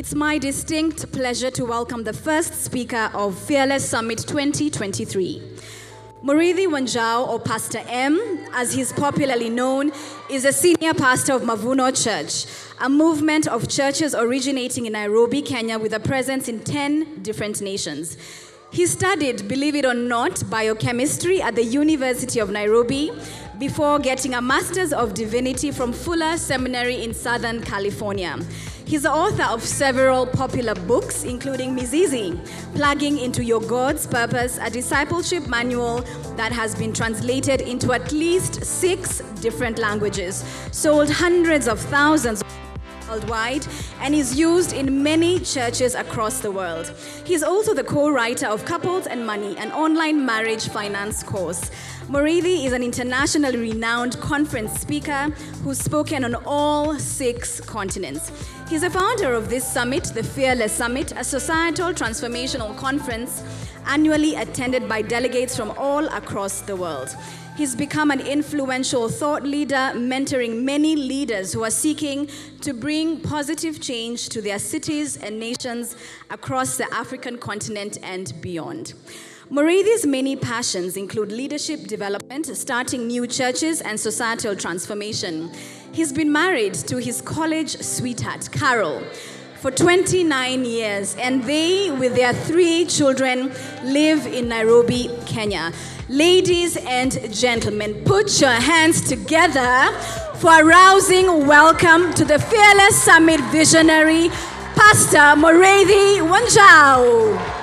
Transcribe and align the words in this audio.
It's 0.00 0.14
my 0.14 0.38
distinct 0.38 1.12
pleasure 1.12 1.50
to 1.50 1.66
welcome 1.66 2.04
the 2.04 2.14
first 2.14 2.54
speaker 2.64 3.10
of 3.12 3.38
Fearless 3.38 3.86
Summit 3.86 4.16
2023. 4.16 5.42
Murithi 6.24 6.66
Wanjau, 6.66 7.28
or 7.28 7.38
Pastor 7.38 7.82
M, 7.86 8.18
as 8.54 8.72
he's 8.72 8.94
popularly 8.94 9.50
known, 9.50 9.92
is 10.30 10.46
a 10.46 10.54
senior 10.54 10.94
pastor 10.94 11.34
of 11.34 11.42
Mavuno 11.42 11.92
Church, 11.92 12.46
a 12.80 12.88
movement 12.88 13.46
of 13.46 13.68
churches 13.68 14.14
originating 14.14 14.86
in 14.86 14.94
Nairobi, 14.94 15.42
Kenya, 15.42 15.78
with 15.78 15.92
a 15.92 16.00
presence 16.00 16.48
in 16.48 16.60
10 16.60 17.22
different 17.22 17.60
nations. 17.60 18.16
He 18.72 18.86
studied, 18.86 19.48
believe 19.48 19.74
it 19.74 19.84
or 19.84 19.92
not, 19.92 20.48
biochemistry 20.48 21.42
at 21.42 21.56
the 21.56 21.64
University 21.64 22.38
of 22.38 22.48
Nairobi 22.48 23.12
before 23.58 23.98
getting 23.98 24.32
a 24.32 24.40
Master's 24.40 24.94
of 24.94 25.12
Divinity 25.12 25.70
from 25.70 25.92
Fuller 25.92 26.38
Seminary 26.38 27.04
in 27.04 27.12
Southern 27.12 27.60
California. 27.60 28.38
He's 28.84 29.02
the 29.02 29.12
author 29.12 29.44
of 29.44 29.62
several 29.62 30.26
popular 30.26 30.74
books, 30.74 31.24
including 31.24 31.76
Mizizi, 31.76 32.38
Plugging 32.74 33.18
into 33.18 33.44
Your 33.44 33.60
God's 33.60 34.06
Purpose, 34.06 34.58
a 34.60 34.70
discipleship 34.70 35.46
manual 35.46 36.00
that 36.36 36.52
has 36.52 36.74
been 36.74 36.92
translated 36.92 37.60
into 37.60 37.92
at 37.92 38.10
least 38.12 38.64
six 38.64 39.20
different 39.40 39.78
languages, 39.78 40.44
sold 40.72 41.10
hundreds 41.10 41.68
of 41.68 41.78
thousands 41.78 42.42
worldwide 43.10 43.66
and 44.00 44.14
is 44.14 44.38
used 44.38 44.72
in 44.72 45.02
many 45.02 45.40
churches 45.40 45.94
across 45.94 46.40
the 46.40 46.50
world. 46.50 46.92
He's 47.24 47.42
also 47.42 47.74
the 47.74 47.84
co 47.84 48.10
writer 48.10 48.46
of 48.46 48.64
Couples 48.64 49.06
and 49.06 49.26
Money, 49.26 49.56
an 49.56 49.72
online 49.72 50.24
marriage 50.24 50.68
finance 50.68 51.22
course. 51.22 51.70
Murithi 52.08 52.64
is 52.66 52.72
an 52.72 52.82
internationally 52.82 53.58
renowned 53.58 54.18
conference 54.20 54.80
speaker 54.80 55.30
who's 55.62 55.78
spoken 55.78 56.24
on 56.24 56.34
all 56.44 56.98
six 56.98 57.60
continents. 57.60 58.32
He's 58.70 58.84
a 58.84 58.88
founder 58.88 59.34
of 59.34 59.50
this 59.50 59.66
summit, 59.66 60.04
the 60.14 60.22
Fearless 60.22 60.72
Summit, 60.72 61.12
a 61.16 61.24
societal 61.24 61.92
transformational 61.92 62.76
conference 62.76 63.42
annually 63.84 64.36
attended 64.36 64.88
by 64.88 65.02
delegates 65.02 65.56
from 65.56 65.72
all 65.76 66.06
across 66.06 66.60
the 66.60 66.76
world. 66.76 67.16
He's 67.56 67.74
become 67.74 68.12
an 68.12 68.20
influential 68.20 69.08
thought 69.08 69.42
leader, 69.42 69.90
mentoring 69.96 70.62
many 70.62 70.94
leaders 70.94 71.52
who 71.52 71.64
are 71.64 71.70
seeking 71.72 72.28
to 72.60 72.72
bring 72.72 73.18
positive 73.18 73.80
change 73.80 74.28
to 74.28 74.40
their 74.40 74.60
cities 74.60 75.16
and 75.16 75.40
nations 75.40 75.96
across 76.30 76.76
the 76.76 76.86
African 76.94 77.38
continent 77.38 77.98
and 78.04 78.32
beyond. 78.40 78.94
Murithi's 79.50 80.06
many 80.06 80.36
passions 80.36 80.96
include 80.96 81.32
leadership 81.32 81.88
development, 81.88 82.46
starting 82.56 83.08
new 83.08 83.26
churches, 83.26 83.80
and 83.80 83.98
societal 83.98 84.54
transformation. 84.54 85.50
He's 85.92 86.12
been 86.12 86.30
married 86.30 86.74
to 86.74 86.98
his 86.98 87.20
college 87.20 87.76
sweetheart, 87.82 88.48
Carol, 88.52 89.02
for 89.56 89.72
29 89.72 90.64
years, 90.64 91.16
and 91.16 91.42
they, 91.42 91.90
with 91.90 92.14
their 92.14 92.32
three 92.32 92.84
children, 92.84 93.52
live 93.82 94.24
in 94.24 94.48
Nairobi, 94.48 95.10
Kenya. 95.26 95.72
Ladies 96.08 96.76
and 96.76 97.34
gentlemen, 97.34 98.04
put 98.04 98.40
your 98.40 98.50
hands 98.50 99.00
together 99.08 99.92
for 100.36 100.60
a 100.60 100.64
rousing 100.64 101.46
welcome 101.48 102.14
to 102.14 102.24
the 102.24 102.38
Fearless 102.38 103.02
Summit 103.02 103.40
visionary, 103.50 104.28
Pastor 104.76 105.34
Murithi 105.40 106.20
Wanjau. 106.20 107.59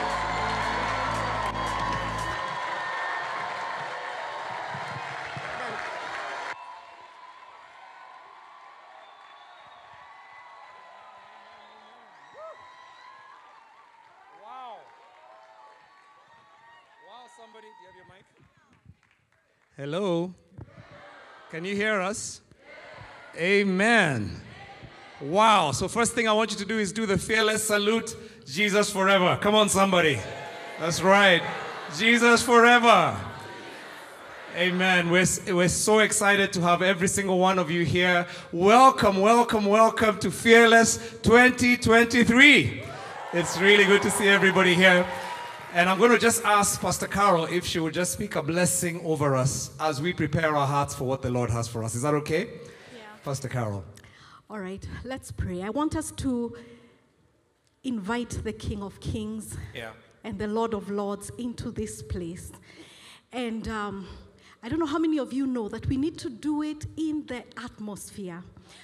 Hello? 19.78 20.34
Can 21.52 21.64
you 21.64 21.76
hear 21.76 22.02
us? 22.02 22.42
Amen. 23.38 24.42
Wow. 25.22 25.72
So, 25.72 25.88
first 25.88 26.14
thing 26.14 26.28
I 26.28 26.34
want 26.34 26.50
you 26.50 26.58
to 26.58 26.66
do 26.66 26.80
is 26.80 26.92
do 26.92 27.06
the 27.06 27.16
fearless 27.16 27.68
salute 27.68 28.16
Jesus 28.44 28.90
forever. 28.90 29.38
Come 29.40 29.54
on, 29.54 29.70
somebody. 29.70 30.20
That's 30.80 31.04
right. 31.04 31.44
Jesus 31.96 32.42
forever. 32.42 33.16
Amen. 34.56 35.12
We're, 35.12 35.28
we're 35.50 35.68
so 35.68 36.00
excited 36.00 36.52
to 36.54 36.62
have 36.62 36.82
every 36.82 37.08
single 37.08 37.38
one 37.38 37.59
of 37.59 37.70
you 37.70 37.86
here. 37.86 38.26
Welcome, 38.52 39.22
welcome, 39.22 39.66
welcome 39.68 40.18
to 40.22 40.32
Fearless 40.32 41.20
2023. 41.22 42.84
It's 43.32 43.59
really 43.59 43.86
good 43.86 44.02
to 44.02 44.09
see 44.09 44.28
everybody 44.28 44.74
here. 44.74 45.06
And 45.78 45.88
I'm 45.88 46.00
going 46.00 46.10
to 46.10 46.18
just 46.18 46.44
ask 46.44 46.82
Pastor 46.82 47.06
Carol 47.06 47.46
if 47.46 47.64
she 47.64 47.78
would 47.78 47.94
just 47.94 48.14
speak 48.14 48.36
a 48.36 48.42
blessing 48.42 49.00
over 49.06 49.36
us 49.36 49.70
as 49.80 50.02
we 50.02 50.12
prepare 50.12 50.56
our 50.56 50.66
hearts 50.66 50.96
for 50.96 51.04
what 51.04 51.22
the 51.22 51.30
Lord 51.30 51.52
has 51.52 51.68
for 51.68 51.84
us. 51.84 51.94
Is 51.94 52.02
that 52.02 52.16
okay? 52.16 52.46
Yeah. 52.96 53.02
Pastor 53.24 53.48
Carol. 53.48 53.86
All 54.50 54.58
right, 54.58 54.84
let's 55.04 55.32
pray. 55.32 55.62
I 55.62 55.70
want 55.70 55.96
us 55.96 56.10
to 56.14 56.58
invite 57.84 58.40
the 58.44 58.54
King 58.54 58.82
of 58.82 59.00
Kings 59.02 59.56
yeah. 59.76 59.92
and 60.24 60.40
the 60.40 60.48
Lord 60.48 60.74
of 60.74 60.90
Lords 60.90 61.30
into 61.38 61.70
this 61.70 62.02
place. 62.02 62.52
And 63.32 63.68
um, 63.68 64.08
I 64.64 64.70
don't 64.70 64.80
know 64.80 64.88
how 64.88 64.98
many 64.98 65.20
of 65.20 65.32
you 65.32 65.46
know 65.46 65.70
that 65.70 65.86
we 65.86 65.96
need 65.96 66.18
to 66.18 66.32
do 66.32 66.64
it 66.64 66.88
in 66.98 67.24
the 67.28 67.44
atmosphere. 67.56 68.44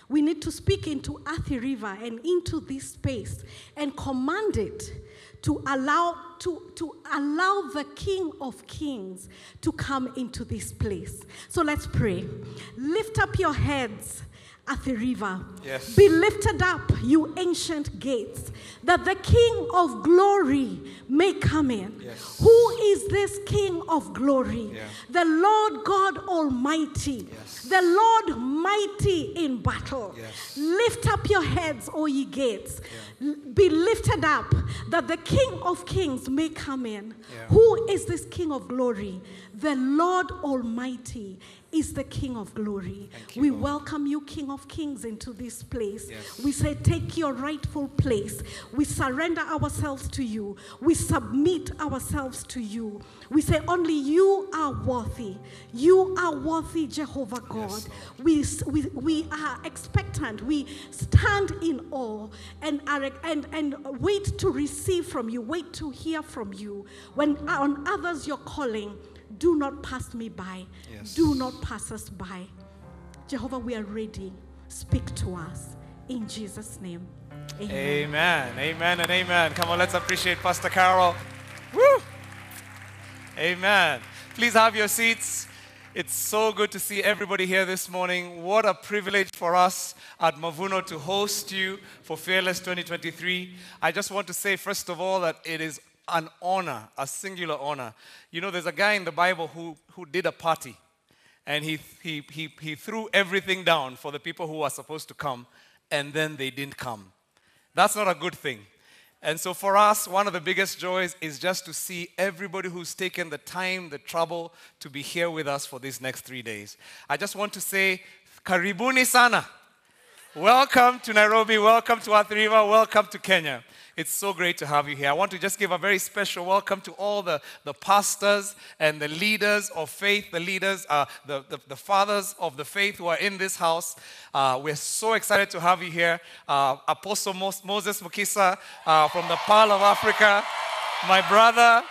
We 0.09 0.21
need 0.21 0.43
to 0.43 0.51
speak 0.51 0.85
into 0.85 1.19
Athi 1.25 1.57
River 1.57 1.97
and 2.03 2.19
into 2.23 2.59
this 2.59 2.91
space 2.91 3.43
and 3.75 3.97
command 3.97 4.57
it 4.57 4.93
to 5.41 5.61
allow 5.67 6.15
to, 6.43 6.61
to 6.75 6.93
allow 7.13 7.69
the 7.73 7.85
king 7.95 8.29
of 8.41 8.67
kings 8.67 9.29
to 9.61 9.71
come 9.71 10.11
into 10.17 10.43
this 10.43 10.73
place. 10.73 11.21
So 11.47 11.61
let's 11.61 11.87
pray. 11.87 12.27
Lift 12.75 13.17
up 13.19 13.39
your 13.39 13.53
heads 13.53 14.23
Athi 14.65 14.93
River. 14.95 15.41
Yes. 15.63 15.93
Be 15.95 16.07
lifted 16.07 16.61
up, 16.61 16.89
you 17.03 17.33
ancient 17.37 17.99
gates, 17.99 18.49
that 18.83 19.03
the 19.03 19.15
King 19.15 19.67
of 19.73 20.03
glory 20.03 20.79
may 21.09 21.33
come 21.33 21.69
in. 21.69 21.99
Yes. 22.01 22.37
Who 22.39 22.69
is 22.81 23.05
this 23.07 23.39
King 23.45 23.81
of 23.89 24.13
glory? 24.13 24.71
Yeah. 24.73 24.83
The 25.09 25.25
Lord 25.25 25.83
God 25.83 26.17
Almighty, 26.29 27.27
Yes. 27.29 27.63
the 27.63 27.81
Lord 27.81 28.37
mighty 28.39 29.33
in 29.35 29.61
battle. 29.61 30.15
Lift 30.55 31.09
up 31.11 31.29
your 31.29 31.43
heads, 31.43 31.89
O 31.93 32.05
ye 32.05 32.23
gates. 32.23 32.79
L- 33.21 33.35
Be 33.53 33.69
lifted 33.69 34.23
up, 34.23 34.53
that 34.89 35.09
the 35.09 35.17
King 35.17 35.59
of 35.63 35.85
kings 35.85 36.29
may 36.29 36.47
come 36.47 36.85
in. 36.85 37.13
Yeah. 37.33 37.47
Who 37.47 37.85
is 37.89 38.05
this 38.05 38.25
King 38.31 38.53
of 38.53 38.69
glory? 38.69 39.19
The 39.53 39.75
Lord 39.75 40.31
Almighty 40.43 41.37
is 41.73 41.93
the 41.93 42.03
King 42.03 42.37
of 42.37 42.53
glory. 42.53 43.09
You, 43.33 43.41
we 43.41 43.49
Lord. 43.49 43.63
welcome 43.63 44.05
you, 44.05 44.21
King 44.21 44.51
of 44.51 44.67
Kings, 44.67 45.05
into 45.05 45.33
this 45.33 45.63
place. 45.63 46.09
Yes. 46.09 46.39
We 46.43 46.51
say, 46.51 46.75
take 46.75 47.17
your 47.17 47.33
rightful 47.33 47.87
place. 47.89 48.43
We 48.73 48.85
surrender 48.85 49.41
ourselves 49.41 50.07
to 50.09 50.23
you. 50.23 50.55
We 50.81 50.93
submit 50.93 51.71
ourselves 51.79 52.43
to 52.45 52.61
you. 52.61 53.01
We 53.29 53.41
say, 53.41 53.61
only 53.67 53.93
you 53.93 54.49
are 54.53 54.73
worthy. 54.83 55.37
You 55.73 56.15
are 56.17 56.35
worthy, 56.35 56.87
Jehovah 56.87 57.41
God. 57.47 57.83
Yes, 58.25 58.63
we, 58.65 58.83
we, 58.83 58.89
we 58.93 59.27
are 59.31 59.59
expectant. 59.65 60.43
We 60.43 60.67
stand 60.91 61.51
in 61.61 61.87
awe 61.91 62.27
and, 62.61 62.81
are, 62.87 63.09
and, 63.23 63.47
and 63.51 63.75
wait 63.99 64.37
to 64.39 64.49
receive 64.49 65.05
from 65.07 65.29
you, 65.29 65.41
wait 65.41 65.73
to 65.73 65.89
hear 65.89 66.21
from 66.21 66.53
you. 66.53 66.85
When 67.15 67.37
on 67.49 67.87
others 67.87 68.27
you're 68.27 68.37
calling, 68.37 68.97
do 69.37 69.55
not 69.55 69.83
pass 69.83 70.13
me 70.13 70.29
by. 70.29 70.65
Yes. 70.91 71.15
Do 71.15 71.35
not 71.35 71.61
pass 71.61 71.91
us 71.91 72.09
by. 72.09 72.47
Jehovah, 73.27 73.59
we 73.59 73.75
are 73.75 73.83
ready. 73.83 74.33
Speak 74.67 75.13
to 75.15 75.35
us. 75.35 75.75
In 76.09 76.27
Jesus' 76.27 76.79
name. 76.81 77.07
Amen. 77.59 77.71
Amen. 77.71 78.59
Amen 78.59 78.99
and 78.99 79.09
amen. 79.09 79.53
Come 79.53 79.69
on, 79.69 79.79
let's 79.79 79.93
appreciate 79.93 80.39
Pastor 80.39 80.69
Carol. 80.69 81.15
Woo! 81.73 82.01
Amen. 83.37 84.01
Please 84.35 84.53
have 84.53 84.75
your 84.75 84.87
seats. 84.87 85.47
It's 85.95 86.13
so 86.15 86.51
good 86.51 86.71
to 86.71 86.79
see 86.79 87.03
everybody 87.03 87.45
here 87.45 87.65
this 87.65 87.87
morning. 87.87 88.41
What 88.41 88.65
a 88.65 88.73
privilege 88.73 89.29
for 89.33 89.55
us 89.55 89.93
at 90.19 90.35
Mavuno 90.37 90.83
to 90.87 90.97
host 90.97 91.51
you 91.51 91.77
for 92.01 92.17
Fearless 92.17 92.59
2023. 92.59 93.53
I 93.79 93.91
just 93.91 94.09
want 94.09 94.25
to 94.27 94.33
say, 94.33 94.55
first 94.55 94.89
of 94.89 94.99
all, 94.99 95.21
that 95.21 95.37
it 95.45 95.61
is 95.61 95.79
an 96.07 96.29
honor, 96.41 96.87
a 96.97 97.07
singular 97.07 97.57
honor. 97.59 97.93
You 98.31 98.41
know, 98.41 98.51
there's 98.51 98.65
a 98.65 98.71
guy 98.71 98.93
in 98.93 99.05
the 99.05 99.11
Bible 99.11 99.47
who, 99.47 99.75
who 99.91 100.05
did 100.05 100.25
a 100.25 100.31
party 100.31 100.75
and 101.45 101.63
he, 101.63 101.79
he, 102.01 102.23
he, 102.31 102.49
he 102.61 102.75
threw 102.75 103.09
everything 103.13 103.63
down 103.63 103.95
for 103.95 104.11
the 104.11 104.19
people 104.19 104.47
who 104.47 104.59
were 104.59 104.69
supposed 104.69 105.07
to 105.09 105.13
come, 105.13 105.45
and 105.91 106.13
then 106.13 106.37
they 106.37 106.49
didn't 106.49 106.77
come. 106.77 107.11
That's 107.75 107.95
not 107.95 108.07
a 108.07 108.15
good 108.15 108.35
thing. 108.35 108.59
And 109.21 109.39
so, 109.39 109.53
for 109.53 109.77
us, 109.77 110.07
one 110.07 110.27
of 110.27 110.33
the 110.33 110.41
biggest 110.41 110.79
joys 110.79 111.15
is 111.21 111.39
just 111.39 111.65
to 111.65 111.73
see 111.73 112.09
everybody 112.17 112.69
who's 112.69 112.93
taken 112.93 113.29
the 113.29 113.37
time, 113.37 113.89
the 113.89 113.97
trouble 113.97 114.53
to 114.81 114.89
be 114.89 115.01
here 115.01 115.29
with 115.29 115.47
us 115.47 115.65
for 115.65 115.79
these 115.79 116.01
next 116.01 116.21
three 116.21 116.41
days. 116.41 116.77
I 117.09 117.15
just 117.15 117.35
want 117.35 117.53
to 117.53 117.61
say, 117.61 118.01
Karibuni 118.45 119.05
sana. 119.05 119.47
Welcome 120.35 120.99
to 121.01 121.13
Nairobi. 121.13 121.57
Welcome 121.57 121.99
to 122.01 122.13
Athi 122.15 122.47
Welcome 122.47 123.07
to 123.11 123.19
Kenya. 123.19 123.63
It's 123.95 124.11
so 124.11 124.33
great 124.33 124.57
to 124.57 124.65
have 124.65 124.89
you 124.89 124.95
here. 124.95 125.09
I 125.09 125.13
want 125.13 125.29
to 125.31 125.37
just 125.37 125.59
give 125.59 125.69
a 125.69 125.77
very 125.77 125.99
special 125.99 126.47
welcome 126.47 126.81
to 126.81 126.93
all 126.93 127.21
the, 127.21 127.39
the 127.63 127.75
pastors 127.75 128.55
and 128.79 128.99
the 128.99 129.07
leaders 129.07 129.69
of 129.75 129.87
faith, 129.87 130.31
the 130.31 130.39
leaders, 130.39 130.87
uh, 130.89 131.05
the, 131.27 131.45
the, 131.47 131.59
the, 131.67 131.75
fathers 131.75 132.33
of 132.39 132.57
the 132.57 132.65
faith 132.65 132.97
who 132.97 133.05
are 133.05 133.19
in 133.19 133.37
this 133.37 133.55
house. 133.55 133.95
Uh, 134.33 134.59
we're 134.63 134.75
so 134.75 135.13
excited 135.13 135.51
to 135.51 135.59
have 135.59 135.83
you 135.83 135.91
here. 135.91 136.19
Uh, 136.47 136.77
Apostle 136.87 137.35
Moses 137.35 138.01
Mukisa 138.01 138.57
uh, 138.87 139.07
from 139.09 139.27
the 139.27 139.35
Pearl 139.45 139.71
of 139.71 139.81
Africa, 139.83 140.43
my 141.07 141.21
brother, 141.29 141.85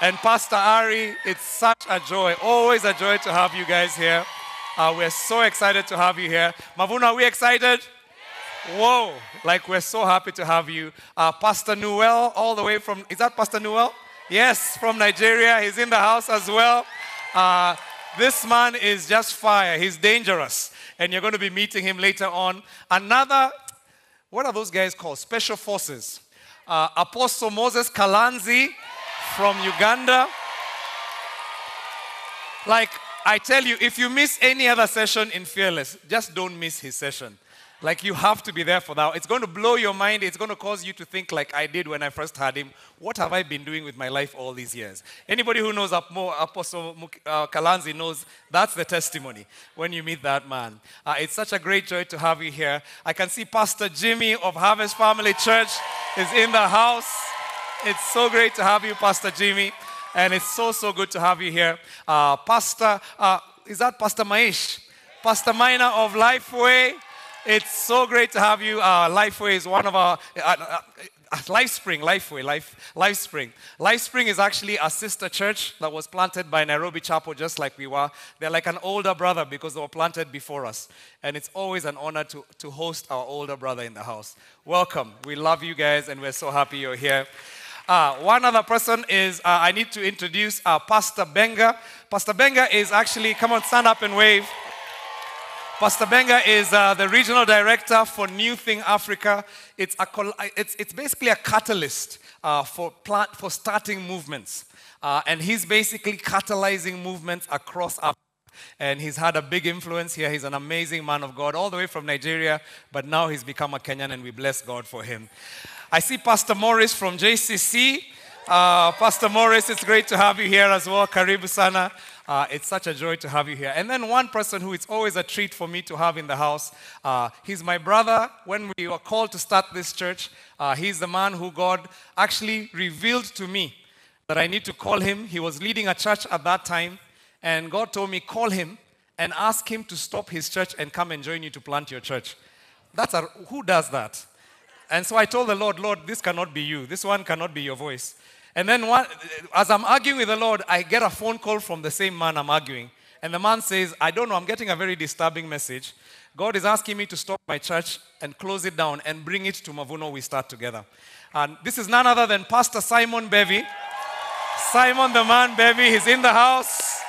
and 0.00 0.16
Pastor 0.16 0.56
Ari. 0.56 1.14
It's 1.26 1.42
such 1.42 1.84
a 1.90 2.00
joy, 2.00 2.36
always 2.40 2.84
a 2.84 2.94
joy 2.94 3.18
to 3.18 3.32
have 3.32 3.54
you 3.54 3.66
guys 3.66 3.94
here. 3.94 4.24
Uh, 4.78 4.94
we're 4.96 5.10
so 5.10 5.42
excited 5.42 5.86
to 5.88 5.96
have 5.98 6.18
you 6.18 6.30
here. 6.30 6.54
Mavuno, 6.78 7.02
are 7.02 7.14
we 7.16 7.26
excited? 7.26 7.80
Whoa, 8.76 9.14
like 9.44 9.66
we're 9.66 9.80
so 9.80 10.04
happy 10.04 10.30
to 10.32 10.44
have 10.44 10.68
you. 10.68 10.92
Uh, 11.16 11.32
Pastor 11.32 11.74
Newell, 11.74 12.32
all 12.36 12.54
the 12.54 12.62
way 12.62 12.78
from, 12.78 13.04
is 13.08 13.16
that 13.16 13.34
Pastor 13.34 13.58
Newell? 13.58 13.94
Yes, 14.28 14.76
from 14.76 14.98
Nigeria. 14.98 15.60
He's 15.62 15.78
in 15.78 15.88
the 15.88 15.96
house 15.96 16.28
as 16.28 16.48
well. 16.48 16.84
Uh, 17.34 17.76
this 18.18 18.46
man 18.46 18.74
is 18.74 19.08
just 19.08 19.34
fire. 19.34 19.78
He's 19.78 19.96
dangerous. 19.96 20.70
And 20.98 21.12
you're 21.12 21.22
going 21.22 21.32
to 21.32 21.38
be 21.38 21.48
meeting 21.48 21.82
him 21.82 21.98
later 21.98 22.26
on. 22.26 22.62
Another, 22.90 23.50
what 24.28 24.44
are 24.44 24.52
those 24.52 24.70
guys 24.70 24.94
called? 24.94 25.16
Special 25.18 25.56
Forces. 25.56 26.20
Uh, 26.66 26.88
Apostle 26.94 27.50
Moses 27.50 27.88
Kalanzi 27.88 28.68
from 29.34 29.56
Uganda. 29.64 30.28
Like, 32.66 32.90
I 33.24 33.38
tell 33.38 33.64
you, 33.64 33.78
if 33.80 33.98
you 33.98 34.10
miss 34.10 34.38
any 34.42 34.68
other 34.68 34.86
session 34.86 35.30
in 35.30 35.46
Fearless, 35.46 35.96
just 36.06 36.34
don't 36.34 36.58
miss 36.58 36.80
his 36.80 36.96
session. 36.96 37.38
Like 37.80 38.02
you 38.02 38.12
have 38.14 38.42
to 38.42 38.52
be 38.52 38.64
there 38.64 38.80
for 38.80 38.96
that. 38.96 39.14
It's 39.14 39.26
going 39.26 39.40
to 39.40 39.46
blow 39.46 39.76
your 39.76 39.94
mind. 39.94 40.24
It's 40.24 40.36
going 40.36 40.48
to 40.48 40.56
cause 40.56 40.84
you 40.84 40.92
to 40.94 41.04
think 41.04 41.30
like 41.30 41.54
I 41.54 41.68
did 41.68 41.86
when 41.86 42.02
I 42.02 42.10
first 42.10 42.36
had 42.36 42.56
him. 42.56 42.70
What 42.98 43.16
have 43.18 43.32
I 43.32 43.44
been 43.44 43.62
doing 43.62 43.84
with 43.84 43.96
my 43.96 44.08
life 44.08 44.34
all 44.36 44.52
these 44.52 44.74
years? 44.74 45.04
Anybody 45.28 45.60
who 45.60 45.72
knows 45.72 45.92
Apostle 45.92 46.96
uh, 47.24 47.46
Kalanzi 47.46 47.94
knows 47.94 48.26
that's 48.50 48.74
the 48.74 48.84
testimony 48.84 49.46
when 49.76 49.92
you 49.92 50.02
meet 50.02 50.22
that 50.24 50.48
man. 50.48 50.80
Uh, 51.06 51.14
it's 51.20 51.34
such 51.34 51.52
a 51.52 51.58
great 51.60 51.86
joy 51.86 52.02
to 52.04 52.18
have 52.18 52.42
you 52.42 52.50
here. 52.50 52.82
I 53.06 53.12
can 53.12 53.28
see 53.28 53.44
Pastor 53.44 53.88
Jimmy 53.88 54.34
of 54.34 54.56
Harvest 54.56 54.96
Family 54.96 55.34
Church 55.34 55.70
is 56.16 56.32
in 56.32 56.50
the 56.50 56.66
house. 56.66 57.08
It's 57.84 58.10
so 58.10 58.28
great 58.28 58.56
to 58.56 58.64
have 58.64 58.84
you, 58.84 58.94
Pastor 58.94 59.30
Jimmy. 59.30 59.70
And 60.16 60.34
it's 60.34 60.52
so, 60.52 60.72
so 60.72 60.92
good 60.92 61.12
to 61.12 61.20
have 61.20 61.40
you 61.40 61.52
here. 61.52 61.78
Uh, 62.08 62.36
Pastor, 62.38 63.00
uh, 63.20 63.38
is 63.66 63.78
that 63.78 64.00
Pastor 64.00 64.24
Maish? 64.24 64.80
Pastor 65.22 65.52
Minor 65.52 65.92
of 65.94 66.14
Lifeway. 66.14 66.94
It's 67.46 67.70
so 67.70 68.06
great 68.06 68.32
to 68.32 68.40
have 68.40 68.60
you. 68.60 68.80
Uh, 68.80 69.08
Lifeway 69.08 69.54
is 69.54 69.66
one 69.66 69.86
of 69.86 69.94
our 69.94 70.18
uh, 70.36 70.40
uh, 70.40 70.78
uh 71.30 71.36
LifeSpring, 71.46 72.00
Lifeway, 72.00 72.42
Life, 72.42 72.92
LifeSpring. 72.96 73.52
LifeSpring 73.78 74.26
is 74.26 74.38
actually 74.38 74.78
a 74.82 74.90
sister 74.90 75.28
church 75.28 75.74
that 75.78 75.92
was 75.92 76.06
planted 76.06 76.50
by 76.50 76.64
Nairobi 76.64 77.00
Chapel, 77.00 77.34
just 77.34 77.58
like 77.58 77.76
we 77.78 77.86
were. 77.86 78.10
They're 78.38 78.50
like 78.50 78.66
an 78.66 78.78
older 78.82 79.14
brother 79.14 79.44
because 79.44 79.74
they 79.74 79.80
were 79.80 79.88
planted 79.88 80.32
before 80.32 80.66
us. 80.66 80.88
And 81.22 81.36
it's 81.36 81.50
always 81.54 81.84
an 81.84 81.96
honor 81.96 82.24
to, 82.24 82.44
to 82.58 82.70
host 82.70 83.06
our 83.10 83.24
older 83.24 83.56
brother 83.56 83.82
in 83.82 83.94
the 83.94 84.02
house. 84.02 84.36
Welcome. 84.64 85.12
We 85.24 85.36
love 85.36 85.62
you 85.62 85.74
guys, 85.74 86.08
and 86.08 86.20
we're 86.20 86.32
so 86.32 86.50
happy 86.50 86.78
you're 86.78 86.96
here. 86.96 87.26
Uh, 87.88 88.16
one 88.16 88.44
other 88.44 88.62
person 88.62 89.04
is, 89.08 89.40
uh, 89.40 89.60
I 89.62 89.72
need 89.72 89.92
to 89.92 90.06
introduce 90.06 90.60
uh, 90.66 90.78
Pastor 90.78 91.24
Benga. 91.24 91.78
Pastor 92.10 92.34
Benga 92.34 92.74
is 92.74 92.90
actually, 92.90 93.34
come 93.34 93.52
on, 93.52 93.62
stand 93.62 93.86
up 93.86 94.02
and 94.02 94.16
wave. 94.16 94.46
Pastor 95.78 96.06
Benga 96.06 96.40
is 96.44 96.72
uh, 96.72 96.92
the 96.94 97.08
regional 97.08 97.44
director 97.44 98.04
for 98.04 98.26
New 98.26 98.56
Thing 98.56 98.80
Africa. 98.80 99.44
It's, 99.76 99.94
a, 100.00 100.08
it's, 100.56 100.74
it's 100.74 100.92
basically 100.92 101.28
a 101.28 101.36
catalyst 101.36 102.18
uh, 102.42 102.64
for, 102.64 102.90
plant, 102.90 103.36
for 103.36 103.48
starting 103.48 104.02
movements. 104.02 104.64
Uh, 105.00 105.20
and 105.24 105.40
he's 105.40 105.64
basically 105.64 106.16
catalyzing 106.16 107.00
movements 107.00 107.46
across 107.52 107.96
Africa. 107.98 108.18
And 108.80 109.00
he's 109.00 109.16
had 109.16 109.36
a 109.36 109.42
big 109.42 109.66
influence 109.66 110.14
here. 110.14 110.28
He's 110.32 110.42
an 110.42 110.54
amazing 110.54 111.04
man 111.04 111.22
of 111.22 111.36
God, 111.36 111.54
all 111.54 111.70
the 111.70 111.76
way 111.76 111.86
from 111.86 112.06
Nigeria, 112.06 112.60
but 112.90 113.06
now 113.06 113.28
he's 113.28 113.44
become 113.44 113.72
a 113.72 113.78
Kenyan, 113.78 114.10
and 114.10 114.24
we 114.24 114.32
bless 114.32 114.60
God 114.60 114.84
for 114.84 115.04
him. 115.04 115.30
I 115.92 116.00
see 116.00 116.18
Pastor 116.18 116.56
Morris 116.56 116.92
from 116.92 117.18
JCC. 117.18 117.98
Uh, 118.48 118.90
Pastor 118.92 119.28
Morris, 119.28 119.70
it's 119.70 119.84
great 119.84 120.08
to 120.08 120.16
have 120.16 120.40
you 120.40 120.48
here 120.48 120.66
as 120.66 120.88
well. 120.88 121.06
Karibu 121.06 121.48
sana. 121.48 121.92
Uh, 122.28 122.46
it's 122.50 122.68
such 122.68 122.86
a 122.86 122.92
joy 122.92 123.16
to 123.16 123.28
have 123.28 123.48
you 123.48 123.56
here. 123.56 123.72
And 123.74 123.88
then 123.88 124.06
one 124.06 124.28
person 124.28 124.60
who 124.60 124.74
it's 124.74 124.84
always 124.86 125.16
a 125.16 125.22
treat 125.22 125.54
for 125.54 125.66
me 125.66 125.80
to 125.82 125.96
have 125.96 126.18
in 126.18 126.26
the 126.26 126.36
house. 126.36 126.72
Uh, 127.02 127.30
he's 127.42 127.64
my 127.64 127.78
brother. 127.78 128.30
When 128.44 128.70
we 128.76 128.86
were 128.86 128.98
called 128.98 129.32
to 129.32 129.38
start 129.38 129.64
this 129.72 129.94
church, 129.94 130.28
uh, 130.60 130.76
he's 130.76 130.98
the 130.98 131.06
man 131.06 131.32
who 131.32 131.50
God 131.50 131.88
actually 132.18 132.68
revealed 132.74 133.24
to 133.24 133.48
me 133.48 133.74
that 134.26 134.36
I 134.36 134.46
need 134.46 134.66
to 134.66 134.74
call 134.74 135.00
him. 135.00 135.26
He 135.26 135.40
was 135.40 135.62
leading 135.62 135.88
a 135.88 135.94
church 135.94 136.26
at 136.26 136.44
that 136.44 136.66
time, 136.66 136.98
and 137.42 137.70
God 137.70 137.94
told 137.94 138.10
me, 138.10 138.20
call 138.20 138.50
him 138.50 138.76
and 139.16 139.32
ask 139.32 139.66
him 139.66 139.82
to 139.84 139.96
stop 139.96 140.28
his 140.28 140.50
church 140.50 140.74
and 140.78 140.92
come 140.92 141.12
and 141.12 141.22
join 141.22 141.42
you 141.42 141.48
to 141.48 141.60
plant 141.62 141.90
your 141.90 142.00
church. 142.00 142.36
That's 142.94 143.14
a, 143.14 143.22
who 143.48 143.62
does 143.62 143.88
that? 143.88 144.22
And 144.90 145.06
so 145.06 145.16
I 145.16 145.24
told 145.24 145.48
the 145.48 145.54
Lord, 145.54 145.78
Lord, 145.80 146.00
this 146.06 146.20
cannot 146.20 146.52
be 146.52 146.62
you. 146.62 146.86
This 146.86 147.04
one 147.04 147.24
cannot 147.24 147.54
be 147.54 147.62
your 147.62 147.76
voice. 147.76 148.14
And 148.58 148.68
then 148.68 148.88
one, 148.88 149.06
as 149.54 149.70
I'm 149.70 149.84
arguing 149.84 150.18
with 150.18 150.26
the 150.26 150.34
Lord, 150.34 150.62
I 150.68 150.82
get 150.82 151.00
a 151.00 151.10
phone 151.10 151.38
call 151.38 151.60
from 151.60 151.80
the 151.80 151.92
same 151.92 152.18
man 152.18 152.36
I'm 152.36 152.50
arguing. 152.50 152.90
And 153.22 153.32
the 153.32 153.38
man 153.38 153.62
says, 153.62 153.94
I 154.00 154.10
don't 154.10 154.28
know, 154.28 154.34
I'm 154.34 154.46
getting 154.46 154.68
a 154.68 154.74
very 154.74 154.96
disturbing 154.96 155.48
message. 155.48 155.92
God 156.36 156.56
is 156.56 156.64
asking 156.64 156.96
me 156.96 157.06
to 157.06 157.16
stop 157.16 157.40
my 157.46 157.58
church 157.58 158.00
and 158.20 158.36
close 158.36 158.64
it 158.64 158.76
down 158.76 159.00
and 159.06 159.24
bring 159.24 159.46
it 159.46 159.54
to 159.54 159.70
Mavuno. 159.70 160.10
We 160.10 160.22
start 160.22 160.48
together. 160.48 160.84
And 161.32 161.56
this 161.62 161.78
is 161.78 161.86
none 161.86 162.04
other 162.08 162.26
than 162.26 162.44
Pastor 162.46 162.80
Simon 162.80 163.28
Mbevi. 163.28 163.64
Simon 164.72 165.12
the 165.12 165.22
man, 165.22 165.54
Mbevi, 165.54 165.92
he's 165.92 166.08
in 166.08 166.20
the 166.20 166.32
house. 166.32 167.00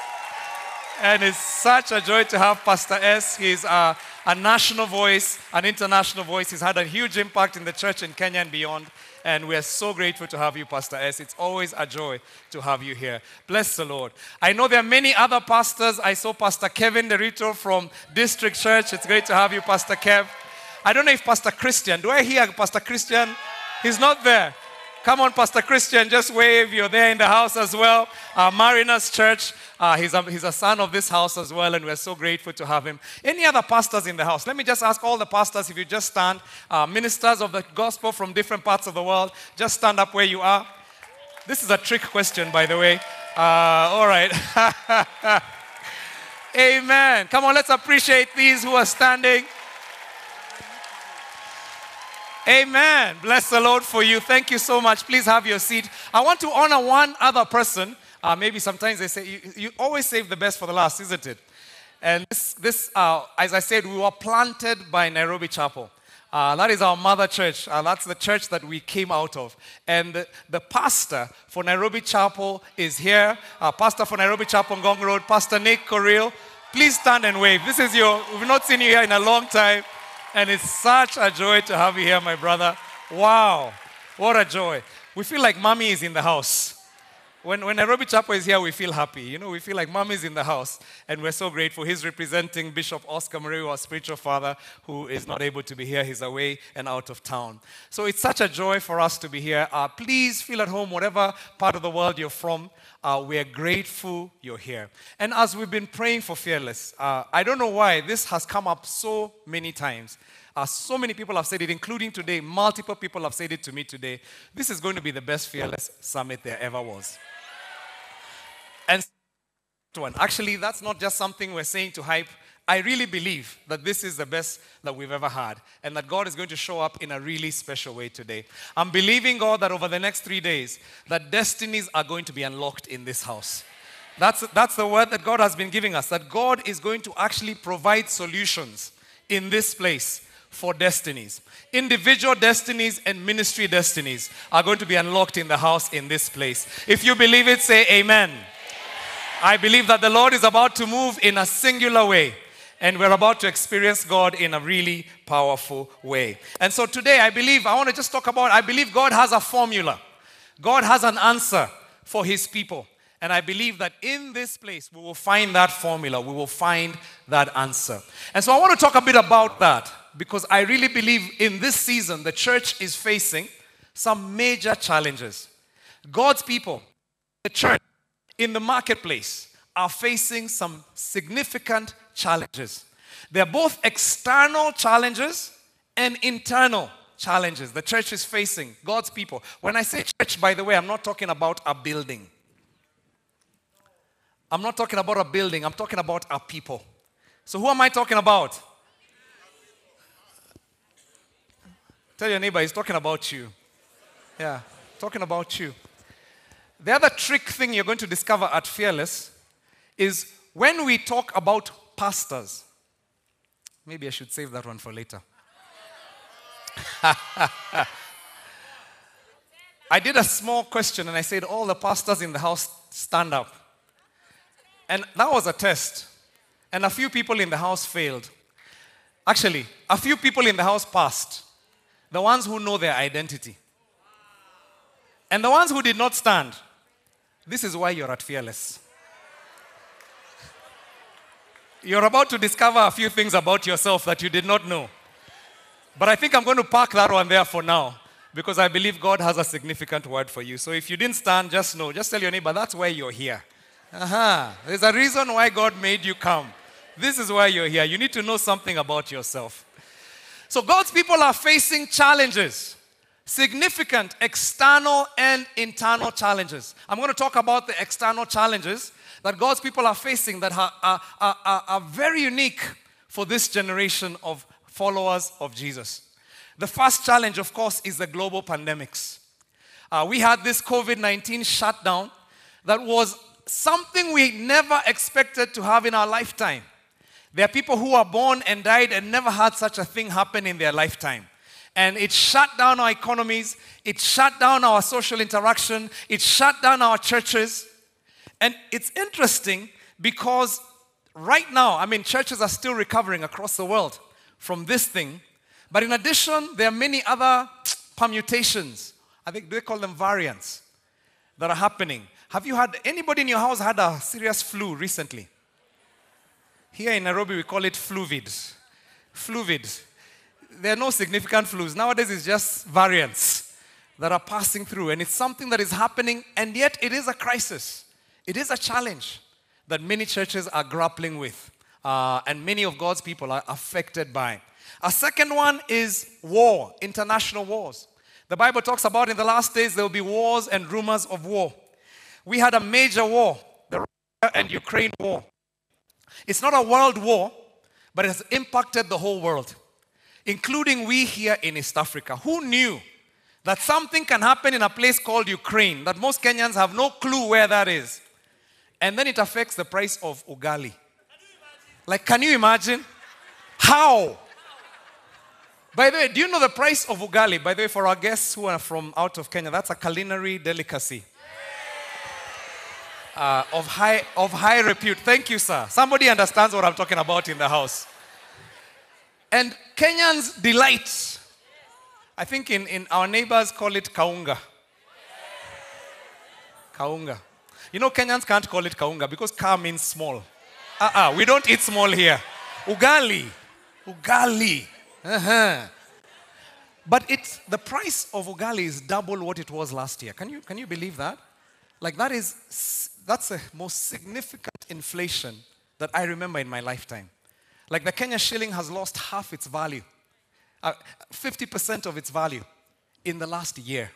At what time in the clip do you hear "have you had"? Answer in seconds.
312.29-312.77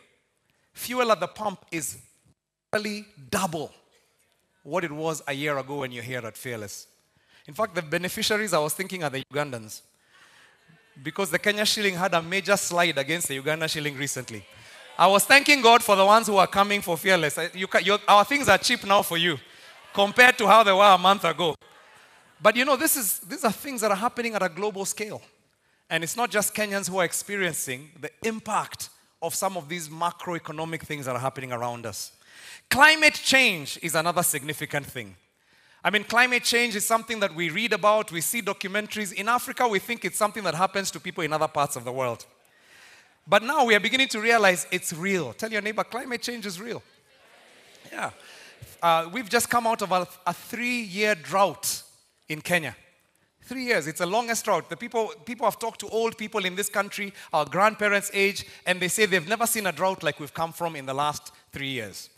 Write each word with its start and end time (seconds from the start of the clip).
Fuel 0.74 1.12
at 1.12 1.20
the 1.20 1.27
pump 1.27 1.63
is 1.72 2.00
really 2.74 3.05
double 3.29 3.72
what 4.63 4.84
it 4.84 4.91
was 4.91 5.22
a 5.27 5.34
year 5.34 5.60
ago 5.60 5.82
when 5.82 5.91
you're 5.91 6.01
here 6.01 6.25
at 6.25 6.36
Fearless. 6.36 6.88
In 7.48 7.53
fact, 7.53 7.75
the 7.75 7.84
beneficiaries 7.84 8.51
I 8.51 8.58
was 8.58 8.74
thinking 8.74 9.03
are 9.03 9.12
the 9.12 9.24
Ugandans. 9.32 9.82
Because 11.03 11.29
the 11.29 11.38
Kenya 11.38 11.65
shilling 11.65 11.93
had 11.93 12.15
a 12.15 12.22
major 12.24 12.58
slide 12.58 12.98
against 12.98 13.27
the 13.27 13.36
Uganda 13.36 13.67
shilling 13.67 13.96
recently. 13.96 14.43
I 14.97 15.07
was 15.07 15.25
thanking 15.25 15.62
God 15.62 15.81
for 15.83 15.95
the 15.95 16.05
ones 16.05 16.27
who 16.27 16.38
are 16.38 16.47
coming 16.47 16.81
for 16.81 16.97
Fearless. 16.97 17.38
You, 17.53 17.67
your- 17.81 18.00
our 18.07 18.23
things 18.23 18.47
are 18.47 18.57
cheap 18.57 18.85
now 18.85 19.01
for 19.01 19.17
you 19.17 19.38
compared 19.93 20.38
to 20.38 20.47
how 20.47 20.63
they 20.63 20.71
were 20.71 20.83
a 20.93 20.97
month 20.97 21.23
ago. 21.25 21.55
But 22.41 22.55
you 22.55 22.65
know, 22.65 22.75
this 22.75 22.95
is, 22.95 23.19
these 23.19 23.43
are 23.43 23.51
things 23.51 23.81
that 23.81 23.91
are 23.91 23.97
happening 23.97 24.35
at 24.35 24.43
a 24.43 24.50
global 24.50 24.85
scale. 24.85 25.21
And 25.89 26.03
it's 26.03 26.15
not 26.15 26.29
just 26.29 26.53
Kenyans 26.53 26.89
who 26.89 26.97
are 26.97 27.05
experiencing 27.05 27.89
the 28.00 28.09
impact 28.23 28.89
of 29.21 29.33
some 29.33 29.57
of 29.57 29.69
these 29.69 29.89
macroeconomic 29.89 30.81
things 30.81 31.05
that 31.05 31.15
are 31.15 31.19
happening 31.19 31.51
around 31.51 31.85
us. 31.85 32.12
Climate 32.69 33.13
change 33.13 33.79
is 33.81 33.95
another 33.95 34.23
significant 34.23 34.85
thing. 34.85 35.15
I 35.83 35.89
mean, 35.89 36.03
climate 36.03 36.43
change 36.43 36.75
is 36.75 36.85
something 36.85 37.19
that 37.19 37.35
we 37.35 37.50
read 37.50 37.73
about, 37.73 38.12
we 38.12 38.21
see 38.21 38.41
documentaries. 38.41 39.13
In 39.13 39.27
Africa, 39.27 39.67
we 39.67 39.79
think 39.79 40.05
it's 40.05 40.17
something 40.17 40.43
that 40.43 40.55
happens 40.55 40.89
to 40.91 41.00
people 41.00 41.23
in 41.23 41.33
other 41.33 41.47
parts 41.47 41.75
of 41.75 41.83
the 41.83 41.91
world. 41.91 42.25
But 43.27 43.43
now 43.43 43.65
we 43.65 43.75
are 43.75 43.79
beginning 43.79 44.09
to 44.09 44.19
realize 44.19 44.67
it's 44.71 44.93
real. 44.93 45.33
Tell 45.33 45.51
your 45.51 45.61
neighbor, 45.61 45.83
climate 45.83 46.21
change 46.21 46.45
is 46.45 46.59
real. 46.59 46.83
Yeah. 47.91 48.11
Uh, 48.81 49.09
we've 49.13 49.29
just 49.29 49.49
come 49.49 49.65
out 49.65 49.81
of 49.81 49.91
a, 49.91 50.07
a 50.27 50.33
three 50.33 50.81
year 50.81 51.15
drought 51.15 51.83
in 52.27 52.41
Kenya. 52.41 52.75
Three 53.45 53.65
years, 53.65 53.87
it's 53.87 53.99
the 53.99 54.05
longest 54.05 54.45
drought. 54.45 54.69
The 54.69 54.77
people, 54.77 55.11
people 55.25 55.45
have 55.45 55.59
talked 55.59 55.79
to 55.81 55.89
old 55.89 56.17
people 56.17 56.45
in 56.45 56.55
this 56.55 56.69
country, 56.69 57.13
our 57.33 57.45
grandparents' 57.45 58.09
age, 58.13 58.45
and 58.65 58.79
they 58.79 58.87
say 58.87 59.05
they've 59.05 59.27
never 59.27 59.45
seen 59.45 59.67
a 59.67 59.71
drought 59.71 60.01
like 60.01 60.19
we've 60.19 60.33
come 60.33 60.53
from 60.53 60.75
in 60.75 60.85
the 60.85 60.93
last 60.93 61.33
three 61.51 61.67
years. 61.67 62.09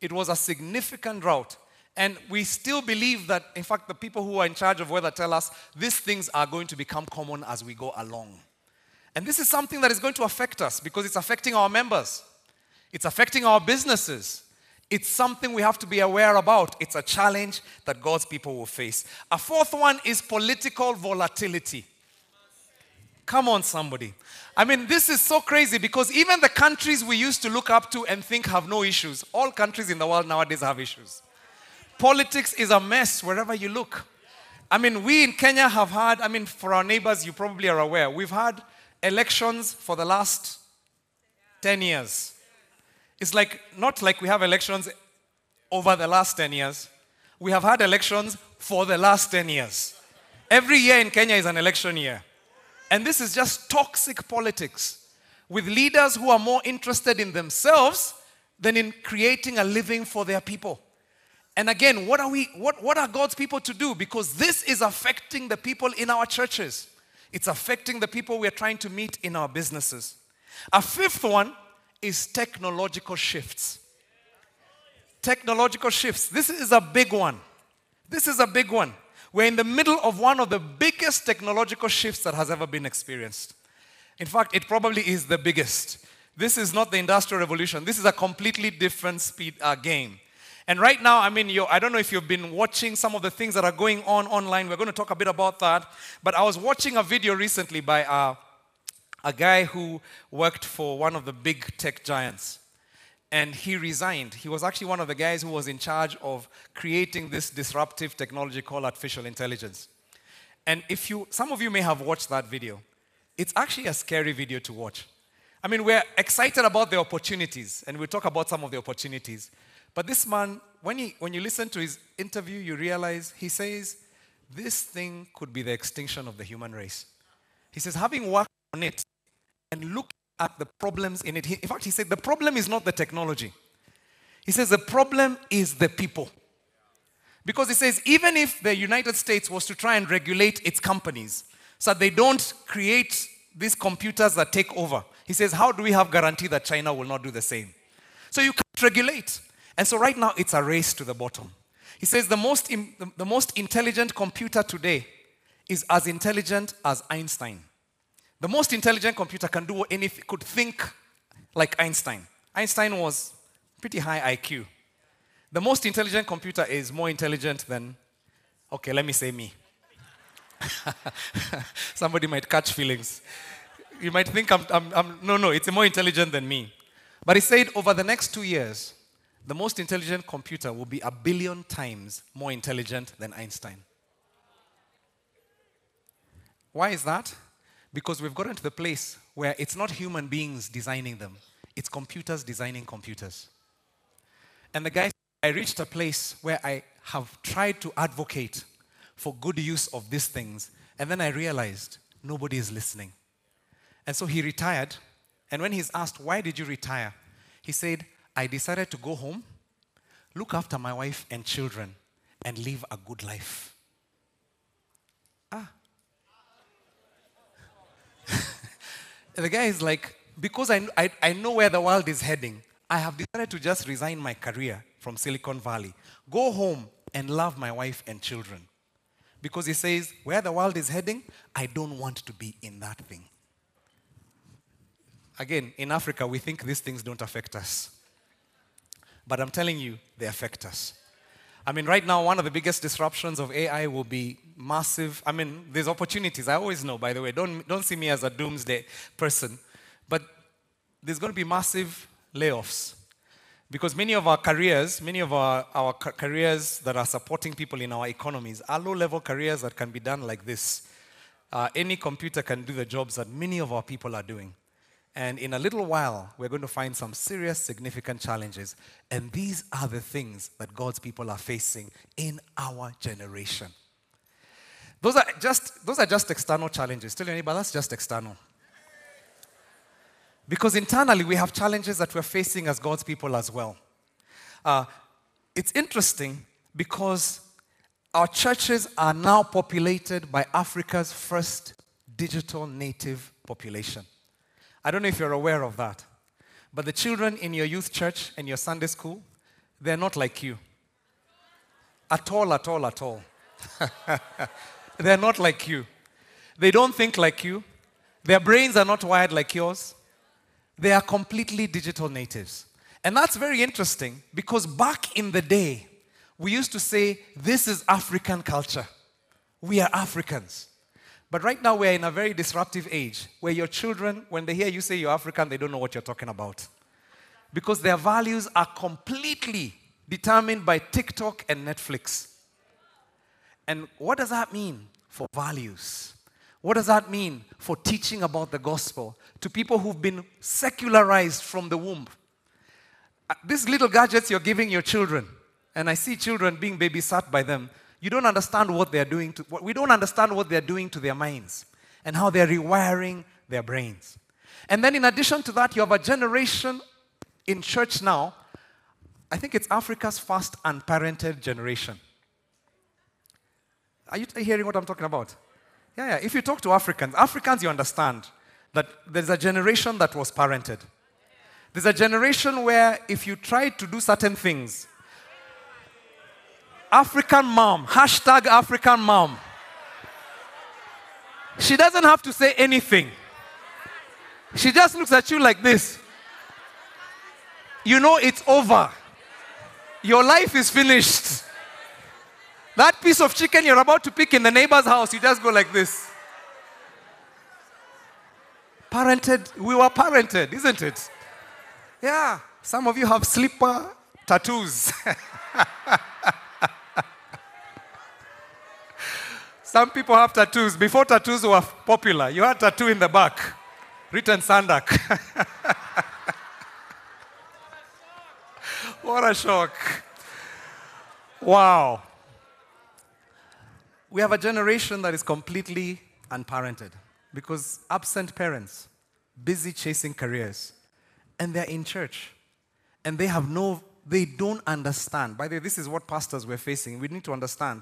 It 0.00 0.12
was 0.12 0.28
a 0.28 0.36
significant 0.36 1.20
drought. 1.20 1.56
And 1.96 2.16
we 2.28 2.42
still 2.44 2.82
believe 2.82 3.26
that, 3.28 3.44
in 3.54 3.62
fact, 3.62 3.86
the 3.86 3.94
people 3.94 4.24
who 4.24 4.38
are 4.38 4.46
in 4.46 4.54
charge 4.54 4.80
of 4.80 4.90
weather 4.90 5.10
tell 5.10 5.32
us 5.32 5.50
these 5.76 5.98
things 5.98 6.28
are 6.30 6.46
going 6.46 6.66
to 6.68 6.76
become 6.76 7.06
common 7.06 7.44
as 7.44 7.62
we 7.62 7.74
go 7.74 7.92
along. 7.96 8.40
And 9.14 9.26
this 9.26 9.38
is 9.38 9.48
something 9.48 9.80
that 9.82 9.90
is 9.90 9.98
going 9.98 10.14
to 10.14 10.24
affect 10.24 10.62
us 10.62 10.80
because 10.80 11.04
it's 11.04 11.16
affecting 11.16 11.54
our 11.54 11.68
members, 11.68 12.22
it's 12.92 13.04
affecting 13.04 13.44
our 13.44 13.60
businesses. 13.60 14.42
It's 14.90 15.08
something 15.08 15.54
we 15.54 15.62
have 15.62 15.78
to 15.78 15.86
be 15.86 16.00
aware 16.00 16.36
about. 16.36 16.76
It's 16.78 16.96
a 16.96 17.00
challenge 17.00 17.62
that 17.86 18.02
God's 18.02 18.26
people 18.26 18.54
will 18.54 18.66
face. 18.66 19.06
A 19.30 19.38
fourth 19.38 19.72
one 19.72 19.98
is 20.04 20.20
political 20.20 20.92
volatility. 20.92 21.86
Come 23.24 23.48
on, 23.48 23.62
somebody. 23.62 24.12
I 24.54 24.66
mean, 24.66 24.86
this 24.86 25.08
is 25.08 25.22
so 25.22 25.40
crazy 25.40 25.78
because 25.78 26.12
even 26.12 26.40
the 26.40 26.50
countries 26.50 27.02
we 27.02 27.16
used 27.16 27.40
to 27.40 27.48
look 27.48 27.70
up 27.70 27.90
to 27.92 28.04
and 28.04 28.22
think 28.22 28.44
have 28.48 28.68
no 28.68 28.82
issues, 28.82 29.24
all 29.32 29.50
countries 29.50 29.88
in 29.88 29.98
the 29.98 30.06
world 30.06 30.28
nowadays 30.28 30.60
have 30.60 30.78
issues. 30.78 31.22
Politics 31.98 32.52
is 32.52 32.70
a 32.70 32.78
mess 32.78 33.24
wherever 33.24 33.54
you 33.54 33.70
look. 33.70 34.04
I 34.70 34.76
mean, 34.76 35.04
we 35.04 35.24
in 35.24 35.32
Kenya 35.32 35.70
have 35.70 35.90
had, 35.90 36.20
I 36.20 36.28
mean, 36.28 36.44
for 36.44 36.74
our 36.74 36.84
neighbors, 36.84 37.24
you 37.24 37.32
probably 37.32 37.70
are 37.70 37.78
aware, 37.78 38.10
we've 38.10 38.30
had 38.30 38.60
elections 39.02 39.72
for 39.72 39.96
the 39.96 40.04
last 40.04 40.58
10 41.62 41.82
years. 41.82 42.34
It's 43.20 43.34
like, 43.34 43.60
not 43.76 44.02
like 44.02 44.20
we 44.20 44.28
have 44.28 44.42
elections 44.42 44.88
over 45.70 45.96
the 45.96 46.06
last 46.06 46.36
10 46.36 46.52
years. 46.52 46.88
We 47.38 47.50
have 47.50 47.62
had 47.62 47.80
elections 47.80 48.36
for 48.58 48.86
the 48.86 48.98
last 48.98 49.30
10 49.30 49.48
years. 49.48 49.94
Every 50.50 50.78
year 50.78 50.98
in 50.98 51.10
Kenya 51.10 51.36
is 51.36 51.46
an 51.46 51.56
election 51.56 51.96
year. 51.96 52.22
And 52.90 53.06
this 53.06 53.20
is 53.20 53.34
just 53.34 53.70
toxic 53.70 54.28
politics 54.28 55.06
with 55.48 55.66
leaders 55.66 56.16
who 56.16 56.30
are 56.30 56.38
more 56.38 56.60
interested 56.64 57.20
in 57.20 57.32
themselves 57.32 58.14
than 58.58 58.76
in 58.76 58.92
creating 59.02 59.58
a 59.58 59.64
living 59.64 60.04
for 60.04 60.24
their 60.24 60.40
people. 60.40 60.80
And 61.56 61.68
again, 61.68 62.06
what 62.06 62.20
are 62.20 62.30
we 62.30 62.48
what, 62.56 62.82
what 62.82 62.96
are 62.96 63.08
God's 63.08 63.34
people 63.34 63.60
to 63.60 63.74
do? 63.74 63.94
Because 63.94 64.34
this 64.34 64.62
is 64.62 64.80
affecting 64.80 65.48
the 65.48 65.56
people 65.56 65.90
in 65.98 66.10
our 66.10 66.26
churches. 66.26 66.86
It's 67.32 67.46
affecting 67.46 68.00
the 68.00 68.08
people 68.08 68.38
we 68.38 68.46
are 68.46 68.52
trying 68.52 68.78
to 68.78 68.90
meet 68.90 69.18
in 69.22 69.36
our 69.36 69.48
businesses. 69.48 70.16
A 70.72 70.82
fifth 70.82 71.24
one 71.24 71.54
is 72.00 72.26
technological 72.26 73.16
shifts. 73.16 73.78
Technological 75.22 75.90
shifts. 75.90 76.28
This 76.28 76.50
is 76.50 76.72
a 76.72 76.80
big 76.80 77.12
one. 77.12 77.40
This 78.08 78.26
is 78.26 78.40
a 78.40 78.46
big 78.46 78.70
one. 78.70 78.92
We're 79.32 79.46
in 79.46 79.56
the 79.56 79.64
middle 79.64 79.98
of 80.02 80.20
one 80.20 80.40
of 80.40 80.50
the 80.50 80.58
biggest 80.58 81.24
technological 81.24 81.88
shifts 81.88 82.22
that 82.24 82.34
has 82.34 82.50
ever 82.50 82.66
been 82.66 82.84
experienced. 82.84 83.54
In 84.18 84.26
fact, 84.26 84.54
it 84.54 84.68
probably 84.68 85.02
is 85.02 85.26
the 85.26 85.38
biggest. 85.38 86.04
This 86.36 86.58
is 86.58 86.74
not 86.74 86.90
the 86.90 86.98
Industrial 86.98 87.40
Revolution. 87.40 87.84
This 87.84 87.98
is 87.98 88.04
a 88.04 88.12
completely 88.12 88.70
different 88.70 89.20
speed 89.20 89.54
uh, 89.60 89.74
game. 89.74 90.18
And 90.68 90.80
right 90.80 91.02
now, 91.02 91.18
I 91.18 91.28
mean, 91.28 91.58
I 91.70 91.78
don't 91.78 91.92
know 91.92 91.98
if 91.98 92.12
you've 92.12 92.28
been 92.28 92.52
watching 92.52 92.94
some 92.94 93.14
of 93.14 93.22
the 93.22 93.30
things 93.30 93.54
that 93.54 93.64
are 93.64 93.72
going 93.72 94.02
on 94.04 94.26
online. 94.26 94.68
We're 94.68 94.76
going 94.76 94.86
to 94.86 94.92
talk 94.92 95.10
a 95.10 95.16
bit 95.16 95.28
about 95.28 95.58
that. 95.58 95.90
But 96.22 96.34
I 96.34 96.42
was 96.42 96.56
watching 96.56 96.96
a 96.96 97.02
video 97.02 97.34
recently 97.34 97.80
by 97.80 98.04
uh, 98.04 98.36
a 99.24 99.32
guy 99.32 99.64
who 99.64 100.00
worked 100.30 100.64
for 100.64 100.98
one 100.98 101.16
of 101.16 101.24
the 101.24 101.32
big 101.32 101.76
tech 101.76 102.04
giants. 102.04 102.60
And 103.32 103.54
he 103.54 103.76
resigned. 103.76 104.34
He 104.34 104.48
was 104.48 104.62
actually 104.62 104.88
one 104.88 105.00
of 105.00 105.08
the 105.08 105.14
guys 105.14 105.42
who 105.42 105.48
was 105.48 105.66
in 105.66 105.78
charge 105.78 106.16
of 106.22 106.48
creating 106.74 107.30
this 107.30 107.50
disruptive 107.50 108.16
technology 108.16 108.62
called 108.62 108.84
artificial 108.84 109.26
intelligence. 109.26 109.88
And 110.66 110.84
if 110.88 111.10
you, 111.10 111.26
some 111.30 111.50
of 111.50 111.60
you 111.60 111.70
may 111.70 111.80
have 111.80 112.02
watched 112.02 112.28
that 112.28 112.46
video, 112.46 112.80
it's 113.36 113.52
actually 113.56 113.86
a 113.86 113.94
scary 113.94 114.32
video 114.32 114.58
to 114.60 114.72
watch. 114.72 115.06
I 115.64 115.68
mean, 115.68 115.82
we're 115.84 116.02
excited 116.18 116.64
about 116.64 116.90
the 116.90 116.98
opportunities, 116.98 117.84
and 117.86 117.96
we'll 117.96 118.08
talk 118.08 118.26
about 118.26 118.48
some 118.48 118.64
of 118.64 118.70
the 118.70 118.78
opportunities. 118.78 119.50
But 119.94 120.06
this 120.06 120.26
man, 120.26 120.60
when, 120.80 120.98
he, 120.98 121.14
when 121.18 121.34
you 121.34 121.40
listen 121.40 121.68
to 121.70 121.80
his 121.80 121.98
interview, 122.18 122.58
you 122.58 122.76
realize 122.76 123.34
he 123.36 123.48
says, 123.48 123.96
this 124.54 124.82
thing 124.82 125.26
could 125.34 125.52
be 125.52 125.62
the 125.62 125.72
extinction 125.72 126.28
of 126.28 126.36
the 126.36 126.44
human 126.44 126.72
race. 126.72 127.06
He 127.70 127.80
says, 127.80 127.94
having 127.94 128.30
worked 128.30 128.50
on 128.74 128.82
it 128.82 129.02
and 129.70 129.94
looked 129.94 130.14
at 130.38 130.58
the 130.58 130.66
problems 130.66 131.22
in 131.22 131.36
it, 131.36 131.46
he, 131.46 131.54
in 131.54 131.68
fact, 131.68 131.84
he 131.84 131.90
said, 131.90 132.10
the 132.10 132.16
problem 132.16 132.56
is 132.56 132.68
not 132.68 132.84
the 132.84 132.92
technology. 132.92 133.52
He 134.44 134.52
says, 134.52 134.68
the 134.68 134.78
problem 134.78 135.38
is 135.50 135.74
the 135.74 135.88
people. 135.88 136.28
Because 137.44 137.68
he 137.68 137.74
says, 137.74 138.00
even 138.04 138.36
if 138.36 138.60
the 138.62 138.74
United 138.74 139.16
States 139.16 139.50
was 139.50 139.66
to 139.66 139.74
try 139.74 139.96
and 139.96 140.08
regulate 140.10 140.60
its 140.64 140.80
companies 140.80 141.44
so 141.78 141.94
they 141.94 142.10
don't 142.10 142.52
create 142.66 143.28
these 143.56 143.74
computers 143.74 144.34
that 144.34 144.52
take 144.52 144.74
over, 144.76 145.04
he 145.24 145.32
says, 145.32 145.52
how 145.52 145.72
do 145.72 145.82
we 145.82 145.92
have 145.92 146.10
guarantee 146.10 146.48
that 146.48 146.64
China 146.64 146.92
will 146.92 147.06
not 147.06 147.22
do 147.22 147.30
the 147.30 147.42
same? 147.42 147.74
So 148.30 148.40
you 148.40 148.52
can't 148.52 148.82
regulate. 148.82 149.40
And 149.76 149.86
so 149.86 149.98
right 149.98 150.16
now 150.16 150.32
it's 150.36 150.54
a 150.54 150.62
race 150.62 150.92
to 150.94 151.04
the 151.04 151.14
bottom. 151.14 151.50
He 151.98 152.06
says 152.06 152.28
the 152.28 152.36
most, 152.36 152.68
the 153.16 153.24
most 153.24 153.56
intelligent 153.58 154.14
computer 154.14 154.62
today 154.62 155.06
is 155.68 155.84
as 155.88 156.06
intelligent 156.06 156.74
as 156.84 157.02
Einstein. 157.08 157.62
The 158.40 158.48
most 158.48 158.72
intelligent 158.72 159.16
computer 159.16 159.48
can 159.48 159.64
do 159.64 159.82
anything, 159.84 160.24
could 160.26 160.42
think 160.42 160.82
like 161.54 161.80
Einstein. 161.80 162.26
Einstein 162.54 162.98
was 162.98 163.32
pretty 163.80 163.98
high 163.98 164.36
IQ. 164.36 164.66
The 165.52 165.60
most 165.60 165.86
intelligent 165.86 166.26
computer 166.26 166.64
is 166.64 166.92
more 166.92 167.08
intelligent 167.08 167.66
than, 167.68 167.96
okay, 168.72 168.92
let 168.92 169.04
me 169.04 169.12
say 169.12 169.30
me. 169.30 169.52
Somebody 171.94 172.26
might 172.26 172.48
catch 172.48 172.72
feelings. 172.72 173.20
You 174.00 174.10
might 174.10 174.28
think 174.28 174.50
I'm, 174.50 174.66
I'm, 174.70 174.92
I'm, 174.94 175.18
no, 175.22 175.36
no, 175.36 175.50
it's 175.50 175.70
more 175.70 175.84
intelligent 175.84 176.32
than 176.32 176.48
me. 176.48 176.72
But 177.24 177.36
he 177.36 177.40
said 177.40 177.68
over 177.74 177.94
the 177.94 178.02
next 178.02 178.34
two 178.34 178.42
years, 178.42 178.94
the 179.46 179.54
most 179.54 179.78
intelligent 179.78 180.26
computer 180.26 180.72
will 180.72 180.86
be 180.86 181.00
a 181.00 181.10
billion 181.10 181.64
times 181.64 182.22
more 182.34 182.52
intelligent 182.52 183.12
than 183.18 183.32
Einstein. 183.32 183.78
Why 186.72 186.90
is 186.90 187.02
that? 187.04 187.34
Because 187.92 188.22
we've 188.22 188.34
gotten 188.34 188.54
to 188.54 188.62
the 188.62 188.70
place 188.70 189.18
where 189.34 189.54
it's 189.58 189.76
not 189.76 189.90
human 189.90 190.28
beings 190.28 190.68
designing 190.68 191.16
them, 191.16 191.36
it's 191.76 191.88
computers 191.88 192.44
designing 192.44 192.84
computers. 192.84 193.48
And 194.74 194.86
the 194.86 194.90
guy, 194.90 195.10
I 195.42 195.48
reached 195.48 195.80
a 195.80 195.86
place 195.86 196.36
where 196.40 196.60
I 196.64 196.82
have 197.04 197.40
tried 197.42 197.80
to 197.82 197.92
advocate 197.96 198.64
for 199.16 199.34
good 199.40 199.58
use 199.58 199.88
of 199.88 200.08
these 200.08 200.28
things, 200.28 200.70
and 200.98 201.10
then 201.10 201.20
I 201.20 201.28
realized 201.28 201.98
nobody 202.22 202.56
is 202.56 202.72
listening. 202.72 203.12
And 204.06 204.16
so 204.16 204.26
he 204.26 204.40
retired, 204.40 204.96
and 205.50 205.60
when 205.60 205.72
he's 205.72 205.90
asked, 205.94 206.20
Why 206.20 206.40
did 206.40 206.58
you 206.58 206.64
retire? 206.64 207.14
He 207.60 207.72
said, 207.72 208.06
I 208.34 208.46
decided 208.46 208.90
to 208.90 208.96
go 208.96 209.14
home, 209.14 209.42
look 210.34 210.54
after 210.54 210.78
my 210.78 210.92
wife 210.92 211.26
and 211.30 211.44
children, 211.44 211.94
and 212.44 212.58
live 212.58 212.84
a 212.90 212.96
good 212.96 213.22
life. 213.22 213.76
Ah. 215.50 215.70
the 219.34 219.48
guy 219.48 219.64
is 219.64 219.82
like, 219.82 220.14
because 220.40 220.70
I, 220.70 220.86
I, 220.96 221.10
I 221.22 221.32
know 221.34 221.52
where 221.52 221.68
the 221.68 221.80
world 221.80 222.08
is 222.08 222.22
heading, 222.22 222.62
I 222.88 222.98
have 222.98 223.16
decided 223.16 223.50
to 223.50 223.58
just 223.60 223.86
resign 223.86 224.18
my 224.18 224.34
career 224.34 224.84
from 224.98 225.16
Silicon 225.16 225.60
Valley. 225.60 225.94
Go 226.30 226.52
home 226.52 226.88
and 227.14 227.28
love 227.30 227.58
my 227.58 227.72
wife 227.72 228.02
and 228.06 228.20
children. 228.20 228.66
Because 229.40 229.66
he 229.66 229.72
says, 229.72 230.12
where 230.24 230.40
the 230.40 230.52
world 230.52 230.76
is 230.76 230.88
heading, 230.88 231.22
I 231.54 231.66
don't 231.66 231.98
want 231.98 232.18
to 232.18 232.32
be 232.32 232.54
in 232.62 232.80
that 232.80 232.98
thing. 232.98 233.24
Again, 235.38 235.72
in 235.76 235.90
Africa, 235.90 236.26
we 236.26 236.38
think 236.38 236.62
these 236.62 236.80
things 236.80 237.02
don't 237.02 237.20
affect 237.20 237.56
us. 237.56 237.90
But 239.26 239.40
I'm 239.40 239.50
telling 239.50 239.78
you, 239.78 239.98
they 240.18 240.26
affect 240.26 240.64
us. 240.66 240.94
I 241.66 241.72
mean, 241.72 241.86
right 241.86 242.04
now, 242.04 242.24
one 242.24 242.38
of 242.38 242.44
the 242.44 242.50
biggest 242.50 242.82
disruptions 242.82 243.38
of 243.38 243.52
AI 243.52 243.86
will 243.86 244.04
be 244.04 244.36
massive. 244.56 245.22
I 245.24 245.32
mean, 245.32 245.66
there's 245.72 245.86
opportunities. 245.86 246.48
I 246.48 246.54
always 246.54 246.84
know, 246.84 246.98
by 246.98 247.12
the 247.12 247.22
way. 247.22 247.30
Don't, 247.30 247.66
don't 247.68 247.84
see 247.84 247.94
me 247.94 248.08
as 248.08 248.24
a 248.24 248.30
doomsday 248.30 248.84
person. 249.16 249.58
But 250.08 250.22
there's 251.02 251.20
going 251.20 251.32
to 251.32 251.36
be 251.36 251.44
massive 251.44 252.08
layoffs. 252.34 252.94
Because 253.70 253.94
many 253.94 254.12
of 254.12 254.26
our 254.26 254.36
careers, 254.36 255.00
many 255.00 255.20
of 255.20 255.32
our, 255.32 255.64
our 255.72 255.92
careers 255.94 256.80
that 256.80 256.96
are 256.96 257.06
supporting 257.06 257.54
people 257.54 257.80
in 257.80 257.92
our 257.92 258.08
economies 258.08 258.60
are 258.68 258.78
low 258.78 258.92
level 258.92 259.20
careers 259.20 259.62
that 259.62 259.76
can 259.76 259.90
be 259.90 260.00
done 260.00 260.22
like 260.22 260.44
this. 260.44 260.88
Uh, 261.50 261.68
any 261.74 261.96
computer 261.96 262.42
can 262.42 262.64
do 262.64 262.72
the 262.74 262.84
jobs 262.84 263.14
that 263.14 263.28
many 263.28 263.60
of 263.60 263.72
our 263.72 263.82
people 263.82 264.16
are 264.16 264.22
doing. 264.22 264.52
And 265.14 265.38
in 265.38 265.52
a 265.52 265.58
little 265.58 265.84
while, 265.84 266.32
we're 266.38 266.48
going 266.48 266.62
to 266.62 266.68
find 266.68 266.96
some 266.96 267.12
serious, 267.12 267.58
significant 267.58 268.20
challenges. 268.20 268.76
And 269.10 269.30
these 269.32 269.64
are 269.72 269.86
the 269.86 270.00
things 270.00 270.50
that 270.58 270.74
God's 270.74 270.98
people 270.98 271.30
are 271.30 271.38
facing 271.38 271.90
in 272.16 272.40
our 272.56 272.92
generation. 272.98 273.68
Those 275.02 275.16
are 275.16 275.26
just, 275.40 275.84
those 275.84 275.98
are 275.98 276.06
just 276.06 276.30
external 276.30 276.68
challenges. 276.68 277.14
Tell 277.14 277.28
anybody 277.28 277.56
that's 277.56 277.72
just 277.72 277.92
external. 277.92 278.36
Because 280.48 280.76
internally, 280.76 281.24
we 281.24 281.36
have 281.36 281.52
challenges 281.52 281.98
that 281.98 282.14
we're 282.14 282.22
facing 282.22 282.66
as 282.66 282.78
God's 282.78 283.02
people 283.02 283.36
as 283.36 283.50
well. 283.50 283.76
Uh, 284.64 284.84
it's 285.54 285.72
interesting 285.72 286.46
because 286.74 287.40
our 288.14 288.26
churches 288.26 288.88
are 288.96 289.14
now 289.14 289.42
populated 289.42 290.30
by 290.32 290.46
Africa's 290.54 291.12
first 291.12 291.74
digital 292.16 292.66
native 292.66 293.32
population. 293.46 294.04
I 294.84 294.90
don't 294.90 295.02
know 295.02 295.08
if 295.08 295.18
you're 295.18 295.32
aware 295.32 295.62
of 295.62 295.76
that. 295.76 296.04
But 296.74 296.84
the 296.84 296.92
children 296.92 297.36
in 297.36 297.54
your 297.54 297.66
youth 297.66 297.92
church 297.92 298.32
and 298.36 298.48
your 298.48 298.56
Sunday 298.56 298.86
school, 298.86 299.22
they're 299.80 299.96
not 299.96 300.16
like 300.16 300.42
you. 300.42 300.58
At 302.10 302.30
all, 302.32 302.52
at 302.52 302.66
all, 302.68 302.86
at 302.86 303.02
all. 303.02 303.22
they're 304.98 305.16
not 305.16 305.38
like 305.38 305.68
you. 305.68 305.86
They 306.58 306.70
don't 306.70 306.94
think 306.94 307.16
like 307.18 307.44
you. 307.44 307.62
Their 308.24 308.40
brains 308.40 308.76
are 308.76 308.84
not 308.84 309.04
wired 309.04 309.32
like 309.32 309.54
yours. 309.54 309.94
They 310.78 310.92
are 310.92 311.00
completely 311.00 311.66
digital 311.66 312.08
natives. 312.08 312.66
And 313.04 313.16
that's 313.16 313.36
very 313.36 313.62
interesting 313.62 314.22
because 314.34 314.66
back 314.66 315.16
in 315.16 315.32
the 315.32 315.42
day, 315.42 315.88
we 316.38 316.52
used 316.52 316.72
to 316.72 316.80
say, 316.80 317.20
This 317.36 317.68
is 317.68 317.84
African 317.88 318.42
culture. 318.42 318.86
We 319.60 319.80
are 319.80 319.90
Africans. 319.92 320.68
But 321.32 321.42
right 321.44 321.62
now, 321.62 321.76
we're 321.76 321.92
in 321.92 322.04
a 322.04 322.10
very 322.10 322.34
disruptive 322.34 322.86
age 322.90 323.26
where 323.40 323.54
your 323.54 323.66
children, 323.66 324.26
when 324.28 324.44
they 324.44 324.52
hear 324.52 324.68
you 324.68 324.82
say 324.82 324.96
you're 324.96 325.10
African, 325.10 325.48
they 325.48 325.56
don't 325.56 325.70
know 325.70 325.78
what 325.78 325.94
you're 325.94 326.02
talking 326.02 326.28
about. 326.28 326.66
Because 327.54 327.80
their 327.80 327.96
values 327.96 328.48
are 328.54 328.66
completely 328.66 329.74
determined 330.06 330.66
by 330.66 330.78
TikTok 330.78 331.46
and 331.48 331.66
Netflix. 331.66 332.32
And 333.66 333.88
what 333.96 334.18
does 334.18 334.28
that 334.28 334.52
mean 334.52 334.86
for 335.08 335.26
values? 335.32 336.12
What 336.60 336.74
does 336.74 336.88
that 336.88 337.10
mean 337.10 337.46
for 337.56 337.76
teaching 337.76 338.22
about 338.22 338.50
the 338.50 338.58
gospel 338.58 339.16
to 339.40 339.48
people 339.48 339.78
who've 339.78 340.02
been 340.02 340.22
secularized 340.38 341.42
from 341.42 341.70
the 341.70 341.78
womb? 341.78 342.08
Uh, 343.30 343.34
these 343.42 343.66
little 343.66 343.88
gadgets 343.88 344.30
you're 344.30 344.38
giving 344.38 344.68
your 344.68 344.82
children, 344.82 345.26
and 345.74 345.88
I 345.88 345.94
see 345.94 346.14
children 346.14 346.56
being 346.56 346.78
babysat 346.78 347.30
by 347.30 347.42
them, 347.42 347.70
you 348.02 348.10
don't 348.10 348.26
understand 348.26 348.74
what 348.76 348.90
they're 348.90 349.04
doing 349.04 349.32
to, 349.32 349.46
we 349.62 349.72
don't 349.72 349.92
understand 349.92 350.34
what 350.34 350.48
they're 350.48 350.60
doing 350.60 350.90
to 350.90 350.98
their 350.98 351.14
minds 351.14 351.66
and 352.04 352.16
how 352.16 352.30
they're 352.30 352.48
rewiring 352.48 353.22
their 353.48 353.62
brains. 353.62 354.18
And 354.68 354.82
then, 354.82 354.96
in 354.96 355.04
addition 355.04 355.40
to 355.44 355.52
that, 355.52 355.76
you 355.76 355.82
have 355.82 355.92
a 355.92 356.00
generation 356.00 356.80
in 357.46 357.62
church 357.62 358.02
now. 358.02 358.34
I 359.30 359.36
think 359.36 359.54
it's 359.54 359.68
Africa's 359.70 360.18
first 360.18 360.60
unparented 360.64 361.40
generation. 361.40 362.00
Are 364.08 364.18
you 364.18 364.26
hearing 364.36 364.66
what 364.66 364.74
I'm 364.74 364.84
talking 364.84 365.06
about? 365.06 365.36
Yeah, 365.96 366.08
yeah. 366.08 366.18
If 366.22 366.34
you 366.34 366.42
talk 366.42 366.60
to 366.62 366.72
Africans, 366.72 367.14
Africans, 367.14 367.62
you 367.62 367.68
understand 367.68 368.26
that 368.72 368.88
there's 369.06 369.30
a 369.30 369.38
generation 369.38 369.96
that 369.98 370.16
was 370.16 370.32
parented. 370.32 370.80
There's 371.72 371.86
a 371.86 371.92
generation 371.92 372.64
where 372.64 372.98
if 373.08 373.28
you 373.28 373.36
try 373.36 373.68
to 373.68 373.86
do 373.86 374.00
certain 374.00 374.34
things, 374.34 374.88
African 376.92 377.46
mom, 377.46 377.86
hashtag 377.86 378.44
African 378.44 379.00
mom. 379.00 379.38
She 381.58 381.74
doesn't 381.76 382.04
have 382.04 382.20
to 382.22 382.32
say 382.34 382.52
anything. 382.52 383.10
She 384.54 384.70
just 384.70 384.94
looks 384.94 385.10
at 385.10 385.30
you 385.30 385.40
like 385.40 385.62
this. 385.62 385.98
You 387.84 387.98
know 387.98 388.18
it's 388.18 388.42
over. 388.46 388.90
Your 390.02 390.22
life 390.22 390.54
is 390.54 390.68
finished. 390.68 391.44
That 392.76 393.00
piece 393.00 393.22
of 393.22 393.34
chicken 393.34 393.64
you're 393.64 393.78
about 393.78 394.04
to 394.04 394.10
pick 394.10 394.34
in 394.34 394.42
the 394.42 394.50
neighbor's 394.50 394.84
house, 394.84 395.14
you 395.14 395.20
just 395.20 395.42
go 395.42 395.48
like 395.48 395.72
this. 395.72 396.10
Parented, 398.90 399.56
we 399.56 399.74
were 399.74 399.88
parented, 399.88 400.52
isn't 400.52 400.82
it? 400.82 401.10
Yeah. 402.02 402.40
Some 402.60 402.86
of 402.86 402.98
you 402.98 403.06
have 403.06 403.24
slipper 403.24 403.90
tattoos. 404.26 404.92
Some 409.72 409.88
people 409.88 410.14
have 410.14 410.34
tattoos. 410.34 410.76
Before 410.76 411.06
tattoos 411.06 411.46
were 411.46 411.62
popular, 411.86 412.28
you 412.28 412.42
had 412.42 412.60
tattoo 412.60 412.88
in 412.88 412.98
the 412.98 413.08
back, 413.08 413.40
written 414.10 414.40
Sandak. 414.40 414.86
what 419.02 419.30
a 419.30 419.32
shock. 419.32 419.74
Wow. 421.40 422.02
We 424.10 424.20
have 424.20 424.32
a 424.32 424.36
generation 424.36 425.00
that 425.00 425.14
is 425.14 425.22
completely 425.22 426.02
unparented 426.30 426.90
because 427.32 427.80
absent 427.88 428.34
parents, 428.34 428.88
busy 429.42 429.72
chasing 429.72 430.12
careers, 430.12 430.74
and 431.40 431.54
they're 431.54 431.64
in 431.64 431.84
church. 431.84 432.32
And 433.06 433.16
they 433.16 433.26
have 433.26 433.48
no, 433.48 433.82
they 434.06 434.26
don't 434.26 434.60
understand. 434.66 435.38
By 435.38 435.48
the 435.48 435.56
way, 435.56 435.60
this 435.60 435.78
is 435.78 435.88
what 435.88 436.06
pastors 436.06 436.46
were 436.46 436.58
facing. 436.58 436.98
We 436.98 437.08
need 437.08 437.24
to 437.24 437.32
understand 437.32 437.80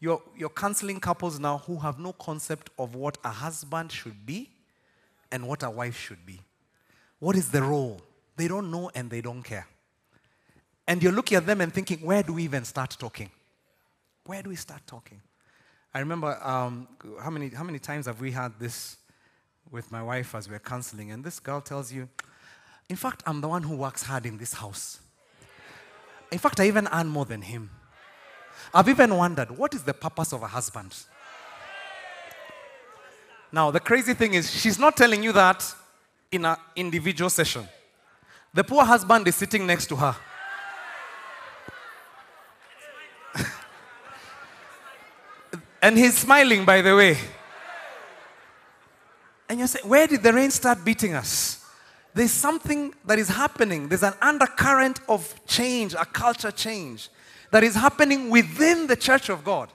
you're, 0.00 0.22
you're 0.36 0.48
counseling 0.48 1.00
couples 1.00 1.38
now 1.38 1.58
who 1.58 1.78
have 1.78 1.98
no 1.98 2.12
concept 2.12 2.70
of 2.78 2.94
what 2.94 3.18
a 3.24 3.30
husband 3.30 3.90
should 3.92 4.24
be 4.24 4.50
and 5.32 5.46
what 5.46 5.62
a 5.62 5.70
wife 5.70 5.98
should 5.98 6.24
be. 6.24 6.40
What 7.18 7.36
is 7.36 7.50
the 7.50 7.62
role? 7.62 8.00
They 8.36 8.48
don't 8.48 8.70
know 8.70 8.90
and 8.94 9.10
they 9.10 9.20
don't 9.20 9.42
care. 9.42 9.66
And 10.86 11.02
you're 11.02 11.12
looking 11.12 11.36
at 11.36 11.46
them 11.46 11.60
and 11.60 11.72
thinking, 11.72 11.98
where 11.98 12.22
do 12.22 12.34
we 12.34 12.44
even 12.44 12.64
start 12.64 12.96
talking? 12.98 13.30
Where 14.24 14.42
do 14.42 14.50
we 14.50 14.56
start 14.56 14.82
talking? 14.86 15.20
I 15.92 16.00
remember 16.00 16.38
um, 16.42 16.86
how, 17.20 17.30
many, 17.30 17.48
how 17.48 17.64
many 17.64 17.78
times 17.78 18.06
have 18.06 18.20
we 18.20 18.30
had 18.30 18.52
this 18.58 18.96
with 19.70 19.90
my 19.90 20.02
wife 20.02 20.34
as 20.34 20.48
we're 20.48 20.58
counseling, 20.58 21.10
and 21.10 21.24
this 21.24 21.40
girl 21.40 21.60
tells 21.60 21.92
you, 21.92 22.08
in 22.88 22.96
fact, 22.96 23.22
I'm 23.26 23.40
the 23.40 23.48
one 23.48 23.62
who 23.62 23.76
works 23.76 24.02
hard 24.02 24.24
in 24.24 24.38
this 24.38 24.54
house. 24.54 25.00
In 26.30 26.38
fact, 26.38 26.60
I 26.60 26.66
even 26.66 26.88
earn 26.92 27.08
more 27.08 27.24
than 27.24 27.42
him. 27.42 27.70
I've 28.72 28.88
even 28.88 29.14
wondered 29.16 29.50
what 29.56 29.74
is 29.74 29.82
the 29.82 29.94
purpose 29.94 30.32
of 30.32 30.42
a 30.42 30.46
husband? 30.46 30.94
Now, 33.50 33.70
the 33.70 33.80
crazy 33.80 34.12
thing 34.14 34.34
is, 34.34 34.50
she's 34.50 34.78
not 34.78 34.96
telling 34.96 35.22
you 35.22 35.32
that 35.32 35.64
in 36.30 36.44
an 36.44 36.56
individual 36.76 37.30
session. 37.30 37.66
The 38.52 38.62
poor 38.62 38.84
husband 38.84 39.26
is 39.26 39.36
sitting 39.36 39.66
next 39.66 39.86
to 39.86 39.96
her. 39.96 40.14
and 45.82 45.96
he's 45.96 46.18
smiling, 46.18 46.66
by 46.66 46.82
the 46.82 46.94
way. 46.94 47.16
And 49.48 49.60
you 49.60 49.66
say, 49.66 49.80
Where 49.82 50.06
did 50.06 50.22
the 50.22 50.34
rain 50.34 50.50
start 50.50 50.84
beating 50.84 51.14
us? 51.14 51.64
There's 52.12 52.32
something 52.32 52.92
that 53.06 53.18
is 53.18 53.28
happening. 53.28 53.88
There's 53.88 54.02
an 54.02 54.14
undercurrent 54.20 55.00
of 55.08 55.34
change, 55.46 55.94
a 55.94 56.04
culture 56.04 56.50
change 56.50 57.08
that 57.50 57.64
is 57.64 57.74
happening 57.74 58.30
within 58.30 58.86
the 58.86 58.96
church 58.96 59.28
of 59.28 59.44
God. 59.44 59.72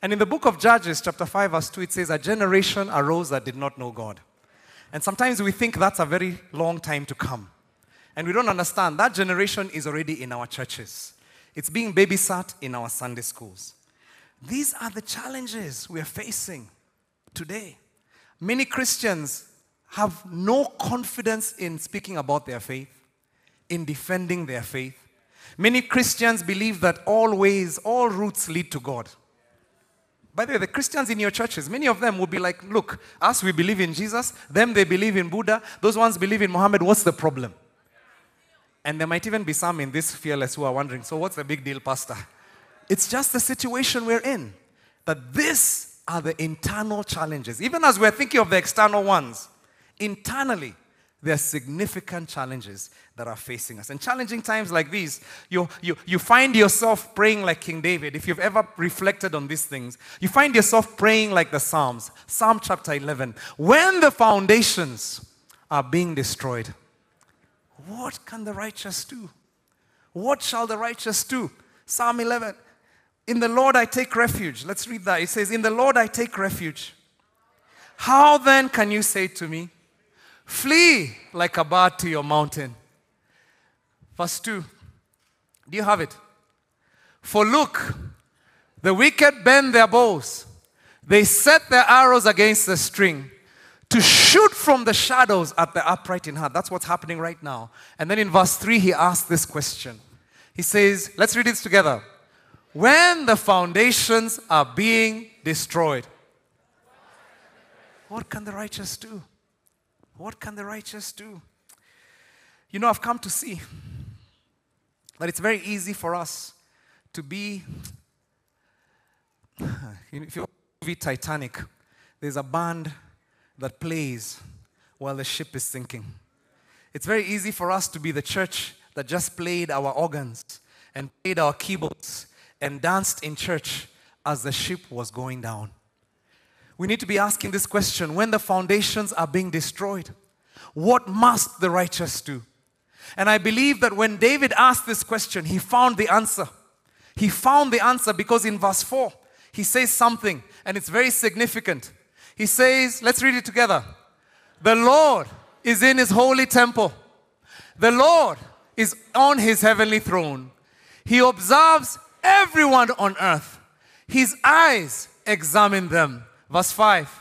And 0.00 0.12
in 0.12 0.18
the 0.18 0.26
book 0.26 0.46
of 0.46 0.58
Judges, 0.58 1.00
chapter 1.00 1.24
5, 1.24 1.50
verse 1.52 1.70
2, 1.70 1.82
it 1.82 1.92
says, 1.92 2.10
A 2.10 2.18
generation 2.18 2.90
arose 2.90 3.30
that 3.30 3.44
did 3.44 3.56
not 3.56 3.78
know 3.78 3.92
God. 3.92 4.20
And 4.92 5.02
sometimes 5.02 5.40
we 5.40 5.52
think 5.52 5.78
that's 5.78 6.00
a 6.00 6.04
very 6.04 6.38
long 6.52 6.78
time 6.80 7.06
to 7.06 7.14
come. 7.14 7.50
And 8.16 8.26
we 8.26 8.32
don't 8.32 8.48
understand 8.48 8.98
that 8.98 9.14
generation 9.14 9.70
is 9.70 9.86
already 9.86 10.22
in 10.22 10.32
our 10.32 10.46
churches, 10.46 11.14
it's 11.54 11.70
being 11.70 11.94
babysat 11.94 12.54
in 12.60 12.74
our 12.74 12.88
Sunday 12.88 13.22
schools. 13.22 13.74
These 14.42 14.74
are 14.80 14.90
the 14.90 15.02
challenges 15.02 15.88
we 15.88 16.00
are 16.00 16.04
facing 16.04 16.68
today. 17.32 17.78
Many 18.40 18.64
Christians 18.64 19.46
have 19.90 20.24
no 20.30 20.64
confidence 20.64 21.52
in 21.58 21.78
speaking 21.78 22.16
about 22.16 22.46
their 22.46 22.58
faith, 22.58 22.88
in 23.68 23.84
defending 23.84 24.46
their 24.46 24.62
faith, 24.62 25.01
Many 25.58 25.82
Christians 25.82 26.42
believe 26.42 26.80
that 26.80 27.00
all 27.06 27.34
ways, 27.34 27.78
all 27.78 28.08
routes 28.08 28.48
lead 28.48 28.70
to 28.72 28.80
God. 28.80 29.08
By 30.34 30.46
the 30.46 30.52
way, 30.52 30.58
the 30.58 30.66
Christians 30.66 31.10
in 31.10 31.20
your 31.20 31.30
churches, 31.30 31.68
many 31.68 31.86
of 31.86 32.00
them 32.00 32.18
will 32.18 32.26
be 32.26 32.38
like, 32.38 32.62
look, 32.64 32.98
us, 33.20 33.42
we 33.42 33.52
believe 33.52 33.80
in 33.80 33.92
Jesus. 33.92 34.32
Them, 34.50 34.72
they 34.72 34.84
believe 34.84 35.16
in 35.16 35.28
Buddha. 35.28 35.62
Those 35.82 35.96
ones 35.96 36.16
believe 36.16 36.40
in 36.40 36.50
Muhammad. 36.50 36.82
What's 36.82 37.02
the 37.02 37.12
problem? 37.12 37.52
And 38.84 38.98
there 38.98 39.06
might 39.06 39.26
even 39.26 39.44
be 39.44 39.52
some 39.52 39.78
in 39.80 39.92
this 39.92 40.14
fearless 40.14 40.54
who 40.54 40.64
are 40.64 40.72
wondering, 40.72 41.02
so 41.02 41.16
what's 41.18 41.36
the 41.36 41.44
big 41.44 41.62
deal, 41.62 41.80
Pastor? 41.80 42.16
It's 42.88 43.08
just 43.08 43.32
the 43.32 43.40
situation 43.40 44.06
we're 44.06 44.20
in. 44.20 44.54
That 45.04 45.34
these 45.34 46.00
are 46.08 46.20
the 46.20 46.40
internal 46.42 47.04
challenges. 47.04 47.60
Even 47.60 47.84
as 47.84 47.98
we're 47.98 48.10
thinking 48.10 48.40
of 48.40 48.50
the 48.50 48.56
external 48.56 49.04
ones, 49.04 49.48
internally, 49.98 50.74
there 51.22 51.34
are 51.34 51.38
significant 51.38 52.28
challenges 52.28 52.90
that 53.16 53.28
are 53.28 53.36
facing 53.36 53.78
us. 53.78 53.90
And 53.90 54.00
challenging 54.00 54.42
times 54.42 54.72
like 54.72 54.90
these, 54.90 55.20
you, 55.48 55.68
you, 55.80 55.96
you 56.04 56.18
find 56.18 56.56
yourself 56.56 57.14
praying 57.14 57.42
like 57.42 57.60
King 57.60 57.80
David. 57.80 58.16
If 58.16 58.26
you've 58.26 58.40
ever 58.40 58.66
reflected 58.76 59.34
on 59.34 59.46
these 59.46 59.64
things, 59.64 59.98
you 60.20 60.28
find 60.28 60.54
yourself 60.54 60.96
praying 60.96 61.30
like 61.30 61.52
the 61.52 61.60
Psalms. 61.60 62.10
Psalm 62.26 62.58
chapter 62.60 62.94
11. 62.94 63.36
When 63.56 64.00
the 64.00 64.10
foundations 64.10 65.24
are 65.70 65.84
being 65.84 66.16
destroyed, 66.16 66.74
what 67.86 68.18
can 68.26 68.42
the 68.44 68.52
righteous 68.52 69.04
do? 69.04 69.30
What 70.12 70.42
shall 70.42 70.66
the 70.66 70.76
righteous 70.76 71.22
do? 71.22 71.50
Psalm 71.86 72.18
11. 72.18 72.54
In 73.28 73.38
the 73.38 73.48
Lord 73.48 73.76
I 73.76 73.84
take 73.84 74.16
refuge. 74.16 74.64
Let's 74.64 74.88
read 74.88 75.04
that. 75.04 75.20
It 75.20 75.28
says, 75.28 75.52
In 75.52 75.62
the 75.62 75.70
Lord 75.70 75.96
I 75.96 76.08
take 76.08 76.36
refuge. 76.36 76.94
How 77.96 78.38
then 78.38 78.68
can 78.68 78.90
you 78.90 79.02
say 79.02 79.28
to 79.28 79.46
me, 79.46 79.70
Flee 80.44 81.16
like 81.32 81.56
a 81.56 81.64
bird 81.64 81.98
to 82.00 82.08
your 82.08 82.24
mountain? 82.24 82.74
Verse 84.16 84.40
2. 84.40 84.64
Do 85.70 85.76
you 85.76 85.82
have 85.82 86.00
it? 86.00 86.16
For 87.20 87.44
look, 87.46 87.94
the 88.82 88.92
wicked 88.92 89.44
bend 89.44 89.74
their 89.74 89.86
bows, 89.86 90.46
they 91.06 91.24
set 91.24 91.68
their 91.70 91.84
arrows 91.88 92.26
against 92.26 92.66
the 92.66 92.76
string 92.76 93.30
to 93.88 94.00
shoot 94.00 94.52
from 94.52 94.84
the 94.84 94.94
shadows 94.94 95.52
at 95.58 95.74
the 95.74 95.88
upright 95.88 96.26
in 96.26 96.36
heart. 96.36 96.52
That's 96.52 96.70
what's 96.70 96.86
happening 96.86 97.18
right 97.18 97.40
now. 97.42 97.70
And 97.98 98.10
then 98.10 98.18
in 98.18 98.30
verse 98.30 98.56
3, 98.56 98.78
he 98.78 98.92
asks 98.92 99.28
this 99.28 99.44
question. 99.44 100.00
He 100.54 100.62
says, 100.62 101.10
Let's 101.16 101.36
read 101.36 101.46
this 101.46 101.62
together. 101.62 102.02
When 102.72 103.26
the 103.26 103.36
foundations 103.36 104.40
are 104.48 104.64
being 104.64 105.28
destroyed, 105.44 106.06
what 108.08 108.28
can 108.30 108.44
the 108.44 108.52
righteous 108.52 108.96
do? 108.96 109.22
What 110.22 110.38
can 110.38 110.54
the 110.54 110.64
righteous 110.64 111.10
do? 111.10 111.42
You 112.70 112.78
know, 112.78 112.88
I've 112.88 113.02
come 113.02 113.18
to 113.18 113.28
see 113.28 113.60
that 115.18 115.28
it's 115.28 115.40
very 115.40 115.60
easy 115.64 115.92
for 115.92 116.14
us 116.14 116.52
to 117.12 117.24
be. 117.24 117.64
If 120.12 120.36
you 120.36 120.46
movie 120.80 120.94
Titanic, 120.94 121.58
there's 122.20 122.36
a 122.36 122.42
band 122.44 122.92
that 123.58 123.80
plays 123.80 124.40
while 124.98 125.16
the 125.16 125.24
ship 125.24 125.56
is 125.56 125.64
sinking. 125.64 126.04
It's 126.94 127.06
very 127.06 127.24
easy 127.24 127.50
for 127.50 127.72
us 127.72 127.88
to 127.88 127.98
be 127.98 128.12
the 128.12 128.22
church 128.22 128.74
that 128.94 129.08
just 129.08 129.36
played 129.36 129.72
our 129.72 129.90
organs 129.90 130.60
and 130.94 131.10
played 131.24 131.40
our 131.40 131.52
keyboards 131.52 132.26
and 132.60 132.80
danced 132.80 133.24
in 133.24 133.34
church 133.34 133.88
as 134.24 134.44
the 134.44 134.52
ship 134.52 134.88
was 134.88 135.10
going 135.10 135.40
down. 135.40 135.70
We 136.82 136.88
need 136.88 136.98
to 136.98 137.06
be 137.06 137.16
asking 137.16 137.52
this 137.52 137.64
question 137.64 138.16
when 138.16 138.32
the 138.32 138.40
foundations 138.40 139.12
are 139.12 139.28
being 139.28 139.52
destroyed, 139.52 140.10
what 140.74 141.06
must 141.06 141.60
the 141.60 141.70
righteous 141.70 142.20
do? 142.20 142.42
And 143.16 143.30
I 143.30 143.38
believe 143.38 143.80
that 143.82 143.92
when 143.92 144.16
David 144.16 144.52
asked 144.58 144.84
this 144.84 145.04
question, 145.04 145.44
he 145.44 145.58
found 145.58 145.96
the 145.96 146.12
answer. 146.12 146.48
He 147.14 147.28
found 147.28 147.72
the 147.72 147.78
answer 147.84 148.12
because 148.12 148.44
in 148.44 148.58
verse 148.58 148.82
4, 148.82 149.12
he 149.52 149.62
says 149.62 149.92
something, 149.92 150.42
and 150.64 150.76
it's 150.76 150.88
very 150.88 151.10
significant. 151.10 151.92
He 152.34 152.46
says, 152.46 153.00
let's 153.00 153.22
read 153.22 153.36
it 153.36 153.44
together. 153.44 153.84
The 154.60 154.74
Lord 154.74 155.28
is 155.62 155.84
in 155.84 155.98
his 155.98 156.10
holy 156.10 156.46
temple. 156.46 156.92
The 157.78 157.92
Lord 157.92 158.38
is 158.76 158.96
on 159.14 159.38
his 159.38 159.60
heavenly 159.60 160.00
throne. 160.00 160.50
He 161.04 161.20
observes 161.20 161.96
everyone 162.24 162.90
on 162.98 163.14
earth. 163.20 163.60
His 164.08 164.34
eyes 164.42 165.06
examine 165.24 165.86
them. 165.86 166.24
Verse 166.52 166.70
5. 166.70 167.20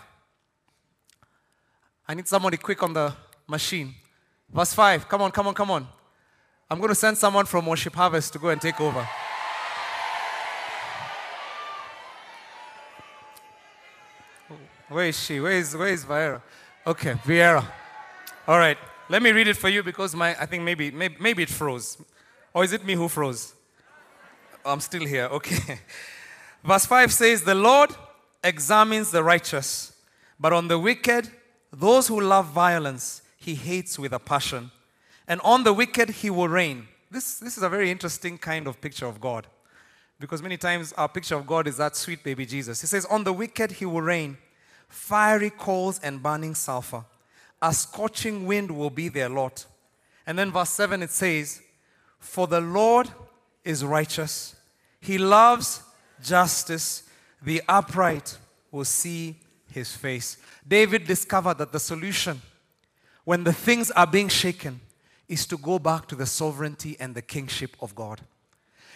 I 2.06 2.13
need 2.13 2.28
somebody 2.28 2.58
quick 2.58 2.84
on 2.84 2.91
the 2.91 3.13
machine. 3.48 3.96
Verse 4.54 4.74
5. 4.74 5.08
Come 5.08 5.22
on, 5.22 5.32
come 5.32 5.48
on, 5.48 5.54
come 5.54 5.72
on. 5.72 5.88
I'm 6.70 6.80
going 6.80 6.89
to 6.89 6.96
send 6.96 7.17
someone 7.17 7.46
from 7.46 7.65
Worship 7.65 7.96
Harvest 7.96 8.34
to 8.34 8.39
go 8.39 8.50
and 8.50 8.60
take 8.60 8.82
over. 8.82 9.08
Oh, 14.50 14.58
where 14.89 15.06
is 15.06 15.17
she? 15.17 15.39
Where 15.39 15.54
is, 15.54 15.78
where 15.78 15.88
is 15.88 16.04
Vieira? 16.04 16.41
Okay, 16.86 17.13
Vieira. 17.26 17.65
All 18.46 18.58
right. 18.58 18.78
Let 19.08 19.24
me 19.24 19.32
read 19.32 19.48
it 19.48 19.56
for 19.56 19.70
you 19.70 19.82
because 19.82 20.13
my, 20.13 20.38
I 20.38 20.46
think 20.46 20.63
maybe, 20.63 20.91
maybe, 20.91 21.15
maybe 21.22 21.44
it 21.44 21.50
froze. 21.50 21.98
Or 22.54 22.65
is 22.65 22.74
it 22.74 22.84
me 22.84 22.96
who 22.96 23.08
froze? 23.08 23.54
I'm 24.65 24.82
still 24.82 25.06
here. 25.06 25.28
Okay. 25.28 25.80
Verse 26.65 26.86
5 26.86 27.13
says, 27.13 27.44
The 27.44 27.56
Lord 27.56 27.91
examines 28.44 29.12
the 29.12 29.24
righteous, 29.24 29.94
but 30.40 30.54
on 30.54 30.68
the 30.68 30.80
wicked, 30.80 31.30
those 31.72 32.08
who 32.08 32.20
love 32.20 32.48
violence, 32.48 33.22
he 33.38 33.56
hates 33.56 33.98
with 33.98 34.14
a 34.14 34.20
passion. 34.20 34.72
And 35.28 35.40
on 35.42 35.64
the 35.64 35.74
wicked, 35.74 36.10
he 36.10 36.30
will 36.30 36.48
reign. 36.48 36.88
This, 37.10 37.40
this 37.40 37.58
is 37.58 37.64
a 37.64 37.70
very 37.70 37.92
interesting 37.92 38.38
kind 38.38 38.68
of 38.68 38.82
picture 38.82 39.06
of 39.06 39.22
God. 39.22 39.48
Because 40.20 40.42
many 40.42 40.58
times 40.58 40.94
our 40.94 41.10
picture 41.10 41.36
of 41.36 41.48
God 41.48 41.68
is 41.68 41.78
that 41.78 41.96
sweet 41.96 42.24
baby 42.24 42.46
Jesus. 42.46 42.82
He 42.82 42.88
says, 42.88 43.06
On 43.06 43.24
the 43.24 43.34
wicked, 43.34 43.72
he 43.72 43.86
will 43.86 44.02
reign. 44.02 44.38
fiery 44.88 45.50
coals 45.50 46.00
and 46.04 46.22
burning 46.22 46.54
sulfur. 46.54 47.06
A 47.62 47.74
scorching 47.74 48.46
wind 48.46 48.72
will 48.72 48.90
be 48.90 49.08
their 49.08 49.30
lot. 49.30 49.66
And 50.28 50.38
then 50.38 50.52
verse 50.52 50.70
7 50.72 51.02
it 51.02 51.12
says, 51.12 51.62
For 52.20 52.46
the 52.48 52.62
Lord 52.62 53.10
is 53.64 53.84
righteous, 53.84 54.56
he 55.00 55.18
loves 55.18 55.82
justice, 56.22 57.04
the 57.42 57.62
upright 57.68 58.38
will 58.72 58.86
see 58.86 59.38
his 59.72 59.96
face. 59.96 60.38
David 60.68 61.06
discovered 61.06 61.58
that 61.58 61.72
the 61.72 61.80
solution 61.80 62.42
when 63.24 63.44
the 63.44 63.54
things 63.54 63.92
are 63.92 64.08
being 64.08 64.28
shaken 64.28 64.80
is 65.28 65.46
to 65.46 65.58
go 65.58 65.80
back 65.80 66.08
to 66.08 66.16
the 66.16 66.26
sovereignty 66.26 66.98
and 67.00 67.16
the 67.16 67.22
kingship 67.22 67.76
of 67.80 67.96
God. 67.96 68.22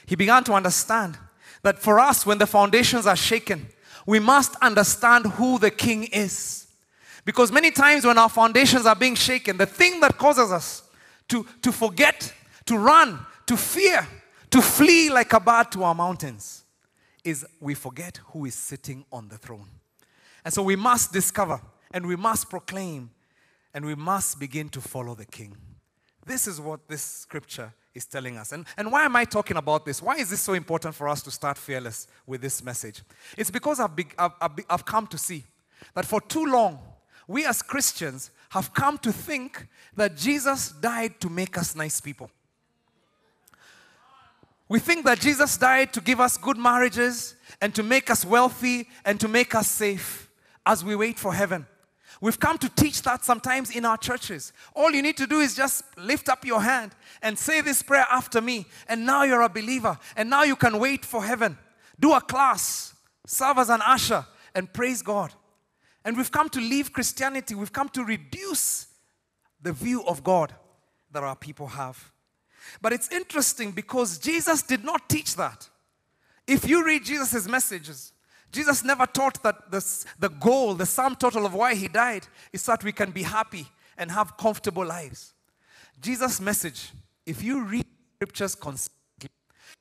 He 0.06 0.16
began 0.16 0.44
to 0.46 0.54
understand 0.54 1.18
that 1.64 1.80
for 1.80 2.00
us, 2.00 2.26
when 2.26 2.38
the 2.38 2.46
foundations 2.46 3.08
are 3.08 3.16
shaken, 3.16 3.68
we 4.06 4.20
must 4.20 4.56
understand 4.58 5.26
who 5.26 5.58
the 5.58 5.72
king 5.72 6.04
is. 6.06 6.68
Because 7.24 7.52
many 7.52 7.72
times 7.72 8.06
when 8.06 8.18
our 8.18 8.30
foundations 8.30 8.86
are 8.86 8.96
being 8.96 9.16
shaken, 9.16 9.58
the 9.58 9.66
thing 9.66 10.00
that 10.02 10.18
causes 10.18 10.52
us 10.52 10.84
to, 11.30 11.46
to 11.62 11.72
forget, 11.72 12.32
to 12.66 12.78
run, 12.78 13.20
to 13.48 13.58
fear, 13.58 14.08
to 14.52 14.62
flee 14.62 15.10
like 15.10 15.34
a 15.34 15.40
bird 15.40 15.72
to 15.72 15.84
our 15.84 15.96
mountains 15.96 16.65
is 17.26 17.46
we 17.60 17.74
forget 17.74 18.20
who 18.28 18.46
is 18.46 18.56
sitting 18.56 19.04
on 19.12 19.28
the 19.28 19.38
throne. 19.38 19.68
And 20.46 20.54
so 20.54 20.62
we 20.62 20.76
must 20.76 21.12
discover 21.12 21.60
and 21.92 22.06
we 22.06 22.16
must 22.16 22.50
proclaim 22.50 23.10
and 23.74 23.84
we 23.84 23.96
must 23.96 24.40
begin 24.40 24.70
to 24.70 24.80
follow 24.80 25.16
the 25.16 25.26
king. 25.26 25.58
This 26.26 26.48
is 26.48 26.62
what 26.62 26.88
this 26.88 27.02
scripture 27.02 27.74
is 27.94 28.06
telling 28.06 28.38
us. 28.38 28.52
And, 28.52 28.66
and 28.78 28.92
why 28.92 29.06
am 29.06 29.16
I 29.16 29.26
talking 29.26 29.58
about 29.58 29.86
this? 29.86 30.02
Why 30.02 30.16
is 30.16 30.30
this 30.30 30.42
so 30.42 30.54
important 30.54 30.96
for 30.96 31.08
us 31.08 31.22
to 31.24 31.32
start 31.32 31.58
fearless 31.58 32.08
with 32.28 32.42
this 32.42 32.64
message? 32.64 33.04
It's 33.38 33.52
because 33.52 33.80
I've, 33.80 33.96
be, 33.96 34.06
I've, 34.18 34.32
I've, 34.40 34.52
I've 34.70 34.86
come 34.86 35.08
to 35.08 35.18
see 35.18 35.44
that 35.94 36.06
for 36.06 36.22
too 36.22 36.46
long, 36.46 36.80
we 37.28 37.46
as 37.46 37.62
Christians 37.62 38.32
have 38.50 38.74
come 38.74 38.98
to 39.00 39.12
think 39.12 39.68
that 39.96 40.16
Jesus 40.16 40.70
died 40.70 41.20
to 41.22 41.30
make 41.30 41.58
us 41.58 41.76
nice 41.76 42.00
people. 42.00 42.30
We 44.68 44.80
think 44.80 45.06
that 45.06 45.20
Jesus 45.20 45.58
died 45.58 45.94
to 45.94 46.02
give 46.02 46.20
us 46.20 46.38
good 46.38 46.58
marriages 46.58 47.36
and 47.62 47.74
to 47.76 47.84
make 47.84 48.10
us 48.10 48.26
wealthy 48.26 48.88
and 49.06 49.20
to 49.20 49.28
make 49.28 49.54
us 49.54 49.70
safe 49.70 50.30
as 50.66 50.84
we 50.84 50.96
wait 50.96 51.20
for 51.20 51.34
heaven. 51.34 51.68
We've 52.22 52.40
come 52.40 52.58
to 52.60 52.70
teach 52.70 53.02
that 53.04 53.24
sometimes 53.24 53.76
in 53.76 53.86
our 53.86 53.98
churches. 53.98 54.54
All 54.74 54.92
you 54.92 55.02
need 55.02 55.18
to 55.18 55.28
do 55.28 55.40
is 55.40 55.56
just 55.56 55.84
lift 55.98 56.30
up 56.30 56.46
your 56.46 56.62
hand 56.62 56.94
and 57.22 57.38
say 57.38 57.62
this 57.62 57.84
prayer 57.84 58.06
after 58.10 58.42
me, 58.42 58.66
and 58.88 59.06
now 59.06 59.24
you're 59.24 59.42
a 59.42 59.50
believer, 59.50 60.00
and 60.16 60.30
now 60.30 60.44
you 60.44 60.56
can 60.56 60.80
wait 60.80 61.06
for 61.06 61.24
heaven. 61.24 61.58
Do 62.00 62.14
a 62.14 62.22
class, 62.22 62.96
serve 63.28 63.58
as 63.58 63.70
an 63.70 63.82
usher, 63.86 64.26
and 64.56 64.72
praise 64.72 65.02
God. 65.02 65.34
And 66.04 66.16
we've 66.16 66.32
come 66.32 66.50
to 66.50 66.60
leave 66.60 66.94
Christianity, 66.94 67.54
we've 67.54 67.74
come 67.74 67.90
to 67.90 68.04
reduce 68.04 68.88
the 69.62 69.74
view 69.74 70.04
of 70.06 70.24
God 70.24 70.54
that 71.12 71.24
our 71.24 71.36
people 71.36 71.68
have. 71.68 72.12
But 72.82 72.94
it's 72.94 73.12
interesting 73.12 73.72
because 73.72 74.18
Jesus 74.18 74.62
did 74.62 74.84
not 74.84 75.10
teach 75.10 75.36
that. 75.36 75.70
If 76.48 76.68
you 76.68 76.86
read 76.86 77.06
Jesus' 77.06 77.48
messages, 77.48 78.14
Jesus 78.52 78.84
never 78.84 79.06
taught 79.06 79.42
that 79.44 79.72
this, 79.72 80.06
the 80.20 80.30
goal, 80.30 80.76
the 80.76 80.86
sum 80.86 81.16
total 81.16 81.46
of 81.46 81.54
why 81.54 81.76
he 81.76 81.88
died 81.88 82.28
is 82.54 82.66
that 82.68 82.84
we 82.84 82.92
can 82.92 83.12
be 83.12 83.24
happy 83.24 83.68
and 83.98 84.12
have 84.12 84.38
comfortable 84.38 84.86
lives. 84.86 85.34
Jesus' 86.02 86.40
message, 86.40 86.92
if 87.26 87.44
you 87.44 87.64
read 87.64 87.86
scriptures 88.16 88.56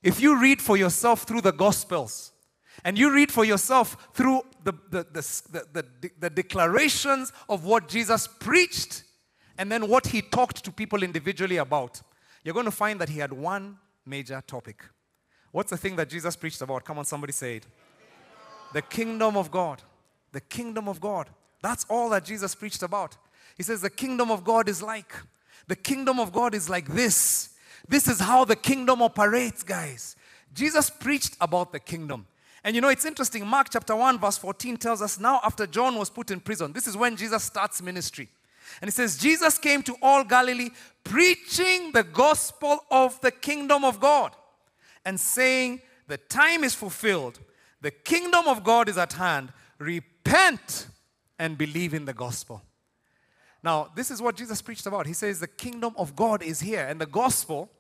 if 0.03 0.21
you 0.21 0.39
read 0.41 0.61
for 0.61 0.77
yourself 0.77 1.23
through 1.23 1.41
the 1.41 1.53
Gospels, 1.53 2.33
and 2.85 2.99
you 2.99 3.13
read 3.13 3.33
for 3.33 3.45
yourself 3.45 4.09
through 4.13 4.43
the, 4.65 4.73
the, 4.91 5.07
the, 5.13 5.65
the, 5.73 6.11
the 6.19 6.31
declarations 6.31 7.33
of 7.49 7.65
what 7.65 7.89
Jesus 7.89 8.27
preached 8.27 9.05
and 9.57 9.71
then 9.71 9.89
what 9.89 10.09
he 10.09 10.21
talked 10.21 10.65
to 10.65 10.73
people 10.73 11.03
individually 11.03 11.57
about, 11.57 12.03
you're 12.45 12.55
going 12.55 12.67
to 12.67 12.71
find 12.71 13.01
that 13.01 13.09
he 13.09 13.19
had 13.19 13.33
one 13.33 13.79
major 14.07 14.43
topic. 14.47 14.85
What's 15.51 15.71
the 15.71 15.77
thing 15.77 15.97
that 15.97 16.09
Jesus 16.09 16.37
preached 16.37 16.61
about? 16.61 16.85
Come 16.85 16.99
on, 16.99 17.05
somebody 17.05 17.33
say 17.33 17.57
it. 17.57 17.67
The 18.73 18.83
kingdom 18.83 19.37
of 19.37 19.51
God. 19.51 19.83
The 20.33 20.41
kingdom 20.41 20.89
of 20.89 21.01
God. 21.01 21.29
That's 21.63 21.87
all 21.89 22.11
that 22.11 22.25
Jesus 22.25 22.55
preached 22.55 22.83
about. 22.83 23.17
He 23.57 23.63
says, 23.63 23.81
The 23.81 23.91
kingdom 23.91 24.31
of 24.31 24.45
God 24.45 24.69
is 24.69 24.83
like. 24.83 25.15
The 25.67 25.77
kingdom 25.77 26.21
of 26.21 26.33
God 26.33 26.55
is 26.55 26.69
like 26.69 26.89
this. 26.89 27.55
This 27.89 28.09
is 28.09 28.21
how 28.21 28.45
the 28.45 28.57
kingdom 28.57 29.01
operates, 29.01 29.63
guys. 29.63 30.17
Jesus 30.53 30.91
preached 30.91 31.37
about 31.41 31.73
the 31.73 31.81
kingdom. 31.81 32.27
And 32.63 32.75
you 32.75 32.81
know, 32.81 32.89
it's 32.89 33.05
interesting. 33.05 33.47
Mark 33.47 33.69
chapter 33.71 33.95
1, 33.95 34.19
verse 34.19 34.39
14 34.39 34.77
tells 34.77 35.03
us 35.03 35.19
now, 35.19 35.41
after 35.45 35.67
John 35.67 35.97
was 35.97 36.09
put 36.11 36.31
in 36.31 36.41
prison, 36.41 36.73
this 36.73 36.87
is 36.87 36.97
when 36.97 37.17
Jesus 37.17 37.45
starts 37.45 37.83
ministry. 37.83 38.29
And 38.81 38.89
it 38.89 38.93
says, 38.93 39.19
Jesus 39.19 39.59
came 39.59 39.83
to 39.83 39.97
all 40.03 40.25
Galilee 40.25 40.71
preaching 41.05 41.93
the 41.93 42.03
gospel 42.03 42.81
of 42.91 43.21
the 43.21 43.31
kingdom 43.31 43.85
of 43.85 44.01
God 44.01 44.35
and 45.05 45.21
saying, 45.21 45.83
The 46.09 46.17
time 46.17 46.65
is 46.65 46.75
fulfilled, 46.75 47.39
the 47.81 47.91
kingdom 47.91 48.49
of 48.49 48.65
God 48.65 48.89
is 48.89 48.99
at 48.99 49.13
hand. 49.13 49.53
Repent 49.79 50.89
and 51.39 51.59
believe 51.59 51.95
in 51.95 52.05
the 52.05 52.15
gospel. 52.15 52.63
Now, 53.63 53.91
this 53.95 54.11
is 54.11 54.21
what 54.21 54.37
Jesus 54.37 54.61
preached 54.63 54.87
about. 54.87 55.07
He 55.07 55.13
says, 55.13 55.41
The 55.41 55.47
kingdom 55.47 55.95
of 55.97 56.17
God 56.17 56.43
is 56.43 56.61
here. 56.61 56.87
And 56.87 57.01
the 57.01 57.07
gospel 57.07 57.71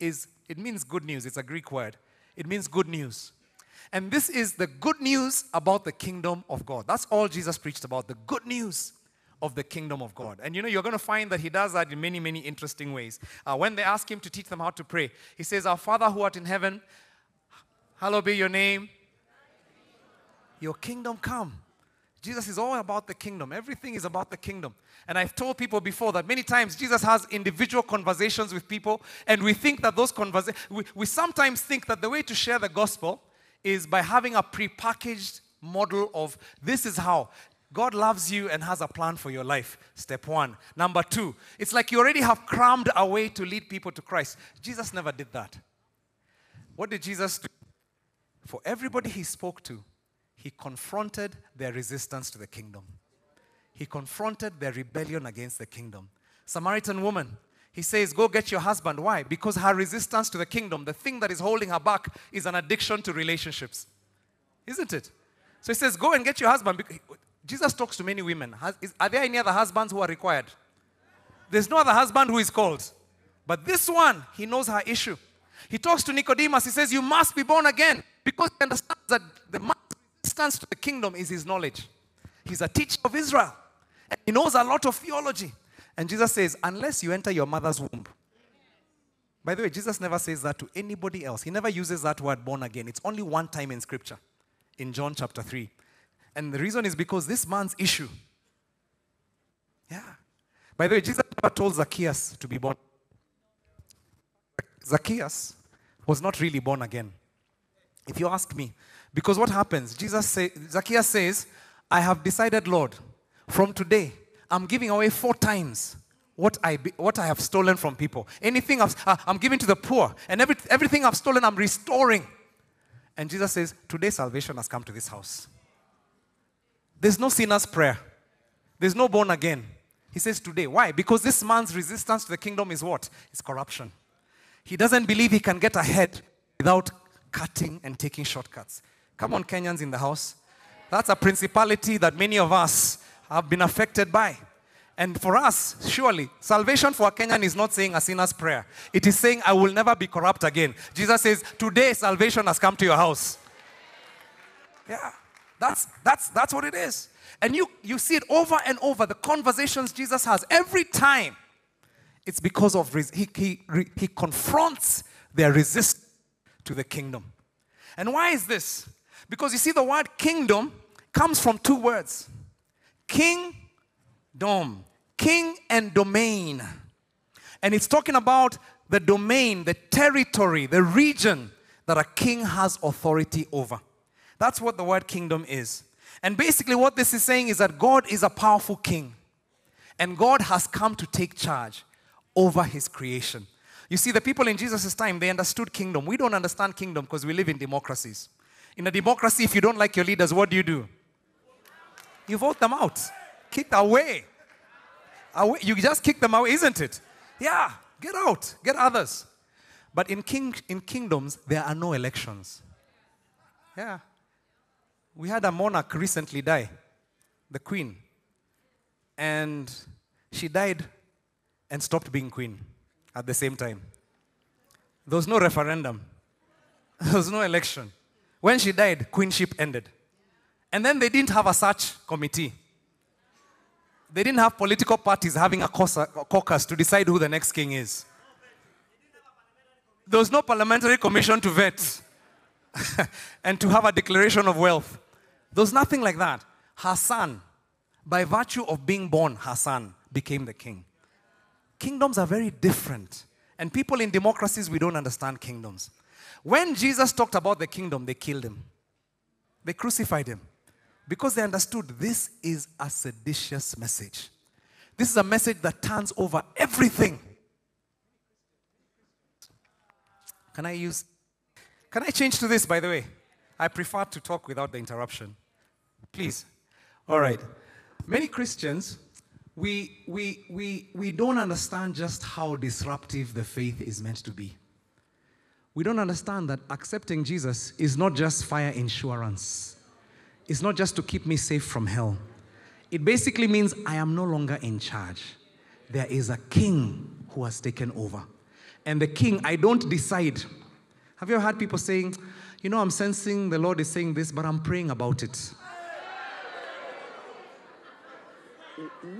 is, 0.00 0.26
it 0.48 0.58
means 0.58 0.84
good 0.84 1.04
news. 1.04 1.26
It's 1.26 1.36
a 1.36 1.42
Greek 1.42 1.72
word. 1.72 1.96
It 2.36 2.46
means 2.46 2.68
good 2.68 2.88
news. 2.88 3.32
And 3.92 4.10
this 4.10 4.28
is 4.28 4.54
the 4.54 4.66
good 4.66 5.00
news 5.00 5.44
about 5.54 5.84
the 5.84 5.92
kingdom 5.92 6.44
of 6.48 6.66
God. 6.66 6.86
That's 6.86 7.06
all 7.06 7.28
Jesus 7.28 7.58
preached 7.58 7.84
about 7.84 8.08
the 8.08 8.16
good 8.26 8.46
news 8.46 8.92
of 9.44 9.54
the 9.54 9.62
kingdom 9.62 10.00
of 10.00 10.14
God. 10.14 10.40
And 10.42 10.56
you 10.56 10.62
know, 10.62 10.68
you're 10.68 10.82
going 10.82 10.94
to 10.94 10.98
find 10.98 11.30
that 11.30 11.40
he 11.40 11.50
does 11.50 11.74
that 11.74 11.92
in 11.92 12.00
many, 12.00 12.18
many 12.18 12.40
interesting 12.40 12.94
ways. 12.94 13.20
Uh, 13.44 13.54
when 13.56 13.76
they 13.76 13.82
ask 13.82 14.10
him 14.10 14.18
to 14.20 14.30
teach 14.30 14.46
them 14.46 14.60
how 14.60 14.70
to 14.70 14.82
pray, 14.82 15.10
he 15.36 15.42
says, 15.42 15.66
Our 15.66 15.76
Father 15.76 16.06
who 16.06 16.22
art 16.22 16.36
in 16.36 16.46
heaven, 16.46 16.80
hallowed 17.96 18.24
be 18.24 18.36
your 18.36 18.48
name. 18.48 18.88
Your 20.60 20.72
kingdom 20.72 21.18
come. 21.18 21.52
Jesus 22.22 22.48
is 22.48 22.56
all 22.56 22.78
about 22.78 23.06
the 23.06 23.12
kingdom. 23.12 23.52
Everything 23.52 23.94
is 23.94 24.06
about 24.06 24.30
the 24.30 24.38
kingdom. 24.38 24.74
And 25.06 25.18
I've 25.18 25.34
told 25.34 25.58
people 25.58 25.78
before 25.78 26.10
that 26.12 26.26
many 26.26 26.42
times 26.42 26.74
Jesus 26.74 27.02
has 27.02 27.26
individual 27.30 27.82
conversations 27.82 28.54
with 28.54 28.66
people, 28.66 29.02
and 29.26 29.42
we 29.42 29.52
think 29.52 29.82
that 29.82 29.94
those 29.94 30.10
conversations, 30.10 30.56
we, 30.70 30.84
we 30.94 31.04
sometimes 31.04 31.60
think 31.60 31.84
that 31.84 32.00
the 32.00 32.08
way 32.08 32.22
to 32.22 32.34
share 32.34 32.58
the 32.58 32.70
gospel 32.70 33.20
is 33.62 33.86
by 33.86 34.00
having 34.00 34.36
a 34.36 34.42
prepackaged 34.42 35.42
model 35.60 36.10
of 36.14 36.38
this 36.62 36.86
is 36.86 36.96
how 36.96 37.28
God 37.74 37.92
loves 37.92 38.30
you 38.32 38.48
and 38.48 38.62
has 38.62 38.80
a 38.80 38.86
plan 38.86 39.16
for 39.16 39.30
your 39.30 39.44
life. 39.44 39.76
Step 39.96 40.28
one. 40.28 40.56
Number 40.76 41.02
two, 41.02 41.34
it's 41.58 41.72
like 41.72 41.90
you 41.90 41.98
already 41.98 42.20
have 42.20 42.46
crammed 42.46 42.88
a 42.96 43.04
way 43.04 43.28
to 43.30 43.44
lead 43.44 43.68
people 43.68 43.90
to 43.92 44.00
Christ. 44.00 44.38
Jesus 44.62 44.94
never 44.94 45.10
did 45.10 45.32
that. 45.32 45.58
What 46.76 46.90
did 46.90 47.02
Jesus 47.02 47.38
do? 47.38 47.48
For 48.46 48.60
everybody 48.64 49.10
he 49.10 49.24
spoke 49.24 49.62
to, 49.64 49.82
he 50.36 50.50
confronted 50.50 51.36
their 51.56 51.72
resistance 51.72 52.30
to 52.30 52.38
the 52.38 52.46
kingdom. 52.46 52.84
He 53.74 53.86
confronted 53.86 54.60
their 54.60 54.72
rebellion 54.72 55.26
against 55.26 55.58
the 55.58 55.66
kingdom. 55.66 56.10
Samaritan 56.46 57.02
woman, 57.02 57.36
he 57.72 57.82
says, 57.82 58.12
Go 58.12 58.28
get 58.28 58.52
your 58.52 58.60
husband. 58.60 59.00
Why? 59.00 59.24
Because 59.24 59.56
her 59.56 59.74
resistance 59.74 60.30
to 60.30 60.38
the 60.38 60.46
kingdom, 60.46 60.84
the 60.84 60.92
thing 60.92 61.18
that 61.20 61.32
is 61.32 61.40
holding 61.40 61.70
her 61.70 61.80
back, 61.80 62.14
is 62.30 62.46
an 62.46 62.54
addiction 62.54 63.02
to 63.02 63.12
relationships. 63.12 63.88
Isn't 64.64 64.92
it? 64.92 65.10
So 65.60 65.72
he 65.72 65.74
says, 65.74 65.96
Go 65.96 66.12
and 66.12 66.24
get 66.24 66.40
your 66.40 66.50
husband. 66.50 66.84
Jesus 67.46 67.72
talks 67.74 67.96
to 67.98 68.04
many 68.04 68.22
women. 68.22 68.54
Are 68.98 69.08
there 69.08 69.22
any 69.22 69.38
other 69.38 69.52
husbands 69.52 69.92
who 69.92 70.00
are 70.00 70.08
required? 70.08 70.46
There's 71.50 71.68
no 71.68 71.78
other 71.78 71.92
husband 71.92 72.30
who 72.30 72.38
is 72.38 72.50
called. 72.50 72.82
But 73.46 73.64
this 73.64 73.88
one, 73.88 74.24
he 74.36 74.46
knows 74.46 74.68
her 74.68 74.82
issue. 74.86 75.16
He 75.68 75.78
talks 75.78 76.02
to 76.04 76.12
Nicodemus. 76.12 76.64
He 76.64 76.70
says, 76.70 76.92
You 76.92 77.02
must 77.02 77.36
be 77.36 77.42
born 77.42 77.66
again. 77.66 78.02
Because 78.22 78.50
he 78.58 78.62
understands 78.62 79.02
that 79.08 79.20
the 79.50 79.60
resistance 80.22 80.58
to 80.58 80.66
the 80.68 80.76
kingdom 80.76 81.14
is 81.14 81.28
his 81.28 81.44
knowledge. 81.44 81.86
He's 82.44 82.62
a 82.62 82.68
teacher 82.68 82.98
of 83.04 83.14
Israel. 83.14 83.54
And 84.10 84.18
he 84.24 84.32
knows 84.32 84.54
a 84.54 84.64
lot 84.64 84.86
of 84.86 84.96
theology. 84.96 85.52
And 85.96 86.08
Jesus 86.08 86.32
says, 86.32 86.56
unless 86.62 87.02
you 87.02 87.12
enter 87.12 87.30
your 87.30 87.46
mother's 87.46 87.80
womb. 87.80 88.04
By 89.44 89.54
the 89.54 89.62
way, 89.62 89.70
Jesus 89.70 90.00
never 90.00 90.18
says 90.18 90.42
that 90.42 90.58
to 90.58 90.68
anybody 90.74 91.24
else. 91.24 91.42
He 91.42 91.50
never 91.50 91.68
uses 91.68 92.02
that 92.02 92.20
word 92.20 92.44
born 92.44 92.62
again. 92.62 92.88
It's 92.88 93.00
only 93.04 93.22
one 93.22 93.48
time 93.48 93.70
in 93.70 93.80
scripture, 93.80 94.18
in 94.78 94.92
John 94.92 95.14
chapter 95.14 95.42
3. 95.42 95.68
And 96.36 96.52
the 96.52 96.58
reason 96.58 96.84
is 96.84 96.94
because 96.94 97.26
this 97.26 97.46
man's 97.46 97.74
issue. 97.78 98.08
Yeah. 99.90 100.02
By 100.76 100.88
the 100.88 100.96
way, 100.96 101.00
Jesus 101.00 101.22
never 101.40 101.54
told 101.54 101.74
Zacchaeus 101.74 102.36
to 102.38 102.48
be 102.48 102.58
born. 102.58 102.76
Zacchaeus 104.84 105.54
was 106.06 106.20
not 106.20 106.40
really 106.40 106.58
born 106.58 106.82
again. 106.82 107.12
If 108.06 108.20
you 108.20 108.28
ask 108.28 108.54
me. 108.54 108.72
Because 109.12 109.38
what 109.38 109.48
happens? 109.48 109.94
Jesus 109.96 110.26
say, 110.26 110.50
Zacchaeus 110.68 111.06
says, 111.06 111.46
I 111.90 112.00
have 112.00 112.24
decided, 112.24 112.66
Lord, 112.66 112.96
from 113.48 113.72
today, 113.72 114.12
I'm 114.50 114.66
giving 114.66 114.90
away 114.90 115.10
four 115.10 115.34
times 115.34 115.96
what 116.36 116.58
I, 116.64 116.78
what 116.96 117.18
I 117.18 117.26
have 117.26 117.40
stolen 117.40 117.76
from 117.76 117.94
people. 117.94 118.26
Anything 118.42 118.82
I've, 118.82 118.96
uh, 119.06 119.16
I'm 119.26 119.38
giving 119.38 119.58
to 119.60 119.66
the 119.66 119.76
poor, 119.76 120.14
and 120.28 120.40
every, 120.40 120.56
everything 120.68 121.04
I've 121.04 121.16
stolen, 121.16 121.44
I'm 121.44 121.54
restoring. 121.54 122.26
And 123.16 123.30
Jesus 123.30 123.52
says, 123.52 123.74
Today 123.88 124.10
salvation 124.10 124.56
has 124.56 124.66
come 124.66 124.82
to 124.84 124.92
this 124.92 125.08
house. 125.08 125.46
There's 127.04 127.18
no 127.18 127.28
sinner's 127.28 127.66
prayer, 127.66 127.98
there's 128.78 128.94
no 128.94 129.10
born 129.10 129.30
again. 129.30 129.62
He 130.10 130.18
says, 130.18 130.40
Today. 130.40 130.66
Why? 130.66 130.90
Because 130.90 131.20
this 131.20 131.44
man's 131.44 131.76
resistance 131.76 132.24
to 132.24 132.30
the 132.30 132.38
kingdom 132.38 132.70
is 132.70 132.82
what? 132.82 133.10
It's 133.30 133.42
corruption. 133.42 133.92
He 134.64 134.78
doesn't 134.78 135.04
believe 135.04 135.30
he 135.30 135.38
can 135.38 135.58
get 135.58 135.76
ahead 135.76 136.22
without 136.56 136.90
cutting 137.30 137.78
and 137.84 137.98
taking 137.98 138.24
shortcuts. 138.24 138.80
Come 139.18 139.34
on, 139.34 139.44
Kenyans 139.44 139.82
in 139.82 139.90
the 139.90 139.98
house. 139.98 140.36
That's 140.88 141.10
a 141.10 141.14
principality 141.14 141.98
that 141.98 142.16
many 142.16 142.38
of 142.38 142.50
us 142.52 143.04
have 143.28 143.50
been 143.50 143.60
affected 143.60 144.10
by. 144.10 144.38
And 144.96 145.20
for 145.20 145.36
us, 145.36 145.86
surely, 145.86 146.30
salvation 146.40 146.94
for 146.94 147.08
a 147.08 147.12
Kenyan 147.12 147.42
is 147.42 147.54
not 147.54 147.74
saying 147.74 147.94
a 147.94 148.00
sinner's 148.00 148.32
prayer. 148.32 148.66
It 148.94 149.06
is 149.06 149.18
saying, 149.18 149.42
I 149.44 149.52
will 149.52 149.74
never 149.74 149.94
be 149.94 150.06
corrupt 150.06 150.42
again. 150.42 150.74
Jesus 150.94 151.20
says, 151.20 151.44
Today 151.58 151.92
salvation 151.92 152.46
has 152.46 152.58
come 152.58 152.76
to 152.76 152.84
your 152.86 152.96
house. 152.96 153.36
Yeah, 154.88 155.10
that's, 155.60 155.86
that's, 156.04 156.28
that's 156.30 156.52
what 156.52 156.64
it 156.64 156.74
is. 156.74 157.08
And 157.40 157.54
you, 157.54 157.68
you 157.82 157.98
see 157.98 158.16
it 158.16 158.24
over 158.28 158.58
and 158.66 158.78
over 158.82 159.06
the 159.06 159.14
conversations 159.14 159.92
Jesus 159.92 160.24
has 160.24 160.44
every 160.50 160.84
time. 160.84 161.36
It's 162.26 162.40
because 162.40 162.74
of 162.74 162.94
res- 162.94 163.10
he, 163.10 163.28
he, 163.34 163.60
he 163.96 164.08
confronts 164.08 165.04
their 165.34 165.52
resistance 165.52 166.04
to 166.64 166.74
the 166.74 166.84
kingdom. 166.84 167.32
And 167.96 168.12
why 168.12 168.30
is 168.30 168.46
this? 168.46 168.88
Because 169.28 169.52
you 169.52 169.58
see, 169.58 169.72
the 169.72 169.82
word 169.82 170.16
kingdom 170.16 170.72
comes 171.12 171.40
from 171.40 171.58
two 171.58 171.76
words 171.76 172.28
King, 173.06 173.54
dom, 174.36 174.84
king 175.16 175.56
and 175.70 175.92
domain. 175.94 176.62
And 177.62 177.74
it's 177.74 177.86
talking 177.86 178.14
about 178.14 178.58
the 178.88 179.00
domain, 179.00 179.64
the 179.64 179.74
territory, 179.74 180.66
the 180.66 180.82
region 180.82 181.50
that 181.86 181.98
a 181.98 182.04
king 182.04 182.44
has 182.44 182.78
authority 182.82 183.46
over. 183.52 183.80
That's 184.38 184.60
what 184.60 184.76
the 184.76 184.84
word 184.84 185.06
kingdom 185.06 185.44
is. 185.48 185.84
And 186.22 186.36
basically, 186.36 186.74
what 186.74 186.96
this 186.96 187.12
is 187.12 187.22
saying 187.22 187.48
is 187.48 187.58
that 187.58 187.78
God 187.78 188.10
is 188.10 188.22
a 188.22 188.30
powerful 188.30 188.76
king. 188.76 189.14
And 189.98 190.16
God 190.16 190.42
has 190.42 190.66
come 190.66 190.94
to 190.96 191.06
take 191.06 191.34
charge 191.34 191.84
over 192.34 192.64
his 192.64 192.88
creation. 192.88 193.46
You 193.88 193.96
see, 193.96 194.10
the 194.10 194.20
people 194.20 194.48
in 194.48 194.56
Jesus' 194.56 194.94
time, 194.94 195.18
they 195.18 195.30
understood 195.30 195.72
kingdom. 195.72 196.06
We 196.06 196.16
don't 196.16 196.34
understand 196.34 196.76
kingdom 196.76 197.04
because 197.04 197.24
we 197.24 197.32
live 197.32 197.48
in 197.48 197.58
democracies. 197.58 198.28
In 198.76 198.86
a 198.86 198.90
democracy, 198.90 199.44
if 199.44 199.54
you 199.54 199.60
don't 199.60 199.78
like 199.78 199.94
your 199.94 200.04
leaders, 200.04 200.34
what 200.34 200.50
do 200.50 200.56
you 200.56 200.62
do? 200.62 200.88
You 202.26 202.38
vote 202.38 202.58
them 202.58 202.72
out. 202.72 202.98
Kick 203.50 203.68
away. 203.72 204.24
away. 205.34 205.58
You 205.62 205.76
just 205.76 206.02
kick 206.02 206.20
them 206.20 206.34
out, 206.34 206.48
isn't 206.48 206.80
it? 206.80 207.00
Yeah, 207.38 207.70
get 208.00 208.14
out, 208.14 208.54
get 208.64 208.76
others. 208.76 209.26
But 209.94 210.10
in, 210.10 210.22
king, 210.22 210.54
in 210.68 210.80
kingdoms, 210.80 211.38
there 211.46 211.62
are 211.62 211.74
no 211.74 211.92
elections. 211.92 212.62
Yeah. 213.76 213.98
We 215.16 215.28
had 215.28 215.44
a 215.44 215.52
monarch 215.52 215.94
recently 215.94 216.42
die, 216.42 216.68
the 217.50 217.58
queen. 217.58 217.96
And 219.16 219.72
she 220.32 220.48
died 220.48 220.84
and 221.70 221.82
stopped 221.82 222.10
being 222.10 222.30
queen 222.30 222.58
at 223.14 223.26
the 223.26 223.34
same 223.34 223.56
time. 223.56 223.80
There 225.06 225.16
was 225.16 225.28
no 225.28 225.38
referendum, 225.38 226.00
there 227.00 227.14
was 227.14 227.30
no 227.30 227.42
election. 227.42 227.92
When 228.40 228.58
she 228.58 228.72
died, 228.72 229.10
queenship 229.10 229.54
ended. 229.58 229.88
And 230.72 230.84
then 230.84 230.98
they 230.98 231.08
didn't 231.08 231.30
have 231.30 231.46
a 231.46 231.54
search 231.54 231.94
committee. 232.06 232.52
They 234.12 234.22
didn't 234.22 234.40
have 234.40 234.56
political 234.56 234.98
parties 234.98 235.34
having 235.34 235.62
a 235.62 235.68
caucus 235.68 236.66
to 236.66 236.76
decide 236.76 237.06
who 237.06 237.18
the 237.18 237.28
next 237.28 237.52
king 237.52 237.72
is. 237.72 238.04
There 240.06 240.18
was 240.18 240.30
no 240.30 240.42
parliamentary 240.42 240.98
commission 240.98 241.40
to 241.40 241.50
vet 241.50 242.02
and 243.44 243.60
to 243.60 243.68
have 243.68 243.84
a 243.84 243.92
declaration 243.92 244.46
of 244.46 244.56
wealth. 244.56 244.98
There 245.54 245.62
was 245.62 245.72
nothing 245.72 246.00
like 246.00 246.18
that. 246.18 246.44
Her 246.76 246.96
son, 246.96 247.40
by 248.04 248.24
virtue 248.24 248.64
of 248.64 248.84
being 248.84 249.08
born, 249.08 249.36
her 249.36 249.54
son 249.54 249.94
became 250.12 250.44
the 250.44 250.52
king. 250.52 250.84
Kingdoms 251.78 252.18
are 252.18 252.26
very 252.26 252.50
different. 252.50 253.24
And 253.58 253.72
people 253.72 254.00
in 254.00 254.10
democracies, 254.10 254.68
we 254.68 254.80
don't 254.80 254.96
understand 254.96 255.40
kingdoms. 255.40 255.90
When 256.42 256.74
Jesus 256.74 257.12
talked 257.12 257.36
about 257.36 257.60
the 257.60 257.66
kingdom, 257.66 258.04
they 258.04 258.14
killed 258.14 258.44
him, 258.44 258.64
they 259.64 259.72
crucified 259.72 260.26
him 260.26 260.40
because 261.06 261.34
they 261.34 261.42
understood 261.42 261.88
this 261.98 262.30
is 262.42 262.68
a 262.80 262.90
seditious 262.90 263.78
message. 263.78 264.28
This 264.96 265.10
is 265.10 265.16
a 265.16 265.22
message 265.22 265.60
that 265.62 265.80
turns 265.80 266.12
over 266.16 266.42
everything. 266.56 267.18
Can 270.52 270.66
I 270.66 270.72
use? 270.72 271.04
Can 271.90 272.02
I 272.02 272.10
change 272.10 272.38
to 272.38 272.48
this, 272.48 272.66
by 272.66 272.80
the 272.80 272.88
way? 272.88 273.04
I 273.58 273.68
prefer 273.68 274.04
to 274.04 274.20
talk 274.20 274.48
without 274.48 274.72
the 274.72 274.78
interruption. 274.78 275.36
Please. 276.14 276.46
All 277.08 277.18
right. 277.18 277.40
Many 278.06 278.28
Christians, 278.28 278.98
we, 279.56 279.98
we, 280.06 280.44
we, 280.48 280.88
we 280.94 281.10
don't 281.10 281.38
understand 281.38 281.96
just 281.96 282.22
how 282.22 282.54
disruptive 282.54 283.34
the 283.34 283.42
faith 283.42 283.80
is 283.80 284.00
meant 284.00 284.18
to 284.18 284.30
be. 284.30 284.54
We 285.74 285.82
don't 285.82 285.98
understand 285.98 286.48
that 286.50 286.60
accepting 286.70 287.24
Jesus 287.24 287.72
is 287.78 287.98
not 287.98 288.14
just 288.14 288.44
fire 288.44 288.70
insurance, 288.70 289.76
it's 290.46 290.62
not 290.62 290.76
just 290.76 290.94
to 290.96 291.02
keep 291.02 291.26
me 291.26 291.36
safe 291.36 291.64
from 291.64 291.86
hell. 291.86 292.16
It 292.92 293.04
basically 293.04 293.48
means 293.48 293.74
I 293.84 293.96
am 293.96 294.14
no 294.14 294.22
longer 294.22 294.58
in 294.62 294.78
charge. 294.78 295.22
There 295.90 296.06
is 296.06 296.30
a 296.30 296.36
king 296.48 297.26
who 297.30 297.42
has 297.42 297.60
taken 297.60 297.90
over. 297.92 298.22
And 298.86 299.02
the 299.02 299.08
king, 299.08 299.40
I 299.42 299.56
don't 299.56 299.88
decide. 299.90 300.40
Have 301.16 301.28
you 301.28 301.34
ever 301.34 301.44
heard 301.44 301.58
people 301.58 301.78
saying, 301.78 302.14
you 302.62 302.70
know, 302.70 302.78
I'm 302.78 302.90
sensing 302.90 303.50
the 303.50 303.58
Lord 303.58 303.80
is 303.80 303.90
saying 303.90 304.14
this, 304.14 304.30
but 304.30 304.44
I'm 304.44 304.60
praying 304.60 304.90
about 304.92 305.24
it? 305.24 305.54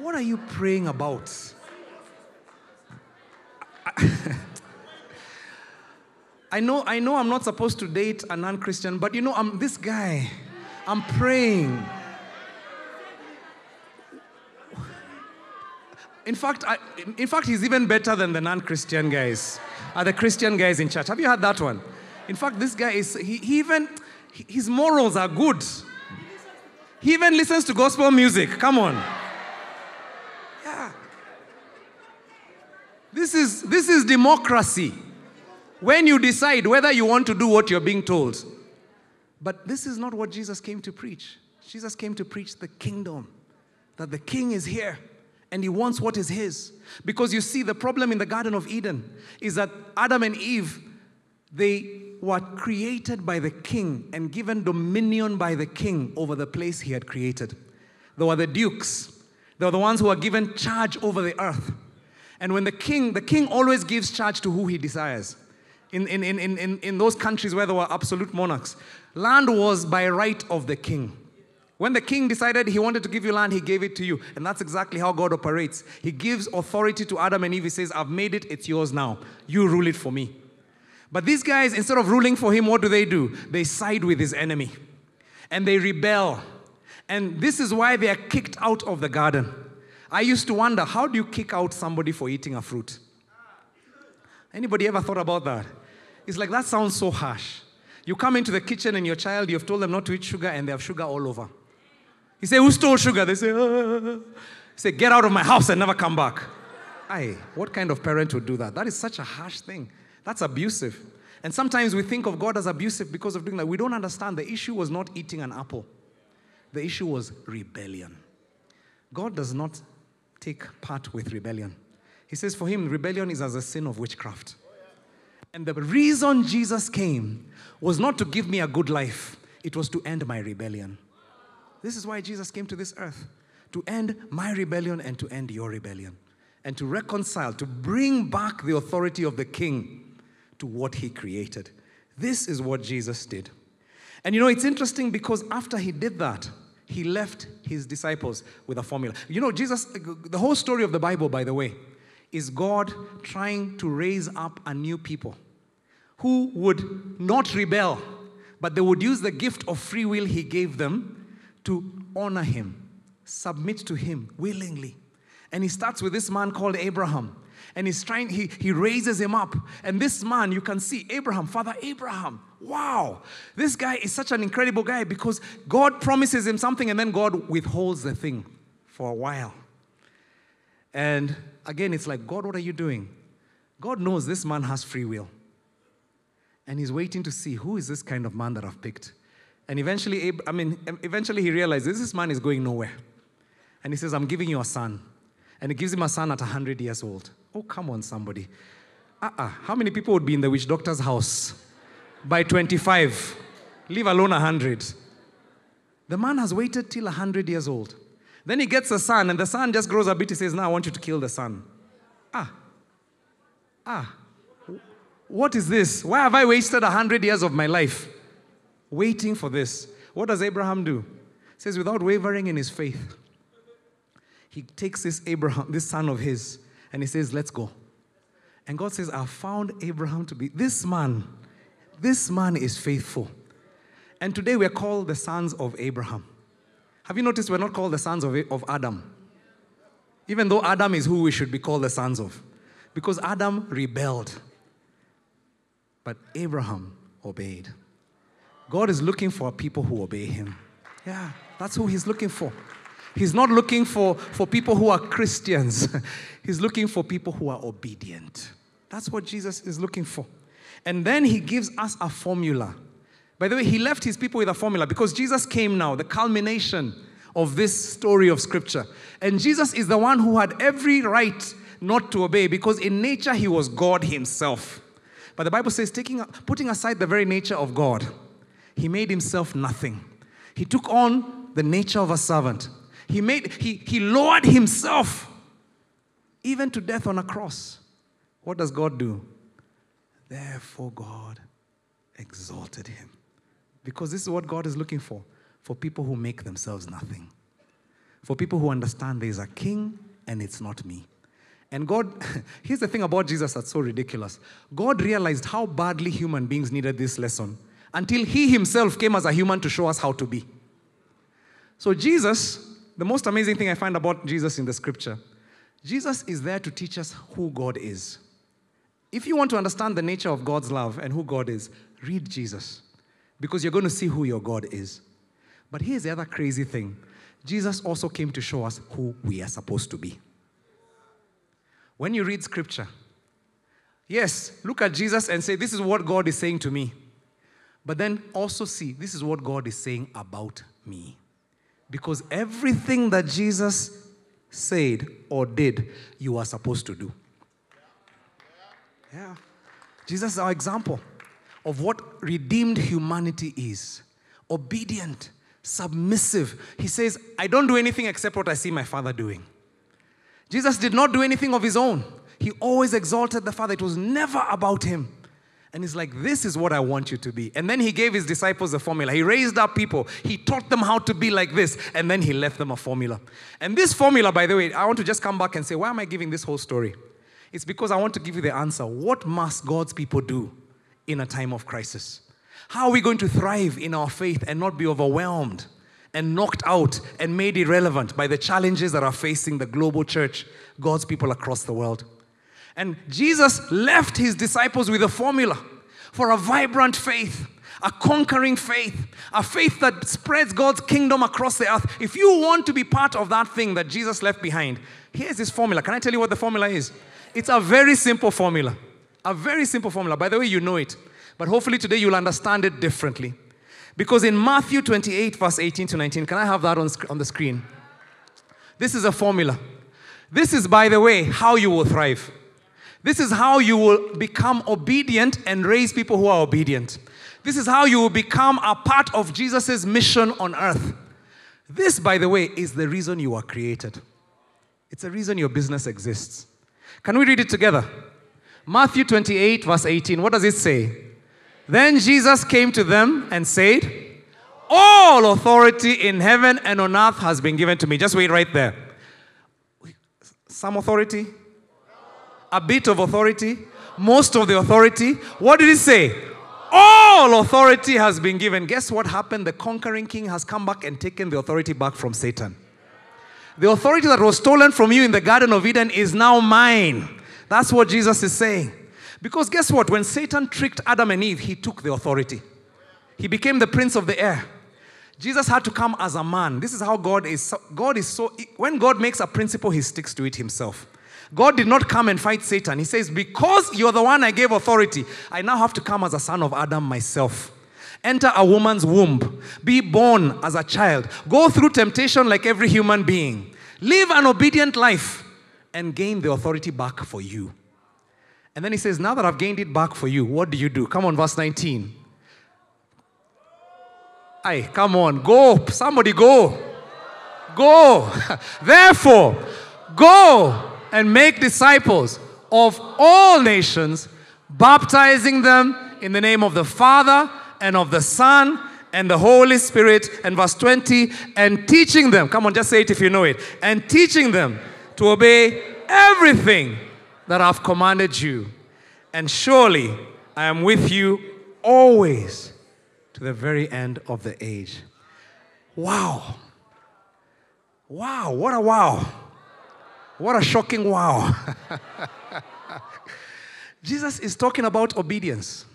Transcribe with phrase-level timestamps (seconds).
[0.05, 1.33] What are you praying about?
[6.53, 9.33] I know, I know I'm not supposed to date a non Christian, but you know,
[9.33, 10.31] I'm this guy.
[10.87, 11.83] I'm praying.
[16.27, 16.77] In fact, I,
[17.17, 19.59] in fact, he's even better than the non-Christian guys.
[19.95, 21.07] Are the Christian guys in church?
[21.07, 21.81] Have you heard that one?
[22.29, 23.89] In fact, this guy is he, he even
[24.49, 25.65] his morals are good.
[27.01, 28.51] He even listens to gospel music.
[28.51, 29.03] Come on.
[33.15, 34.93] This is this is democracy.
[35.81, 38.45] When you decide whether you want to do what you're being told.
[39.41, 41.39] But this is not what Jesus came to preach.
[41.67, 43.29] Jesus came to preach the kingdom.
[43.99, 44.99] That the king is here
[45.53, 46.73] and he wants what is his.
[47.05, 49.09] Because you see, the problem in the Garden of Eden
[49.41, 50.83] is that Adam and Eve,
[51.53, 56.81] they were created by the king and given dominion by the king over the place
[56.81, 57.57] he had created.
[58.19, 59.13] They were the dukes,
[59.59, 61.71] they were the ones who were given charge over the earth.
[62.41, 65.37] And when the king, the king always gives charge to who he desires.
[65.93, 68.77] In, in, in, in, in those countries where there were absolute monarchs,
[69.15, 71.17] land was by right of the king.
[71.77, 74.21] When the king decided he wanted to give you land, he gave it to you.
[74.37, 75.85] And that's exactly how God operates.
[76.03, 77.65] He gives authority to Adam and Eve.
[77.65, 79.19] He says, I've made it, it's yours now.
[79.47, 80.35] You rule it for me.
[81.11, 83.29] But these guys, instead of ruling for him, what do they do?
[83.49, 84.71] They side with his enemy
[85.51, 86.41] and they rebel.
[87.09, 89.53] And this is why they are kicked out of the garden.
[90.11, 92.99] I used to wonder, how do you kick out somebody for eating a fruit?
[94.53, 95.67] Anybody ever thought about that?
[96.27, 97.61] It's like that sounds so harsh.
[98.07, 100.49] You come into the kitchen and your child, you've told them not to eat sugar,
[100.49, 101.49] and they have sugar all over.
[102.41, 103.25] You say, Who stole sugar?
[103.25, 104.19] They say, ah.
[104.77, 106.43] say, Get out of my house and never come back.
[107.09, 108.75] Aye, what kind of parent would do that?
[108.75, 109.91] That is such a harsh thing.
[110.25, 110.99] That's abusive.
[111.43, 113.67] And sometimes we think of God as abusive because of doing that.
[113.67, 115.85] We don't understand the issue was not eating an apple,
[116.73, 118.17] the issue was rebellion.
[119.13, 119.81] God does not
[120.45, 121.75] take part with rebellion.
[122.27, 124.57] He says for him, rebellion is as a sin of witchcraft.
[125.55, 127.47] And the reason Jesus came
[127.81, 130.99] was not to give me a good life, it was to end my rebellion.
[131.81, 133.25] This is why Jesus came to this earth
[133.73, 136.17] to end my rebellion and to end your rebellion,
[136.65, 140.17] and to reconcile, to bring back the authority of the king
[140.59, 141.71] to what he created.
[142.17, 143.51] This is what Jesus did.
[144.23, 146.49] And you know, it's interesting because after he did that,
[146.95, 149.15] he left his disciples with a formula.
[149.29, 151.75] You know, Jesus, the whole story of the Bible, by the way,
[152.31, 152.93] is God
[153.23, 155.35] trying to raise up a new people
[156.19, 158.01] who would not rebel,
[158.61, 161.27] but they would use the gift of free will he gave them
[161.65, 162.89] to honor him,
[163.25, 164.97] submit to him willingly.
[165.51, 167.37] And he starts with this man called Abraham.
[167.75, 169.55] And he's trying, he, he raises him up.
[169.83, 172.41] And this man, you can see Abraham, Father Abraham.
[172.61, 173.23] Wow.
[173.57, 177.49] This guy is such an incredible guy because God promises him something and then God
[177.49, 178.45] withholds the thing
[178.87, 179.53] for a while.
[180.93, 181.37] And
[181.67, 183.09] again, it's like, God, what are you doing?
[183.81, 185.29] God knows this man has free will.
[186.67, 189.13] And he's waiting to see who is this kind of man that I've picked.
[189.69, 192.93] And eventually, I mean, eventually he realizes this man is going nowhere.
[193.83, 195.01] And he says, I'm giving you a son.
[195.65, 197.31] And he gives him a son at 100 years old.
[197.55, 198.47] Oh, come on, somebody.
[199.23, 199.49] Uh-uh.
[199.49, 201.55] How many people would be in the witch doctor's house
[202.23, 203.37] by 25?
[203.89, 204.85] Leave alone 100.
[206.07, 207.95] The man has waited till 100 years old.
[208.45, 210.29] Then he gets a son, and the son just grows a bit.
[210.29, 211.65] He says, Now I want you to kill the son.
[212.35, 212.53] Ah.
[213.87, 214.15] Ah.
[215.29, 216.05] What is this?
[216.05, 218.07] Why have I wasted 100 years of my life?
[218.95, 219.89] waiting for this.
[220.13, 221.01] What does Abraham do?
[221.01, 223.17] He says, without wavering in his faith,
[224.55, 226.61] he takes this Abraham, this son of his,
[226.93, 227.71] and he says, Let's go.
[228.69, 231.25] And God says, I found Abraham to be this man.
[232.01, 233.29] This man is faithful.
[234.21, 236.25] And today we are called the sons of Abraham.
[237.03, 239.13] Have you noticed we're not called the sons of, of Adam?
[240.29, 242.41] Even though Adam is who we should be called the sons of.
[242.95, 244.41] Because Adam rebelled.
[246.05, 247.69] But Abraham obeyed.
[248.71, 250.57] God is looking for people who obey him.
[251.05, 252.53] Yeah, that's who he's looking for.
[253.15, 255.89] He's not looking for, for people who are Christians.
[256.45, 258.51] he's looking for people who are obedient.
[258.89, 260.27] That's what Jesus is looking for.
[260.85, 262.75] And then he gives us a formula.
[263.39, 266.05] By the way, he left his people with a formula because Jesus came now, the
[266.05, 266.95] culmination
[267.35, 268.87] of this story of scripture.
[269.21, 273.35] And Jesus is the one who had every right not to obey because in nature
[273.35, 274.81] he was God himself.
[275.37, 278.07] But the Bible says, taking, putting aside the very nature of God,
[278.77, 280.05] he made himself nothing.
[280.55, 282.69] He took on the nature of a servant.
[283.09, 285.31] He, made, he, he lowered himself
[286.43, 287.79] even to death on a cross.
[288.43, 289.25] What does God do?
[290.29, 291.41] Therefore, God
[292.17, 293.11] exalted him.
[293.83, 295.23] Because this is what God is looking for
[295.63, 297.27] for people who make themselves nothing,
[298.23, 301.07] for people who understand there is a king and it's not me.
[301.71, 302.13] And God,
[302.63, 304.39] here's the thing about Jesus that's so ridiculous.
[304.75, 307.57] God realized how badly human beings needed this lesson
[307.93, 310.45] until he himself came as a human to show us how to be.
[311.79, 315.19] So, Jesus, the most amazing thing I find about Jesus in the scripture,
[315.85, 318.19] Jesus is there to teach us who God is.
[319.13, 321.71] If you want to understand the nature of God's love and who God is,
[322.03, 322.83] read Jesus
[323.41, 325.01] because you're going to see who your God is.
[325.71, 326.97] But here's the other crazy thing
[327.45, 330.19] Jesus also came to show us who we are supposed to be.
[331.97, 332.89] When you read scripture,
[334.09, 336.93] yes, look at Jesus and say, This is what God is saying to me.
[337.87, 341.19] But then also see, this is what God is saying about me.
[341.95, 344.09] Because everything that Jesus
[344.51, 347.13] said or did, you are supposed to do.
[349.13, 349.37] Yeah.
[350.05, 350.99] Jesus is our example
[351.65, 354.03] of what redeemed humanity is
[354.51, 355.31] obedient,
[355.63, 356.61] submissive.
[356.81, 359.47] He says, I don't do anything except what I see my Father doing.
[360.51, 362.03] Jesus did not do anything of his own.
[362.41, 363.75] He always exalted the Father.
[363.75, 365.17] It was never about him.
[365.75, 367.51] And he's like, This is what I want you to be.
[367.57, 369.13] And then he gave his disciples a formula.
[369.13, 372.33] He raised up people, he taught them how to be like this, and then he
[372.33, 373.21] left them a formula.
[373.61, 375.91] And this formula, by the way, I want to just come back and say, Why
[375.91, 376.95] am I giving this whole story?
[377.53, 378.87] It's because I want to give you the answer.
[378.87, 380.53] What must God's people do
[381.09, 382.21] in a time of crisis?
[382.69, 385.67] How are we going to thrive in our faith and not be overwhelmed
[386.15, 390.47] and knocked out and made irrelevant by the challenges that are facing the global church,
[390.81, 392.05] God's people across the world?
[392.77, 395.57] And Jesus left his disciples with a formula
[396.13, 397.47] for a vibrant faith,
[397.83, 401.87] a conquering faith, a faith that spreads God's kingdom across the earth.
[402.01, 404.81] If you want to be part of that thing that Jesus left behind,
[405.13, 405.83] here's this formula.
[405.83, 406.93] Can I tell you what the formula is?
[407.35, 408.77] It's a very simple formula.
[409.25, 410.17] A very simple formula.
[410.17, 410.97] By the way, you know it.
[411.39, 413.35] But hopefully today you'll understand it differently.
[413.97, 417.25] Because in Matthew 28, verse 18 to 19, can I have that on, on the
[417.25, 417.63] screen?
[418.79, 419.59] This is a formula.
[420.31, 422.31] This is, by the way, how you will thrive.
[423.05, 426.99] This is how you will become obedient and raise people who are obedient.
[427.43, 430.95] This is how you will become a part of Jesus' mission on earth.
[431.69, 434.01] This, by the way, is the reason you are created.
[434.91, 436.47] It's the reason your business exists.
[437.03, 437.85] Can we read it together?
[438.67, 440.23] Matthew 28, verse 18.
[440.23, 440.97] What does it say?
[441.69, 443.83] Then Jesus came to them and said,
[444.71, 447.99] All authority in heaven and on earth has been given to me.
[447.99, 448.75] Just wait right there.
[450.49, 451.27] Some authority?
[452.55, 453.59] A bit of authority?
[453.99, 455.15] Most of the authority?
[455.41, 456.15] What did he say?
[456.71, 458.67] All authority has been given.
[458.67, 459.45] Guess what happened?
[459.45, 462.55] The conquering king has come back and taken the authority back from Satan.
[463.59, 467.09] The authority that was stolen from you in the Garden of Eden is now mine.
[467.49, 468.71] That's what Jesus is saying.
[469.21, 469.91] Because guess what?
[469.91, 472.41] When Satan tricked Adam and Eve, he took the authority.
[473.19, 474.45] He became the prince of the air.
[475.19, 476.61] Jesus had to come as a man.
[476.61, 477.53] This is how God is.
[477.75, 480.87] God is so, when God makes a principle, he sticks to it himself.
[481.33, 482.79] God did not come and fight Satan.
[482.79, 486.15] He says, Because you're the one I gave authority, I now have to come as
[486.15, 487.53] a son of Adam myself
[488.05, 493.03] enter a woman's womb, be born as a child, go through temptation like every human
[493.03, 495.25] being, live an obedient life,
[495.73, 497.53] and gain the authority back for you.
[498.55, 500.69] And then he says, Now that I've gained it back for you, what do you
[500.69, 500.87] do?
[500.87, 501.93] Come on, verse 19.
[504.45, 505.65] Aye, come on, go.
[505.67, 506.57] Somebody go.
[507.57, 508.13] Go.
[508.63, 509.43] Therefore,
[509.97, 512.21] go and make disciples
[512.53, 514.09] of all nations,
[514.49, 517.29] baptizing them in the name of the Father
[517.61, 518.61] and of the Son
[518.93, 520.09] and the Holy Spirit.
[520.23, 523.41] And verse 20, and teaching them, come on, just say it if you know it,
[523.61, 524.61] and teaching them
[524.95, 526.79] to obey everything
[527.27, 528.47] that I've commanded you.
[529.13, 529.93] And surely
[530.37, 531.19] I am with you
[531.61, 532.53] always
[533.15, 534.83] to the very end of the age.
[535.75, 536.37] Wow.
[537.89, 539.24] Wow, what a wow.
[540.19, 541.35] What a shocking wow.
[543.83, 545.67] Jesus is talking about obedience.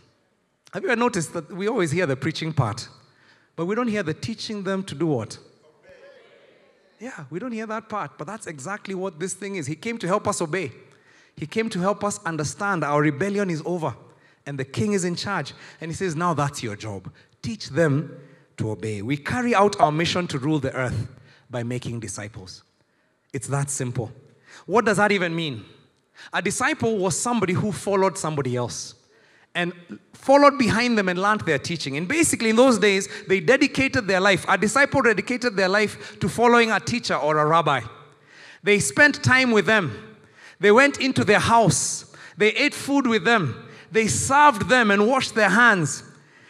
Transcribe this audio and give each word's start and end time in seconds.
Have 0.73 0.83
you 0.83 0.89
ever 0.89 0.99
noticed 0.99 1.33
that 1.33 1.51
we 1.51 1.67
always 1.67 1.91
hear 1.91 2.05
the 2.05 2.15
preaching 2.15 2.53
part, 2.53 2.87
but 3.55 3.65
we 3.65 3.75
don't 3.75 3.87
hear 3.87 4.03
the 4.03 4.13
teaching 4.13 4.63
them 4.63 4.83
to 4.83 4.95
do 4.95 5.07
what? 5.07 5.37
Yeah, 6.99 7.25
we 7.29 7.39
don't 7.39 7.51
hear 7.51 7.65
that 7.65 7.89
part, 7.89 8.17
but 8.17 8.27
that's 8.27 8.47
exactly 8.47 8.93
what 8.93 9.19
this 9.19 9.33
thing 9.33 9.55
is. 9.55 9.67
He 9.67 9.75
came 9.75 9.97
to 9.99 10.07
help 10.07 10.27
us 10.27 10.41
obey. 10.41 10.71
He 11.35 11.45
came 11.45 11.69
to 11.69 11.79
help 11.79 12.03
us 12.03 12.19
understand 12.25 12.83
our 12.83 13.01
rebellion 13.01 13.49
is 13.49 13.61
over 13.65 13.95
and 14.45 14.57
the 14.57 14.65
king 14.65 14.93
is 14.93 15.05
in 15.05 15.15
charge. 15.15 15.53
And 15.79 15.91
he 15.91 15.95
says, 15.95 16.15
Now 16.15 16.33
that's 16.33 16.63
your 16.63 16.75
job. 16.75 17.11
Teach 17.41 17.69
them 17.69 18.19
to 18.57 18.71
obey. 18.71 19.01
We 19.01 19.15
carry 19.15 19.55
out 19.55 19.79
our 19.79 19.91
mission 19.91 20.27
to 20.27 20.39
rule 20.39 20.59
the 20.59 20.73
earth 20.73 21.07
by 21.49 21.63
making 21.63 21.99
disciples. 21.99 22.63
It's 23.31 23.47
that 23.47 23.69
simple. 23.69 24.11
What 24.65 24.85
does 24.85 24.97
that 24.97 25.11
even 25.11 25.35
mean? 25.35 25.65
A 26.33 26.41
disciple 26.41 26.97
was 26.97 27.19
somebody 27.19 27.53
who 27.53 27.71
followed 27.71 28.17
somebody 28.17 28.55
else 28.55 28.95
and 29.55 29.73
followed 30.13 30.57
behind 30.57 30.97
them 30.97 31.09
and 31.09 31.19
learned 31.19 31.41
their 31.41 31.57
teaching. 31.57 31.97
And 31.97 32.07
basically, 32.07 32.51
in 32.51 32.55
those 32.55 32.77
days, 32.77 33.07
they 33.27 33.39
dedicated 33.39 34.07
their 34.07 34.19
life. 34.19 34.45
A 34.47 34.57
disciple 34.57 35.01
dedicated 35.01 35.55
their 35.55 35.69
life 35.69 36.19
to 36.19 36.29
following 36.29 36.71
a 36.71 36.79
teacher 36.79 37.15
or 37.15 37.37
a 37.37 37.45
rabbi. 37.45 37.81
They 38.61 38.79
spent 38.79 39.23
time 39.23 39.51
with 39.51 39.65
them. 39.65 40.17
They 40.59 40.71
went 40.71 40.99
into 40.99 41.23
their 41.23 41.39
house. 41.39 42.13
They 42.37 42.49
ate 42.49 42.73
food 42.73 43.07
with 43.07 43.23
them. 43.23 43.69
They 43.91 44.07
served 44.07 44.69
them 44.69 44.91
and 44.91 45.07
washed 45.07 45.35
their 45.35 45.49
hands. 45.49 46.03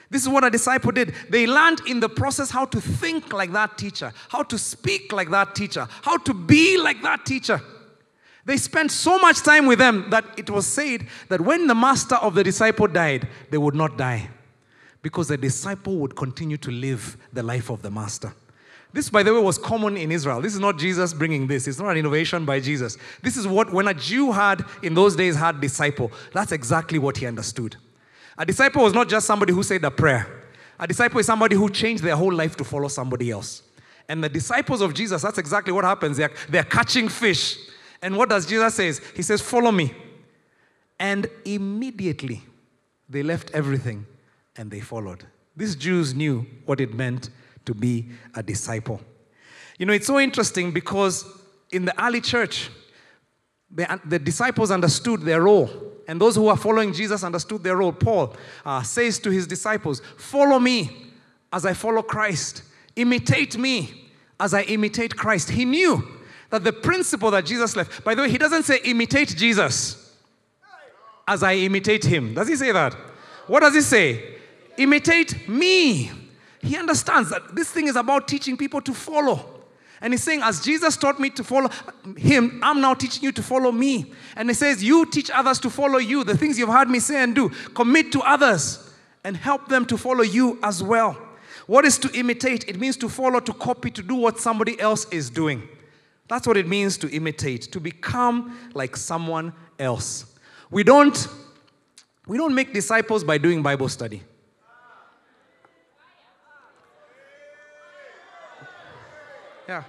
This 0.10 0.24
is 0.24 0.30
what 0.30 0.44
a 0.44 0.50
disciple 0.50 0.92
did. 0.92 1.14
They 1.30 1.46
learned 1.46 1.82
in 1.88 2.00
the 2.00 2.10
process 2.10 2.50
how 2.50 2.66
to 2.66 2.82
think 2.82 3.32
like 3.32 3.52
that 3.54 3.78
teacher, 3.78 4.12
how 4.30 4.44
to 4.44 4.58
speak 4.58 5.14
like 5.14 5.30
that 5.30 5.54
teacher, 5.54 5.88
how 6.02 6.18
to 6.18 6.34
be 6.34 6.78
like 6.80 7.02
that 7.04 7.26
teacher. 7.26 7.62
They 8.46 8.58
spent 8.58 8.92
so 8.92 9.20
much 9.20 9.42
time 9.42 9.66
with 9.66 9.80
them 9.80 10.10
that 10.10 10.26
it 10.38 10.50
was 10.50 10.66
said 10.66 11.08
that 11.28 11.42
when 11.42 11.68
the 11.68 11.76
master 11.76 12.16
of 12.16 12.36
the 12.36 12.44
disciple 12.44 12.88
died, 12.88 13.28
they 13.52 13.58
would 13.58 13.76
not 13.76 13.98
die 13.98 14.30
because 15.02 15.28
the 15.28 15.38
disciple 15.38 15.98
would 15.98 16.16
continue 16.16 16.58
to 16.58 16.72
live 16.72 17.18
the 17.32 17.44
life 17.44 17.70
of 17.70 17.82
the 17.82 17.92
master. 17.92 18.34
This, 18.92 19.10
by 19.10 19.22
the 19.22 19.34
way, 19.34 19.40
was 19.40 19.60
common 19.60 19.98
in 19.98 20.12
Israel. 20.12 20.42
This 20.42 20.56
is 20.56 20.60
not 20.60 20.80
Jesus 20.80 21.14
bringing 21.14 21.46
this. 21.46 21.68
It's 21.68 21.80
not 21.80 21.90
an 21.90 21.98
innovation 21.98 22.44
by 22.44 22.60
Jesus. 22.60 22.98
This 23.22 23.38
is 23.38 23.48
what, 23.48 23.72
when 23.72 23.88
a 23.88 23.94
Jew 23.94 24.32
had, 24.32 24.66
in 24.82 24.96
those 24.96 25.16
days, 25.16 25.36
had 25.36 25.62
disciple, 25.62 26.12
that's 26.34 26.52
exactly 26.52 26.98
what 26.98 27.18
he 27.18 27.28
understood. 27.28 27.76
A 28.38 28.46
disciple 28.46 28.84
was 28.84 28.94
not 28.94 29.08
just 29.08 29.28
somebody 29.28 29.54
who 29.54 29.62
said 29.62 29.84
a 29.84 29.92
prayer. 29.92 30.26
A 30.80 30.88
disciple 30.88 31.20
is 31.20 31.28
somebody 31.28 31.56
who 31.56 31.70
changed 31.70 32.04
their 32.04 32.16
whole 32.16 32.34
life 32.34 32.56
to 32.58 32.64
follow 32.64 32.88
somebody 32.88 33.30
else. 33.30 33.62
And 34.08 34.24
the 34.24 34.30
disciples 34.30 34.82
of 34.82 34.96
Jesus, 34.96 35.22
that's 35.22 35.38
exactly 35.38 35.72
what 35.72 35.84
happens. 35.84 36.18
They're, 36.18 36.32
they're 36.50 36.64
catching 36.64 37.10
fish. 37.10 37.58
And 38.02 38.16
what 38.16 38.30
does 38.30 38.46
Jesus 38.46 38.76
say? 38.76 38.94
He 39.16 39.22
says, 39.22 39.42
Follow 39.42 39.72
me. 39.72 39.94
And 41.00 41.28
immediately 41.46 42.44
they 43.10 43.24
left 43.24 43.52
everything 43.52 44.06
and 44.56 44.70
they 44.70 44.82
followed. 44.82 45.26
These 45.56 45.76
Jews 45.76 46.14
knew 46.14 46.46
what 46.66 46.80
it 46.80 46.94
meant 46.94 47.30
to 47.66 47.74
be 47.74 48.10
a 48.36 48.44
disciple. 48.44 49.02
You 49.78 49.86
know, 49.86 49.94
it's 49.94 50.08
so 50.08 50.20
interesting 50.20 50.72
because 50.72 51.26
in 51.72 51.86
the 51.86 52.04
early 52.04 52.22
church, 52.22 52.70
the, 53.72 54.00
the 54.06 54.20
disciples 54.20 54.72
understood 54.72 55.22
their 55.22 55.44
role. 55.44 55.70
And 56.08 56.20
those 56.20 56.36
who 56.36 56.48
are 56.48 56.58
following 56.58 56.92
Jesus 56.92 57.24
understood 57.24 57.64
their 57.64 57.78
role. 57.78 57.94
Paul 57.94 58.36
uh, 58.66 58.82
says 58.82 59.20
to 59.20 59.30
his 59.30 59.48
disciples, 59.48 60.02
Follow 60.18 60.60
me 60.60 61.12
as 61.54 61.66
I 61.66 61.74
follow 61.74 62.02
Christ. 62.02 62.64
Imitate 62.96 63.58
me 63.58 64.10
as 64.40 64.54
I 64.54 64.64
imitate 64.64 65.16
Christ. 65.16 65.52
He 65.52 65.66
knew 65.66 66.19
that 66.50 66.64
the 66.64 66.74
principle 66.74 67.32
that 67.32 67.46
Jesus 67.46 67.76
left, 67.76 68.04
by 68.04 68.16
the 68.16 68.24
way, 68.24 68.30
he 68.30 68.38
doesn't 68.38 68.64
say 68.64 68.80
imitate 68.84 69.36
Jesus 69.36 70.16
as 71.28 71.44
I 71.44 71.54
imitate 71.56 72.04
him. 72.04 72.34
Does 72.34 72.48
he 72.48 72.56
say 72.56 72.72
that? 72.72 72.94
What 73.48 73.62
does 73.62 73.76
he 73.76 73.82
say? 73.82 74.36
Imitate 74.78 75.48
me. 75.48 76.12
He 76.62 76.76
understands 76.76 77.30
that 77.30 77.56
this 77.56 77.72
thing 77.72 77.88
is 77.88 77.96
about 77.96 78.28
teaching 78.28 78.58
people 78.58 78.82
to 78.82 78.94
follow. 78.94 79.60
And 80.02 80.14
he's 80.14 80.24
saying, 80.24 80.42
as 80.44 80.62
Jesus 80.62 80.96
taught 80.96 81.20
me 81.20 81.30
to 81.32 81.44
follow 81.44 81.70
him, 82.18 82.60
I'm 82.64 82.80
now 82.80 82.94
teaching 82.94 83.24
you 83.24 83.32
to 83.34 83.44
follow 83.44 83.72
me. 83.72 84.14
And 84.36 84.50
he 84.50 84.54
says, 84.54 84.84
You 84.84 85.06
teach 85.06 85.30
others 85.30 85.60
to 85.60 85.70
follow 85.70 85.98
you. 85.98 86.24
The 86.24 86.38
things 86.38 86.58
you've 86.58 86.70
heard 86.70 86.90
me 86.90 87.00
say 87.00 87.22
and 87.22 87.36
do, 87.36 87.50
commit 87.76 88.12
to 88.14 88.22
others 88.22 88.94
and 89.24 89.36
help 89.36 89.68
them 89.68 89.86
to 89.88 89.98
follow 89.98 90.24
you 90.24 90.58
as 90.64 90.82
well. 90.82 91.18
What 91.68 91.86
is 91.86 91.98
to 92.00 92.18
imitate? 92.18 92.68
It 92.68 92.80
means 92.80 92.96
to 92.98 93.10
follow, 93.10 93.40
to 93.42 93.54
copy, 93.54 93.92
to 93.92 94.02
do 94.02 94.16
what 94.16 94.40
somebody 94.40 94.80
else 94.80 95.06
is 95.12 95.30
doing. 95.30 95.68
That's 96.30 96.46
what 96.46 96.58
it 96.58 96.68
means 96.68 96.96
to 97.00 97.10
imitate, 97.10 97.64
to 97.72 97.80
become 97.80 98.58
like 98.74 98.96
someone 98.96 99.52
else. 99.80 100.26
We 100.70 100.84
don't, 100.84 101.28
we 102.28 102.38
don't 102.38 102.54
make 102.54 102.72
disciples 102.72 103.24
by 103.24 103.40
doing 103.40 103.64
Bible 103.64 103.90
study. 103.90 104.22
Yeah. 109.68 109.84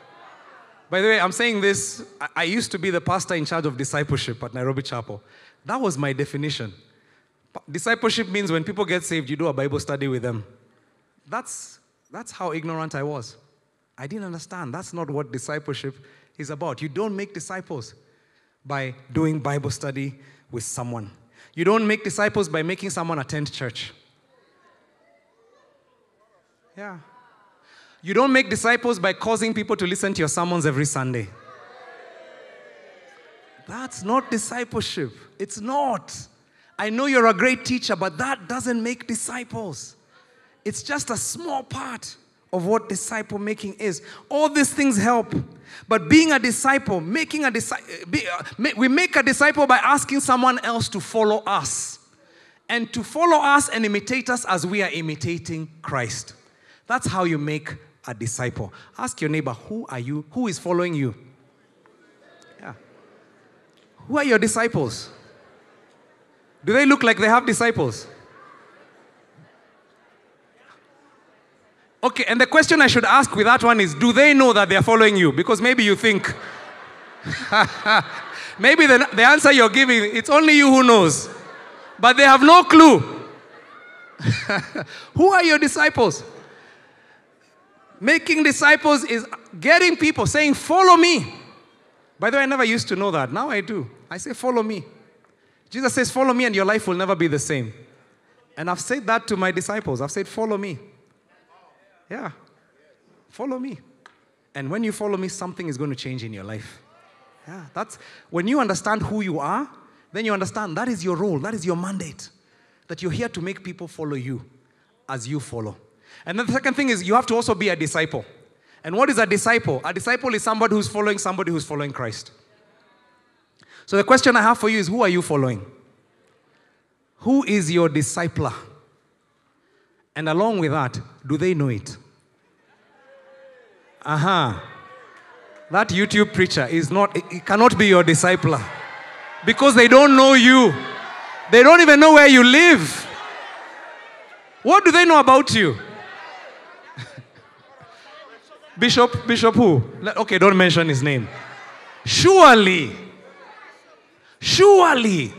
By 0.89 1.03
the 1.03 1.09
way, 1.09 1.21
I'm 1.21 1.33
saying 1.33 1.61
this. 1.61 2.03
I 2.35 2.45
used 2.45 2.73
to 2.73 2.79
be 2.79 2.89
the 2.89 3.03
pastor 3.03 3.35
in 3.35 3.45
charge 3.45 3.67
of 3.67 3.77
discipleship 3.77 4.43
at 4.43 4.55
Nairobi 4.55 4.83
Chapel. 4.83 5.23
That 5.67 5.79
was 5.81 5.99
my 5.99 6.15
definition. 6.15 6.73
Discipleship 7.71 8.29
means 8.29 8.51
when 8.51 8.65
people 8.65 8.87
get 8.87 9.05
saved, 9.05 9.29
you 9.29 9.37
do 9.37 9.49
a 9.49 9.53
Bible 9.53 9.79
study 9.79 10.09
with 10.09 10.23
them. 10.23 10.45
That's, 11.29 11.81
that's 12.11 12.33
how 12.33 12.53
ignorant 12.53 12.95
I 12.95 13.03
was. 13.03 13.37
I 13.99 14.07
didn't 14.07 14.25
understand. 14.25 14.73
That's 14.73 14.95
not 14.95 15.11
what 15.11 15.31
discipleship 15.31 15.97
is 16.41 16.51
about. 16.51 16.83
You 16.83 16.89
don't 16.89 17.15
make 17.15 17.35
disciples 17.35 17.95
by 18.65 18.95
doing 19.13 19.39
Bible 19.39 19.71
study 19.71 20.19
with 20.51 20.65
someone. 20.65 21.11
You 21.55 21.65
don't 21.65 21.87
make 21.87 22.05
disciples 22.05 22.49
by 22.49 22.63
making 22.63 22.91
someone 22.91 23.19
attend 23.19 23.53
church. 23.53 23.93
Yeah. 26.77 26.99
You 28.03 28.15
don't 28.15 28.33
make 28.33 28.49
disciples 28.49 28.99
by 28.99 29.13
causing 29.13 29.53
people 29.53 29.77
to 29.77 29.87
listen 29.87 30.15
to 30.15 30.19
your 30.21 30.29
sermons 30.29 30.65
every 30.65 30.87
Sunday. 30.87 31.29
That's 33.69 34.03
not 34.03 34.31
discipleship. 34.31 35.13
It's 35.39 35.61
not. 35.61 36.17
I 36.79 36.91
know 36.91 37.07
you're 37.07 37.27
a 37.27 37.35
great 37.35 37.65
teacher, 37.65 37.95
but 37.95 38.17
that 38.19 38.49
doesn't 38.49 38.83
make 38.83 39.07
disciples. 39.07 39.97
It's 40.65 40.83
just 40.83 41.11
a 41.11 41.17
small 41.17 41.63
part 41.63 42.17
of 42.53 42.67
what 42.67 42.89
disciple 42.89 43.39
making 43.39 43.75
is. 43.75 44.03
All 44.29 44.49
these 44.49 44.73
things 44.73 44.97
help. 44.97 45.35
But 45.89 46.09
being 46.09 46.33
a 46.33 46.39
disciple, 46.39 47.01
making 47.01 47.45
a 47.45 47.51
disciple, 47.51 47.87
uh, 48.13 48.71
we 48.77 48.89
make 48.89 49.17
a 49.17 49.23
disciple 49.23 49.67
by 49.67 49.79
asking 49.79 50.21
someone 50.21 50.59
else 50.65 50.89
to 50.91 51.01
follow 51.01 51.39
us 51.47 51.99
and 52.69 52.93
to 52.93 53.03
follow 53.03 53.39
us 53.39 53.69
and 53.69 53.85
imitate 53.85 54.31
us 54.31 54.45
as 54.45 54.67
we 54.67 54.83
are 54.83 54.91
imitating 54.91 55.71
Christ. 55.83 56.35
That's 56.87 57.07
how 57.07 57.25
you 57.25 57.39
make 57.39 57.77
a 58.07 58.15
disciple. 58.15 58.73
Ask 58.99 59.21
your 59.21 59.31
neighbor, 59.31 59.53
who 59.53 59.87
are 59.89 59.99
you? 59.99 60.25
Who 60.33 60.49
is 60.49 60.59
following 60.59 60.95
you? 60.95 61.15
Yeah. 62.59 62.75
Who 64.09 64.19
are 64.19 64.25
your 64.25 64.39
disciples? 64.39 65.11
Do 66.65 66.73
they 66.73 66.85
look 66.85 67.03
like 67.03 67.19
they 67.19 67.29
have 67.29 67.47
disciples? 67.47 68.07
Okay, 72.03 72.25
and 72.27 72.41
the 72.41 72.47
question 72.47 72.81
I 72.81 72.87
should 72.87 73.05
ask 73.05 73.35
with 73.35 73.47
that 73.47 73.63
one 73.63 73.81
is 73.81 73.95
do 73.95 74.13
they 74.13 74.33
know 74.33 74.53
that 74.53 74.69
they're 74.69 74.83
following 74.83 75.17
you? 75.17 75.33
Because 75.33 75.61
maybe 75.61 75.85
you 75.85 75.95
think, 75.95 76.35
maybe 78.59 78.87
the, 78.87 79.07
the 79.13 79.23
answer 79.23 79.53
you're 79.53 79.69
giving, 79.69 80.17
it's 80.17 80.31
only 80.31 80.57
you 80.57 80.69
who 80.71 80.83
knows. 80.83 81.29
But 81.99 82.17
they 82.17 82.23
have 82.23 82.43
no 82.43 82.65
clue. 82.65 83.01
who 85.15 85.33
are 85.33 85.45
your 85.45 85.59
disciples? 85.59 86.25
Making 88.01 88.43
disciples 88.45 89.05
is 89.05 89.27
getting 89.59 89.97
people 89.97 90.27
saying, 90.27 90.55
Follow 90.55 90.97
me. 90.97 91.35
By 92.19 92.31
the 92.31 92.39
way, 92.39 92.43
I 92.43 92.47
never 92.47 92.65
used 92.65 92.89
to 92.89 92.97
know 92.97 93.11
that. 93.11 93.31
Now 93.31 93.51
I 93.51 93.61
do. 93.61 93.91
I 94.11 94.17
say, 94.17 94.33
Follow 94.33 94.63
me. 94.63 94.85
Jesus 95.69 95.93
says, 95.93 96.11
Follow 96.11 96.33
me, 96.33 96.47
and 96.47 96.55
your 96.55 96.65
life 96.65 96.89
will 96.89 96.97
never 96.97 97.15
be 97.15 97.29
the 97.29 97.39
same. 97.39 97.75
And 98.57 98.71
I've 98.71 98.81
said 98.81 99.07
that 99.07 99.29
to 99.29 99.37
my 99.37 99.51
disciples. 99.51 100.01
I've 100.01 100.11
said, 100.11 100.27
Follow 100.27 100.57
me. 100.57 100.79
Yeah. 102.11 102.33
Follow 103.29 103.59
me. 103.59 103.79
And 104.55 104.71
when 104.71 104.83
you 104.83 104.93
follow 104.93 105.17
me, 105.17 105.29
something 105.29 105.69
is 105.69 105.79
going 105.79 105.91
to 105.91 105.97
change 105.97 106.25
in 106.25 106.33
your 106.33 106.45
life. 106.45 106.83
Yeah, 107.47 107.67
that's 107.73 107.99
when 108.31 108.49
you 108.49 108.61
understand 108.61 109.03
who 109.03 109.23
you 109.23 109.39
are, 109.39 109.71
then 110.13 110.25
you 110.25 110.33
understand 110.33 110.77
that 110.77 110.89
is 110.89 111.05
your 111.05 111.17
role, 111.17 111.39
that 111.39 111.55
is 111.55 111.65
your 111.65 111.77
mandate. 111.77 112.29
That 112.89 113.03
you're 113.03 113.13
here 113.13 113.29
to 113.29 113.41
make 113.41 113.63
people 113.63 113.87
follow 113.87 114.17
you 114.17 114.45
as 115.09 115.29
you 115.29 115.39
follow. 115.39 115.77
And 116.27 116.39
then 116.39 116.47
the 116.47 116.53
second 116.53 116.75
thing 116.75 116.89
is 116.89 117.05
you 117.05 117.15
have 117.15 117.27
to 117.27 117.35
also 117.35 117.55
be 117.55 117.69
a 117.69 117.77
disciple. 117.77 118.25
And 118.83 118.97
what 118.97 119.09
is 119.11 119.19
a 119.19 119.27
disciple? 119.27 119.81
A 119.85 119.95
disciple 119.95 120.35
is 120.35 120.43
somebody 120.43 120.75
who's 120.75 120.89
following 120.89 121.19
somebody 121.19 121.53
who's 121.53 121.65
following 121.65 121.93
Christ. 121.93 122.33
So 123.87 123.97
the 123.97 124.05
question 124.05 124.37
I 124.37 124.43
have 124.43 124.59
for 124.59 124.69
you 124.69 124.79
is 124.79 124.89
who 124.89 125.03
are 125.03 125.09
you 125.09 125.23
following? 125.23 125.65
Who 127.19 127.45
is 127.45 127.71
your 127.71 127.89
discipler? 127.89 128.55
And 130.21 130.29
along 130.29 130.59
with 130.59 130.73
that, 130.73 131.01
do 131.27 131.39
they 131.39 131.55
know 131.55 131.69
it? 131.69 131.97
Aha. 134.05 134.51
Uh-huh. 134.51 134.67
That 135.71 135.89
YouTube 135.89 136.35
preacher 136.35 136.67
is 136.67 136.91
not, 136.91 137.17
it 137.17 137.47
cannot 137.47 137.79
be 137.79 137.87
your 137.87 138.05
discipler 138.05 138.63
because 139.47 139.75
they 139.75 139.89
don't 139.89 140.15
know 140.15 140.35
you. 140.35 140.75
They 141.51 141.63
don't 141.63 141.81
even 141.81 141.99
know 141.99 142.13
where 142.13 142.27
you 142.29 142.45
live. 142.45 143.07
What 144.63 144.85
do 144.85 144.93
they 144.93 145.07
know 145.07 145.21
about 145.21 145.55
you? 145.55 145.75
Bishop, 148.79 149.27
Bishop 149.27 149.55
who? 149.55 149.83
Okay, 150.19 150.37
don't 150.37 150.55
mention 150.55 150.87
his 150.91 151.03
name. 151.03 151.27
Surely, 152.05 152.93
surely. 154.39 155.33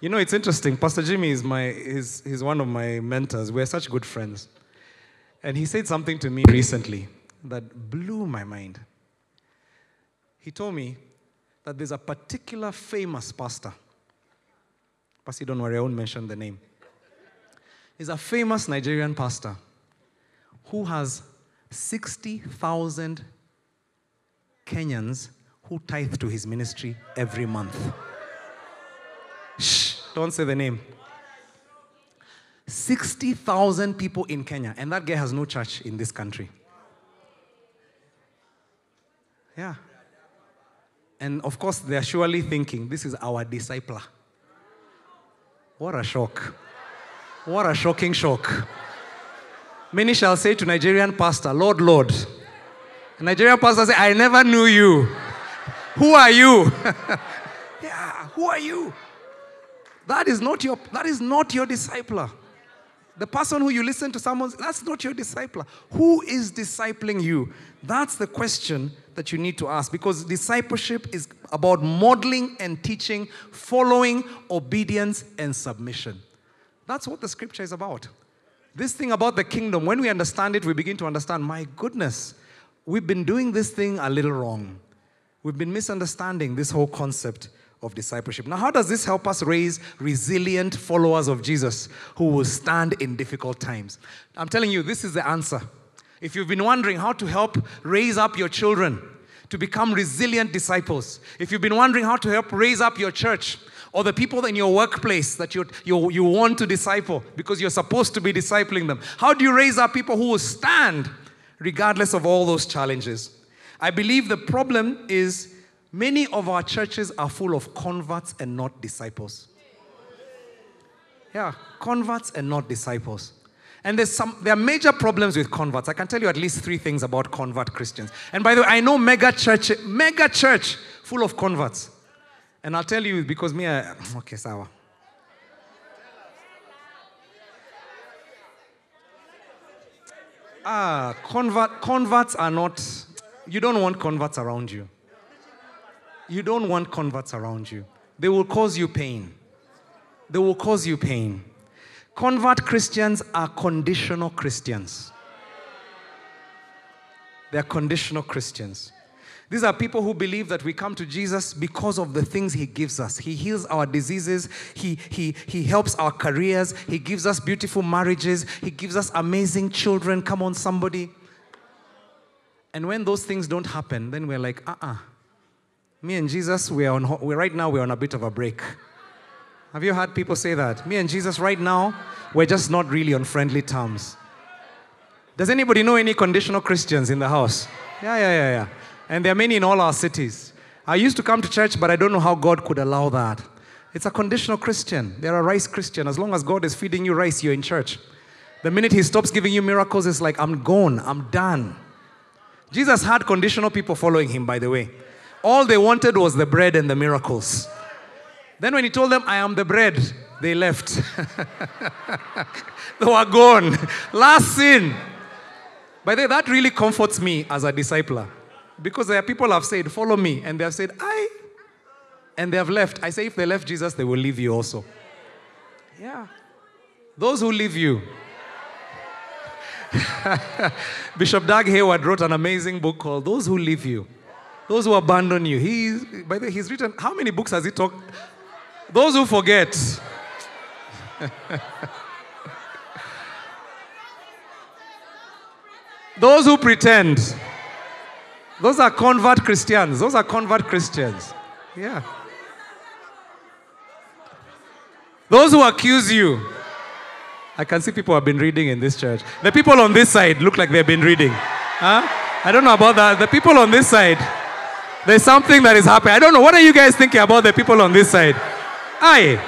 You 0.00 0.08
know, 0.08 0.16
it's 0.16 0.32
interesting. 0.32 0.78
Pastor 0.78 1.02
Jimmy 1.02 1.30
is 1.30 1.44
my, 1.44 1.68
is, 1.68 2.22
he's 2.24 2.42
one 2.42 2.60
of 2.60 2.66
my 2.66 3.00
mentors. 3.00 3.52
We're 3.52 3.66
such 3.66 3.90
good 3.90 4.06
friends. 4.06 4.48
And 5.42 5.56
he 5.56 5.66
said 5.66 5.86
something 5.86 6.18
to 6.20 6.30
me 6.30 6.44
recently 6.48 7.08
that 7.44 7.90
blew 7.90 8.26
my 8.26 8.44
mind. 8.44 8.80
He 10.38 10.50
told 10.50 10.74
me 10.74 10.96
that 11.64 11.76
there's 11.76 11.92
a 11.92 11.98
particular 11.98 12.72
famous 12.72 13.30
pastor. 13.30 13.72
Pastor, 15.24 15.44
don't 15.44 15.60
worry, 15.60 15.76
I 15.76 15.80
won't 15.80 15.94
mention 15.94 16.26
the 16.26 16.36
name. 16.36 16.58
He's 17.98 18.08
a 18.08 18.16
famous 18.16 18.68
Nigerian 18.68 19.14
pastor 19.14 19.54
who 20.64 20.84
has 20.84 21.22
60,000 21.70 23.22
Kenyans 24.64 25.28
who 25.64 25.78
tithe 25.86 26.16
to 26.16 26.28
his 26.28 26.46
ministry 26.46 26.96
every 27.16 27.44
month. 27.44 27.76
Shh, 29.58 29.89
don't 30.14 30.30
say 30.32 30.44
the 30.44 30.54
name. 30.54 30.80
60,000 32.66 33.94
people 33.94 34.24
in 34.26 34.44
Kenya, 34.44 34.74
and 34.76 34.92
that 34.92 35.04
guy 35.04 35.14
has 35.14 35.32
no 35.32 35.44
church 35.44 35.80
in 35.82 35.96
this 35.96 36.12
country. 36.12 36.48
Yeah. 39.56 39.74
And 41.18 41.42
of 41.42 41.58
course, 41.58 41.80
they're 41.80 42.02
surely 42.02 42.42
thinking, 42.42 42.88
this 42.88 43.04
is 43.04 43.14
our 43.16 43.44
discipler. 43.44 44.02
What 45.78 45.94
a 45.94 46.02
shock. 46.02 46.54
What 47.44 47.66
a 47.66 47.74
shocking 47.74 48.12
shock. 48.12 48.68
Many 49.92 50.14
shall 50.14 50.36
say 50.36 50.54
to 50.54 50.64
Nigerian 50.64 51.12
pastor, 51.12 51.52
Lord, 51.52 51.80
Lord. 51.80 52.12
A 53.18 53.22
Nigerian 53.22 53.58
pastor 53.58 53.86
say, 53.86 53.94
I 53.96 54.12
never 54.12 54.44
knew 54.44 54.66
you. 54.66 55.02
Who 55.96 56.14
are 56.14 56.30
you? 56.30 56.70
yeah, 57.82 58.28
who 58.28 58.44
are 58.44 58.58
you? 58.58 58.92
That 60.10 60.26
is 60.26 60.40
not 60.40 60.64
your 60.64 60.76
that 60.90 61.06
is 61.06 61.20
not 61.20 61.54
your 61.54 61.66
discipler. 61.66 62.28
The 63.16 63.28
person 63.28 63.62
who 63.62 63.68
you 63.68 63.84
listen 63.84 64.10
to 64.10 64.18
someone, 64.18 64.50
that's 64.58 64.82
not 64.82 65.04
your 65.04 65.14
discipler. 65.14 65.64
Who 65.92 66.22
is 66.22 66.50
discipling 66.50 67.22
you? 67.22 67.52
That's 67.84 68.16
the 68.16 68.26
question 68.26 68.90
that 69.14 69.30
you 69.30 69.38
need 69.38 69.56
to 69.58 69.68
ask 69.68 69.92
because 69.92 70.24
discipleship 70.24 71.14
is 71.14 71.28
about 71.52 71.84
modeling 71.84 72.56
and 72.58 72.82
teaching, 72.82 73.28
following, 73.52 74.24
obedience, 74.50 75.22
and 75.38 75.54
submission. 75.54 76.18
That's 76.88 77.06
what 77.06 77.20
the 77.20 77.28
scripture 77.28 77.62
is 77.62 77.70
about. 77.70 78.08
This 78.74 78.92
thing 78.94 79.12
about 79.12 79.36
the 79.36 79.44
kingdom, 79.44 79.86
when 79.86 80.00
we 80.00 80.08
understand 80.08 80.56
it, 80.56 80.64
we 80.64 80.72
begin 80.72 80.96
to 80.96 81.06
understand 81.06 81.44
my 81.44 81.68
goodness, 81.76 82.34
we've 82.84 83.06
been 83.06 83.22
doing 83.22 83.52
this 83.52 83.70
thing 83.70 84.00
a 84.00 84.10
little 84.10 84.32
wrong. 84.32 84.80
We've 85.44 85.58
been 85.58 85.72
misunderstanding 85.72 86.56
this 86.56 86.72
whole 86.72 86.88
concept 86.88 87.50
of 87.82 87.94
discipleship. 87.94 88.46
Now, 88.46 88.56
how 88.56 88.70
does 88.70 88.88
this 88.88 89.04
help 89.04 89.26
us 89.26 89.42
raise 89.42 89.80
resilient 89.98 90.74
followers 90.74 91.28
of 91.28 91.42
Jesus 91.42 91.88
who 92.16 92.26
will 92.26 92.44
stand 92.44 92.94
in 93.00 93.16
difficult 93.16 93.58
times? 93.58 93.98
I'm 94.36 94.48
telling 94.48 94.70
you, 94.70 94.82
this 94.82 95.04
is 95.04 95.14
the 95.14 95.26
answer. 95.26 95.62
If 96.20 96.36
you've 96.36 96.48
been 96.48 96.64
wondering 96.64 96.98
how 96.98 97.12
to 97.14 97.26
help 97.26 97.56
raise 97.82 98.18
up 98.18 98.36
your 98.36 98.48
children 98.48 99.00
to 99.48 99.58
become 99.58 99.94
resilient 99.94 100.52
disciples, 100.52 101.20
if 101.38 101.50
you've 101.50 101.62
been 101.62 101.76
wondering 101.76 102.04
how 102.04 102.16
to 102.16 102.28
help 102.28 102.52
raise 102.52 102.80
up 102.80 102.98
your 102.98 103.10
church, 103.10 103.58
or 103.92 104.04
the 104.04 104.12
people 104.12 104.44
in 104.44 104.54
your 104.54 104.72
workplace 104.72 105.34
that 105.34 105.54
you, 105.54 105.66
you, 105.84 106.10
you 106.10 106.24
want 106.24 106.58
to 106.58 106.66
disciple 106.66 107.24
because 107.36 107.60
you're 107.60 107.70
supposed 107.70 108.14
to 108.14 108.20
be 108.20 108.32
discipling 108.32 108.86
them. 108.86 109.00
How 109.18 109.34
do 109.34 109.44
you 109.44 109.52
raise 109.52 109.78
up 109.78 109.92
people 109.92 110.16
who 110.16 110.28
will 110.30 110.38
stand 110.38 111.10
regardless 111.58 112.14
of 112.14 112.24
all 112.24 112.46
those 112.46 112.66
challenges? 112.66 113.30
I 113.80 113.90
believe 113.90 114.28
the 114.28 114.36
problem 114.36 115.06
is 115.08 115.54
many 115.92 116.26
of 116.28 116.48
our 116.48 116.62
churches 116.62 117.10
are 117.12 117.28
full 117.28 117.54
of 117.54 117.74
converts 117.74 118.34
and 118.40 118.56
not 118.56 118.80
disciples. 118.80 119.48
Yeah, 121.34 121.52
converts 121.78 122.30
and 122.32 122.48
not 122.48 122.68
disciples. 122.68 123.32
And 123.82 123.98
there's 123.98 124.12
some, 124.12 124.36
there 124.42 124.52
are 124.52 124.56
major 124.56 124.92
problems 124.92 125.36
with 125.36 125.50
converts. 125.50 125.88
I 125.88 125.94
can 125.94 126.06
tell 126.06 126.20
you 126.20 126.28
at 126.28 126.36
least 126.36 126.62
three 126.62 126.76
things 126.76 127.02
about 127.02 127.30
convert 127.30 127.72
Christians. 127.72 128.10
And 128.32 128.44
by 128.44 128.54
the 128.54 128.62
way, 128.62 128.66
I 128.68 128.80
know 128.80 128.98
mega 128.98 129.32
church, 129.32 129.72
mega 129.84 130.28
church 130.28 130.76
full 131.02 131.22
of 131.22 131.36
converts. 131.36 131.90
And 132.62 132.76
I'll 132.76 132.84
tell 132.84 133.04
you 133.04 133.24
because 133.24 133.54
me, 133.54 133.66
I, 133.66 133.94
okay, 134.16 134.36
sawa. 134.36 134.68
Ah, 140.62 141.16
convert, 141.24 141.80
converts 141.80 142.34
are 142.34 142.50
not, 142.50 142.82
you 143.46 143.60
don't 143.60 143.80
want 143.80 143.98
converts 143.98 144.36
around 144.36 144.70
you. 144.70 144.86
You 146.30 146.44
don't 146.44 146.68
want 146.68 146.92
converts 146.92 147.34
around 147.34 147.70
you. 147.70 147.84
They 148.16 148.28
will 148.28 148.44
cause 148.44 148.78
you 148.78 148.86
pain. 148.86 149.34
They 150.30 150.38
will 150.38 150.54
cause 150.54 150.86
you 150.86 150.96
pain. 150.96 151.44
Convert 152.14 152.64
Christians 152.64 153.20
are 153.34 153.48
conditional 153.48 154.30
Christians. 154.30 155.10
They're 157.50 157.64
conditional 157.64 158.22
Christians. 158.22 158.92
These 159.48 159.64
are 159.64 159.72
people 159.72 160.02
who 160.02 160.14
believe 160.14 160.48
that 160.50 160.62
we 160.62 160.72
come 160.72 160.94
to 160.94 161.04
Jesus 161.04 161.52
because 161.52 161.98
of 161.98 162.12
the 162.12 162.24
things 162.24 162.52
He 162.52 162.66
gives 162.66 163.00
us. 163.00 163.18
He 163.18 163.34
heals 163.34 163.66
our 163.66 163.84
diseases, 163.84 164.48
He, 164.74 164.96
he, 165.08 165.34
he 165.46 165.64
helps 165.64 165.96
our 165.96 166.12
careers, 166.12 166.76
He 166.86 167.00
gives 167.00 167.26
us 167.26 167.40
beautiful 167.40 167.82
marriages, 167.82 168.48
He 168.60 168.70
gives 168.70 168.94
us 168.94 169.10
amazing 169.16 169.70
children. 169.70 170.22
Come 170.22 170.42
on, 170.44 170.54
somebody. 170.54 171.10
And 172.72 172.86
when 172.86 173.04
those 173.04 173.24
things 173.24 173.48
don't 173.48 173.66
happen, 173.66 174.12
then 174.12 174.28
we're 174.28 174.38
like, 174.38 174.62
uh 174.68 174.76
uh-uh. 174.80 174.92
uh 174.92 174.96
Me 176.02 176.14
and 176.14 176.30
Jesus, 176.30 176.70
we're 176.70 176.90
on, 176.90 177.20
we're, 177.20 177.36
right 177.36 177.54
now, 177.54 177.68
we're 177.68 177.82
on 177.82 177.90
a 177.90 177.96
bit 177.96 178.14
of 178.14 178.22
a 178.22 178.30
break. 178.30 178.62
Have 179.74 179.84
you 179.84 179.92
heard 179.92 180.14
people 180.14 180.34
say 180.34 180.54
that? 180.54 180.86
Me 180.86 180.96
and 180.96 181.06
Jesus, 181.06 181.38
right 181.38 181.60
now, 181.60 181.94
we're 182.32 182.46
just 182.46 182.70
not 182.70 182.88
really 182.88 183.12
on 183.12 183.22
friendly 183.24 183.60
terms. 183.60 184.16
Does 185.36 185.50
anybody 185.50 185.82
know 185.82 185.96
any 185.96 186.14
conditional 186.14 186.62
Christians 186.62 187.10
in 187.10 187.18
the 187.18 187.28
house? 187.28 187.68
Yeah, 188.02 188.16
yeah, 188.16 188.32
yeah, 188.32 188.50
yeah. 188.50 188.68
And 189.10 189.24
there 189.24 189.32
are 189.32 189.36
many 189.36 189.56
in 189.56 189.64
all 189.64 189.78
our 189.78 189.92
cities. 189.92 190.54
I 190.86 190.94
used 190.94 191.18
to 191.18 191.22
come 191.22 191.42
to 191.42 191.50
church, 191.50 191.78
but 191.78 191.90
I 191.90 191.96
don't 191.96 192.12
know 192.12 192.20
how 192.20 192.34
God 192.34 192.64
could 192.64 192.78
allow 192.78 193.10
that. 193.10 193.42
It's 193.92 194.06
a 194.06 194.10
conditional 194.10 194.56
Christian. 194.56 195.14
They're 195.20 195.36
a 195.36 195.42
rice 195.42 195.66
Christian. 195.66 196.08
As 196.08 196.18
long 196.18 196.32
as 196.32 196.42
God 196.42 196.64
is 196.64 196.74
feeding 196.74 197.04
you 197.04 197.12
rice, 197.12 197.44
you're 197.44 197.52
in 197.52 197.60
church. 197.60 197.98
The 198.62 198.70
minute 198.70 198.92
He 198.92 199.02
stops 199.02 199.30
giving 199.30 199.52
you 199.52 199.60
miracles, 199.60 200.06
it's 200.06 200.22
like, 200.22 200.40
I'm 200.40 200.62
gone, 200.62 200.98
I'm 201.00 201.28
done. 201.30 201.76
Jesus 202.72 203.02
had 203.02 203.26
conditional 203.26 203.68
people 203.68 203.94
following 203.94 204.30
Him, 204.30 204.46
by 204.46 204.58
the 204.58 204.70
way. 204.70 204.88
All 205.42 205.64
they 205.64 205.78
wanted 205.78 206.16
was 206.16 206.34
the 206.34 206.46
bread 206.46 206.76
and 206.76 206.88
the 206.88 206.96
miracles. 206.96 207.68
Then, 208.58 208.74
when 208.74 208.84
He 208.84 208.90
told 208.90 209.10
them, 209.10 209.22
I 209.26 209.36
am 209.36 209.54
the 209.54 209.64
bread, 209.64 209.98
they 210.40 210.54
left. 210.54 211.00
they 212.98 213.06
were 213.06 213.24
gone. 213.24 213.76
Last 214.12 214.56
sin. 214.56 214.94
By 216.04 216.14
the 216.14 216.22
way, 216.22 216.28
that 216.28 216.48
really 216.48 216.70
comforts 216.70 217.20
me 217.20 217.46
as 217.48 217.64
a 217.64 217.72
discipler. 217.72 218.28
Because 218.80 219.08
there 219.08 219.18
are 219.18 219.22
people 219.22 219.46
who 219.46 219.52
have 219.52 219.64
said, 219.64 219.90
Follow 219.92 220.16
me. 220.16 220.42
And 220.44 220.58
they 220.58 220.64
have 220.64 220.74
said, 220.74 220.92
I. 220.98 221.28
And 222.36 222.52
they 222.52 222.56
have 222.56 222.70
left. 222.70 223.00
I 223.02 223.10
say, 223.10 223.26
if 223.26 223.36
they 223.36 223.44
left 223.44 223.68
Jesus, 223.68 223.92
they 223.94 224.04
will 224.04 224.18
leave 224.18 224.38
you 224.38 224.54
also. 224.54 224.84
Yeah. 226.00 226.26
Those 227.16 227.40
who 227.40 227.52
leave 227.52 227.76
you. 227.76 228.00
Bishop 231.18 231.46
Dag 231.46 231.66
Heward 231.66 232.04
wrote 232.04 232.22
an 232.22 232.32
amazing 232.32 232.80
book 232.80 232.96
called 232.98 233.26
Those 233.26 233.46
Who 233.46 233.58
Leave 233.58 233.84
You. 233.84 234.06
Those 234.70 234.84
who 234.84 234.94
abandon 234.94 235.44
you. 235.46 235.58
He's, 235.58 236.04
by 236.28 236.38
the 236.38 236.46
way, 236.46 236.52
he's 236.52 236.70
written, 236.70 236.94
how 236.96 237.12
many 237.12 237.32
books 237.32 237.50
has 237.50 237.64
he 237.64 237.72
talked? 237.72 237.96
Those 238.92 239.14
who 239.14 239.26
forget. 239.26 239.76
Those 246.20 246.44
who 246.44 246.56
pretend. 246.56 247.34
Those 248.62 248.78
are 248.78 248.92
convert 248.92 249.42
Christians. 249.42 249.98
Those 249.98 250.14
are 250.14 250.22
convert 250.22 250.62
Christians. 250.62 251.34
Yeah. 251.76 252.04
Those 255.28 255.50
who 255.50 255.64
accuse 255.64 256.12
you. 256.12 256.46
I 257.58 257.64
can 257.64 257.80
see 257.80 257.90
people 257.90 258.14
have 258.14 258.24
been 258.24 258.38
reading 258.38 258.68
in 258.68 258.78
this 258.78 258.94
church. 258.96 259.22
The 259.42 259.50
people 259.50 259.80
on 259.80 259.92
this 259.92 260.10
side 260.10 260.40
look 260.40 260.56
like 260.56 260.70
they've 260.70 260.86
been 260.86 261.00
reading. 261.00 261.32
Huh? 261.32 262.06
I 262.44 262.52
don't 262.52 262.62
know 262.62 262.74
about 262.74 262.94
that. 262.94 263.18
The 263.18 263.26
people 263.26 263.58
on 263.58 263.72
this 263.72 263.88
side, 263.88 264.18
There's 265.06 265.22
something 265.22 265.62
that 265.62 265.76
is 265.76 265.86
happening. 265.86 266.14
I 266.14 266.18
don't 266.18 266.32
know. 266.32 266.40
What 266.40 266.54
are 266.54 266.60
you 266.60 266.72
guys 266.72 266.94
thinking 266.94 267.20
about 267.20 267.44
the 267.44 267.52
people 267.52 267.80
on 267.80 267.92
this 267.92 268.10
side? 268.10 268.34
Aye. 269.00 269.40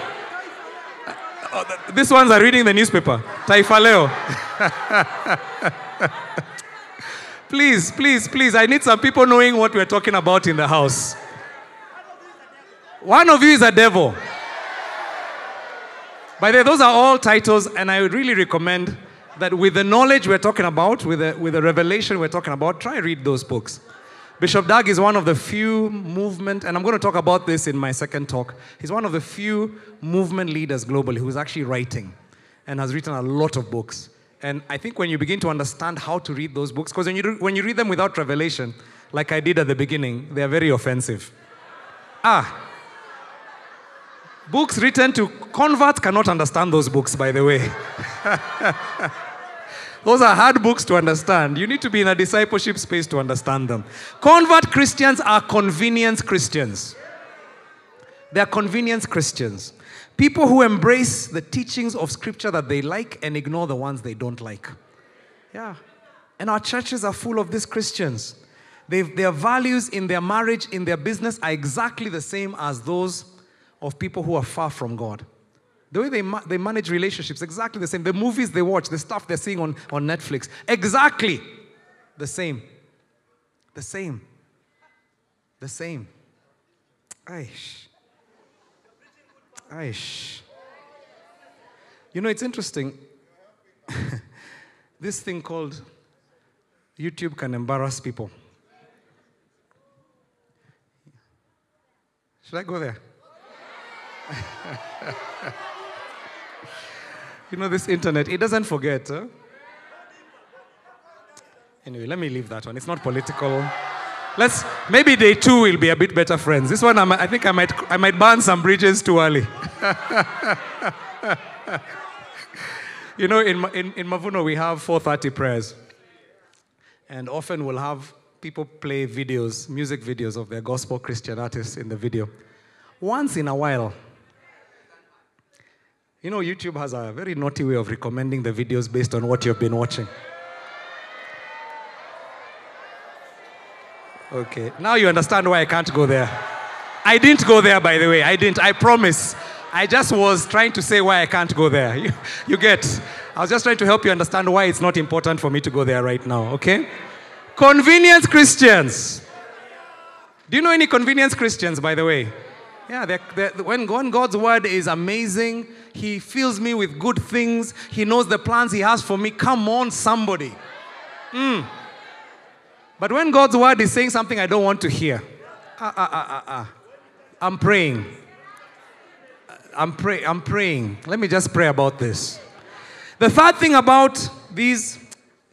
Oh, 1.53 1.65
th- 1.65 1.95
these 1.95 2.11
ones 2.11 2.31
are 2.31 2.41
reading 2.41 2.65
the 2.65 2.73
newspaper. 2.73 3.23
Taifa 3.45 3.79
Leo. 3.79 4.09
please, 7.49 7.93
please, 7.93 8.27
please. 8.29 8.55
I 8.55 8.65
need 8.65 8.83
some 8.83 8.99
people 8.99 9.27
knowing 9.27 9.57
what 9.59 9.75
we're 9.75 9.85
talking 9.85 10.15
about 10.15 10.47
in 10.47 10.57
the 10.57 10.67
house. 10.67 11.15
One 13.03 13.29
of 13.29 13.43
you 13.43 13.51
is 13.51 13.61
a 13.61 13.71
devil. 13.71 14.15
By 16.41 16.51
the 16.51 16.59
way, 16.59 16.65
those 16.65 16.81
are 16.81 16.91
all 16.91 17.19
titles, 17.19 17.67
and 17.67 17.91
I 17.91 18.01
would 18.01 18.15
really 18.15 18.35
recommend 18.35 18.97
that 19.39 19.53
with 19.53 19.75
the 19.75 19.85
knowledge 19.85 20.27
we're 20.27 20.39
talking 20.39 20.65
about, 20.65 21.05
with 21.05 21.19
the, 21.19 21.37
with 21.39 21.53
the 21.53 21.63
revelation 21.63 22.19
we're 22.19 22.29
talking 22.29 22.55
about, 22.55 22.81
try 22.81 22.99
read 22.99 23.23
those 23.23 23.45
books. 23.45 23.81
Bishop 24.43 24.67
Dag 24.67 24.89
is 24.89 24.99
one 24.99 25.15
of 25.15 25.25
the 25.25 25.37
few 25.37 25.89
movement, 25.91 26.65
and 26.65 26.77
I'm 26.77 26.83
going 26.83 26.95
to 26.95 26.99
talk 26.99 27.15
about 27.15 27.47
this 27.47 27.69
in 27.69 27.77
my 27.77 27.93
second 27.93 28.29
talk. 28.29 28.57
He's 28.81 28.91
one 28.91 29.05
of 29.05 29.13
the 29.13 29.21
few 29.21 29.81
movement 30.01 30.51
leaders 30.51 30.85
globally 30.85 31.19
who's 31.19 31.37
actually 31.37 31.63
writing 31.63 32.13
and 32.67 32.81
has 32.81 32.93
written 32.93 33.13
a 33.13 33.23
lot 33.23 33.57
of 33.57 33.71
books. 33.71 34.11
And 34.43 34.61
I 34.69 34.79
think 34.79 34.99
when 34.99 35.11
you 35.11 35.17
begin 35.17 35.39
to 35.39 35.49
understand 35.49 36.01
how 36.01 36.19
to 36.19 36.35
read 36.35 36.57
those 36.57 36.73
books, 36.73 36.91
because 36.91 37.07
when 37.07 37.15
you, 37.15 37.37
when 37.39 37.55
you 37.55 37.63
read 37.63 37.77
them 37.77 37.87
without 37.87 38.19
revelation, 38.19 38.75
like 39.13 39.31
I 39.31 39.39
did 39.39 39.61
at 39.61 39.69
the 39.69 39.77
beginning, 39.77 40.35
they 40.35 40.43
are 40.43 40.49
very 40.49 40.71
offensive. 40.71 41.31
Ah, 42.25 42.69
Books 44.51 44.77
written 44.79 45.13
to 45.13 45.29
converts 45.53 46.01
cannot 46.01 46.27
understand 46.27 46.73
those 46.73 46.89
books, 46.89 47.15
by 47.15 47.31
the 47.31 47.45
way. 47.45 47.71
those 50.05 50.21
are 50.21 50.35
hard 50.35 50.63
books 50.63 50.85
to 50.87 50.97
understand. 50.97 51.57
You 51.57 51.67
need 51.67 51.81
to 51.83 51.91
be 51.91 52.01
in 52.01 52.09
a 52.09 52.15
discipleship 52.15 52.79
space 52.79 53.07
to 53.09 53.19
understand 53.19 53.69
them. 53.69 53.85
Convert 54.21 54.71
Christians 54.71 55.21
are 55.21 55.41
convenience 55.41 56.23
Christians. 56.23 56.97
They 58.33 58.41
are 58.41 58.47
convenience 58.47 59.07
Christians. 59.07 59.75
People 60.17 60.49
who 60.49 60.63
embrace 60.63 61.29
the 61.29 61.41
teachings 61.41 61.95
of 61.95 62.11
Scripture 62.11 62.51
that 62.51 62.69
they 62.69 62.83
like 62.83 63.19
and 63.23 63.37
ignore 63.37 63.67
the 63.67 63.77
ones 63.77 64.03
they 64.03 64.15
don't 64.15 64.41
like. 64.41 64.69
Yeah. 65.55 65.77
And 66.39 66.51
our 66.51 66.61
churches 66.61 67.05
are 67.05 67.13
full 67.13 67.39
of 67.39 67.51
these 67.51 67.67
Christians. 67.67 68.37
They've, 68.89 69.15
their 69.17 69.33
values 69.33 69.89
in 69.89 70.07
their 70.07 70.21
marriage, 70.21 70.69
in 70.71 70.85
their 70.85 70.97
business, 70.97 71.39
are 71.43 71.53
exactly 71.53 72.09
the 72.11 72.21
same 72.21 72.57
as 72.59 72.83
those 72.83 73.25
of 73.81 73.99
people 73.99 74.23
who 74.23 74.35
are 74.35 74.43
far 74.43 74.71
from 74.71 74.97
God. 74.97 75.25
The 75.93 76.01
way 76.01 76.09
they, 76.09 76.23
ma- 76.23 76.41
they 76.47 76.57
manage 76.57 76.89
relationships, 76.91 77.43
exactly 77.43 77.79
the 77.79 77.87
same. 77.87 78.03
The 78.03 78.15
movies 78.15 78.51
they 78.51 78.63
watch, 78.63 78.89
the 78.89 78.99
stuff 78.99 79.29
they're 79.29 79.37
seeing 79.37 79.61
on, 79.61 79.77
on 79.93 80.07
Netflix, 80.07 80.49
exactly 80.67 81.39
the 82.17 82.27
same. 82.27 82.63
The 83.75 83.83
same. 83.83 84.23
The 85.61 85.69
same. 85.69 86.09
Aish. 87.27 87.87
Aish. 89.71 90.41
You 92.15 92.23
know, 92.23 92.31
it's 92.31 92.43
interesting. 92.43 92.97
this 95.01 95.21
thing 95.21 95.43
called 95.43 95.81
YouTube 96.99 97.37
can 97.37 97.53
embarrass 97.53 98.01
people. 98.01 98.31
Should 102.45 102.59
I 102.59 102.63
go 102.63 102.79
there? 102.79 102.97
you 107.51 107.59
know, 107.59 107.69
this 107.69 107.89
internet, 107.89 108.29
it 108.29 108.39
doesn't 108.39 108.65
forget. 108.65 109.09
Huh? 109.09 109.27
Anyway, 111.85 112.07
let 112.07 112.19
me 112.19 112.29
leave 112.29 112.49
that 112.49 112.65
one. 112.67 112.77
It's 112.77 112.87
not 112.87 113.03
political. 113.03 113.65
Let's 114.39 114.65
maybe 114.89 115.17
day 115.17 115.35
two 115.35 115.63
will 115.63 115.77
be 115.77 115.91
a 115.91 115.97
bit 115.97 116.15
better 116.15 116.39
friends. 116.39 116.71
This 116.71 116.81
one, 116.81 116.97
I, 116.97 117.05
might, 117.05 117.21
I 117.21 117.27
think 117.27 117.45
I 117.45 117.53
might, 117.53 117.73
I 117.91 117.97
might 117.97 118.19
burn 118.19 118.41
some 118.41 118.63
bridges 118.63 119.03
too 119.03 119.19
early. 119.19 119.41
you 123.19 123.29
know, 123.29 123.41
in, 123.41 123.65
in, 123.75 123.93
in 123.95 124.07
Mavuno, 124.07 124.43
we 124.45 124.55
have 124.55 124.79
4:30 124.79 125.35
prayers, 125.35 125.75
and 127.09 127.29
often 127.29 127.67
we'll 127.67 127.79
have 127.79 128.15
people 128.41 128.65
play 128.65 129.07
videos, 129.07 129.69
music 129.69 130.03
videos 130.03 130.37
of 130.37 130.49
their 130.49 130.63
gospel 130.63 130.99
Christian 130.99 131.39
artists 131.39 131.77
in 131.77 131.89
the 131.89 131.97
video. 131.97 132.29
Once 133.01 133.37
in 133.37 133.49
a 133.49 133.55
while, 133.55 133.93
you 136.23 136.31
know, 136.31 136.39
YouTube 136.39 136.79
has 136.79 136.93
a 136.93 137.13
very 137.13 137.35
naughty 137.35 137.65
way 137.65 137.75
of 137.75 137.91
recommending 137.91 138.45
the 138.45 138.53
videos 138.53 138.91
based 138.91 139.13
on 139.13 139.27
what 139.27 139.45
you've 139.45 139.59
been 139.59 139.75
watching. 139.75 140.07
Okay, 144.33 144.73
now 144.79 144.95
you 144.95 145.09
understand 145.09 145.51
why 145.51 145.61
I 145.61 145.65
can't 145.65 145.93
go 145.93 146.07
there. 146.07 146.31
I 147.05 147.19
didn't 147.19 147.45
go 147.45 147.61
there, 147.61 147.81
by 147.81 147.99
the 147.99 148.09
way. 148.09 148.23
I 148.23 148.37
didn't. 148.37 148.61
I 148.61 148.73
promise. 148.73 149.35
I 149.73 149.87
just 149.87 150.13
was 150.13 150.47
trying 150.47 150.73
to 150.73 150.83
say 150.83 151.01
why 151.01 151.23
I 151.23 151.27
can't 151.27 151.53
go 151.55 151.69
there. 151.69 151.97
You, 152.05 152.13
you 152.47 152.57
get. 152.57 152.85
I 153.35 153.41
was 153.41 153.51
just 153.51 153.65
trying 153.65 153.79
to 153.79 153.85
help 153.85 154.05
you 154.05 154.13
understand 154.13 154.51
why 154.51 154.65
it's 154.65 154.81
not 154.81 154.97
important 154.97 155.41
for 155.41 155.51
me 155.51 155.61
to 155.61 155.71
go 155.71 155.83
there 155.83 156.03
right 156.05 156.25
now, 156.25 156.45
okay? 156.55 156.89
Convenience 157.57 158.27
Christians. 158.27 159.23
Do 160.49 160.57
you 160.57 160.63
know 160.63 160.71
any 160.71 160.87
convenience 160.87 161.35
Christians, 161.35 161.81
by 161.81 161.95
the 161.95 162.05
way? 162.05 162.33
Yeah, 162.93 163.07
they're, 163.07 163.21
they're, 163.35 163.51
when, 163.65 163.87
when 163.87 164.11
God's 164.11 164.37
word 164.37 164.67
is 164.67 164.87
amazing, 164.87 165.67
He 165.95 166.19
fills 166.19 166.61
me 166.61 166.75
with 166.75 166.99
good 166.99 167.23
things, 167.23 167.73
He 167.91 168.05
knows 168.05 168.29
the 168.29 168.39
plans 168.39 168.71
He 168.71 168.81
has 168.81 169.01
for 169.01 169.17
me. 169.17 169.31
Come 169.31 169.67
on, 169.67 169.91
somebody. 169.91 170.55
Mm. 171.31 171.67
But 173.01 173.11
when 173.11 173.31
God's 173.31 173.57
word 173.57 173.81
is 173.81 173.91
saying 173.91 174.11
something 174.11 174.39
I 174.39 174.47
don't 174.47 174.63
want 174.63 174.83
to 174.83 174.91
hear, 174.91 175.23
ah, 175.81 175.95
ah, 175.97 176.45
ah. 176.47 176.73
I'm 177.41 177.59
praying. 177.59 178.05
I'm, 179.75 179.95
pray, 179.95 180.27
I'm 180.27 180.43
praying. 180.43 180.99
Let 181.07 181.19
me 181.19 181.29
just 181.29 181.51
pray 181.51 181.69
about 181.69 181.99
this. 181.99 182.39
The 183.19 183.31
third 183.31 183.57
thing 183.57 183.75
about 183.75 184.29
these 184.53 184.99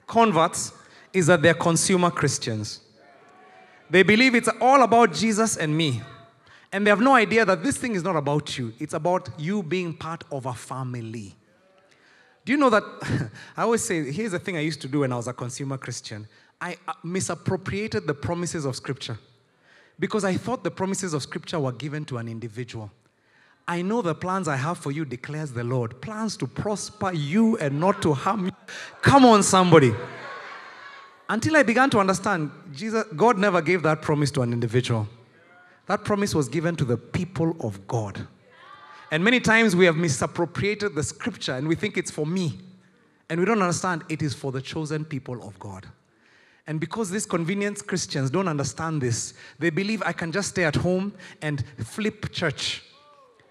converts 0.07 0.73
is 1.13 1.27
that 1.27 1.41
they're 1.41 1.53
consumer 1.53 2.11
Christians. 2.11 2.81
They 3.89 4.03
believe 4.03 4.35
it's 4.35 4.49
all 4.59 4.83
about 4.83 5.13
Jesus 5.13 5.55
and 5.55 5.75
me. 5.77 6.01
And 6.71 6.85
they 6.85 6.89
have 6.89 6.99
no 6.99 7.15
idea 7.15 7.45
that 7.45 7.63
this 7.63 7.77
thing 7.77 7.95
is 7.95 8.03
not 8.03 8.15
about 8.15 8.57
you, 8.57 8.73
it's 8.79 8.93
about 8.93 9.29
you 9.37 9.63
being 9.63 9.93
part 9.93 10.23
of 10.31 10.45
a 10.45 10.53
family. 10.53 11.35
Do 12.45 12.51
you 12.51 12.57
know 12.57 12.69
that? 12.69 12.83
I 13.57 13.63
always 13.63 13.83
say, 13.83 14.11
here's 14.11 14.31
the 14.31 14.39
thing 14.39 14.57
I 14.57 14.61
used 14.61 14.81
to 14.81 14.87
do 14.87 15.01
when 15.01 15.11
I 15.11 15.15
was 15.15 15.27
a 15.27 15.33
consumer 15.33 15.77
Christian 15.77 16.27
I 16.61 16.77
uh, 16.87 16.93
misappropriated 17.03 18.05
the 18.05 18.13
promises 18.13 18.65
of 18.65 18.75
Scripture 18.75 19.17
because 19.97 20.23
I 20.23 20.35
thought 20.35 20.63
the 20.63 20.71
promises 20.71 21.13
of 21.13 21.23
Scripture 21.23 21.59
were 21.59 21.71
given 21.71 22.05
to 22.05 22.17
an 22.17 22.27
individual. 22.27 22.91
I 23.67 23.81
know 23.83 24.01
the 24.01 24.15
plans 24.15 24.47
I 24.47 24.55
have 24.55 24.79
for 24.79 24.91
you, 24.91 25.05
declares 25.05 25.51
the 25.51 25.63
Lord. 25.63 26.01
Plans 26.01 26.35
to 26.37 26.47
prosper 26.47 27.13
you 27.13 27.57
and 27.57 27.79
not 27.79 28.01
to 28.01 28.13
harm 28.13 28.45
you. 28.45 28.51
Come 29.01 29.25
on, 29.25 29.43
somebody. 29.43 29.93
Until 31.29 31.55
I 31.55 31.61
began 31.61 31.89
to 31.91 31.99
understand, 31.99 32.49
Jesus, 32.73 33.05
God 33.15 33.37
never 33.37 33.61
gave 33.61 33.83
that 33.83 34.01
promise 34.01 34.31
to 34.31 34.41
an 34.41 34.53
individual. 34.53 35.07
That 35.89 36.05
promise 36.05 36.35
was 36.35 36.47
given 36.47 36.75
to 36.75 36.85
the 36.85 36.97
people 36.97 37.55
of 37.61 37.87
God. 37.87 38.27
And 39.09 39.23
many 39.23 39.39
times 39.39 39.75
we 39.75 39.85
have 39.85 39.95
misappropriated 39.95 40.93
the 40.93 41.01
scripture 41.01 41.53
and 41.53 41.67
we 41.67 41.73
think 41.73 41.97
it's 41.97 42.11
for 42.11 42.27
me. 42.27 42.59
And 43.27 43.39
we 43.39 43.45
don't 43.47 43.59
understand 43.59 44.03
it 44.07 44.21
is 44.21 44.35
for 44.35 44.51
the 44.51 44.61
chosen 44.61 45.03
people 45.03 45.41
of 45.47 45.57
God. 45.57 45.87
And 46.67 46.79
because 46.79 47.09
these 47.09 47.25
convenience 47.25 47.81
Christians 47.81 48.29
don't 48.29 48.47
understand 48.47 49.01
this, 49.01 49.33
they 49.57 49.71
believe 49.71 50.03
I 50.05 50.13
can 50.13 50.31
just 50.31 50.49
stay 50.49 50.63
at 50.63 50.75
home 50.75 51.11
and 51.41 51.63
flip 51.79 52.31
church 52.31 52.83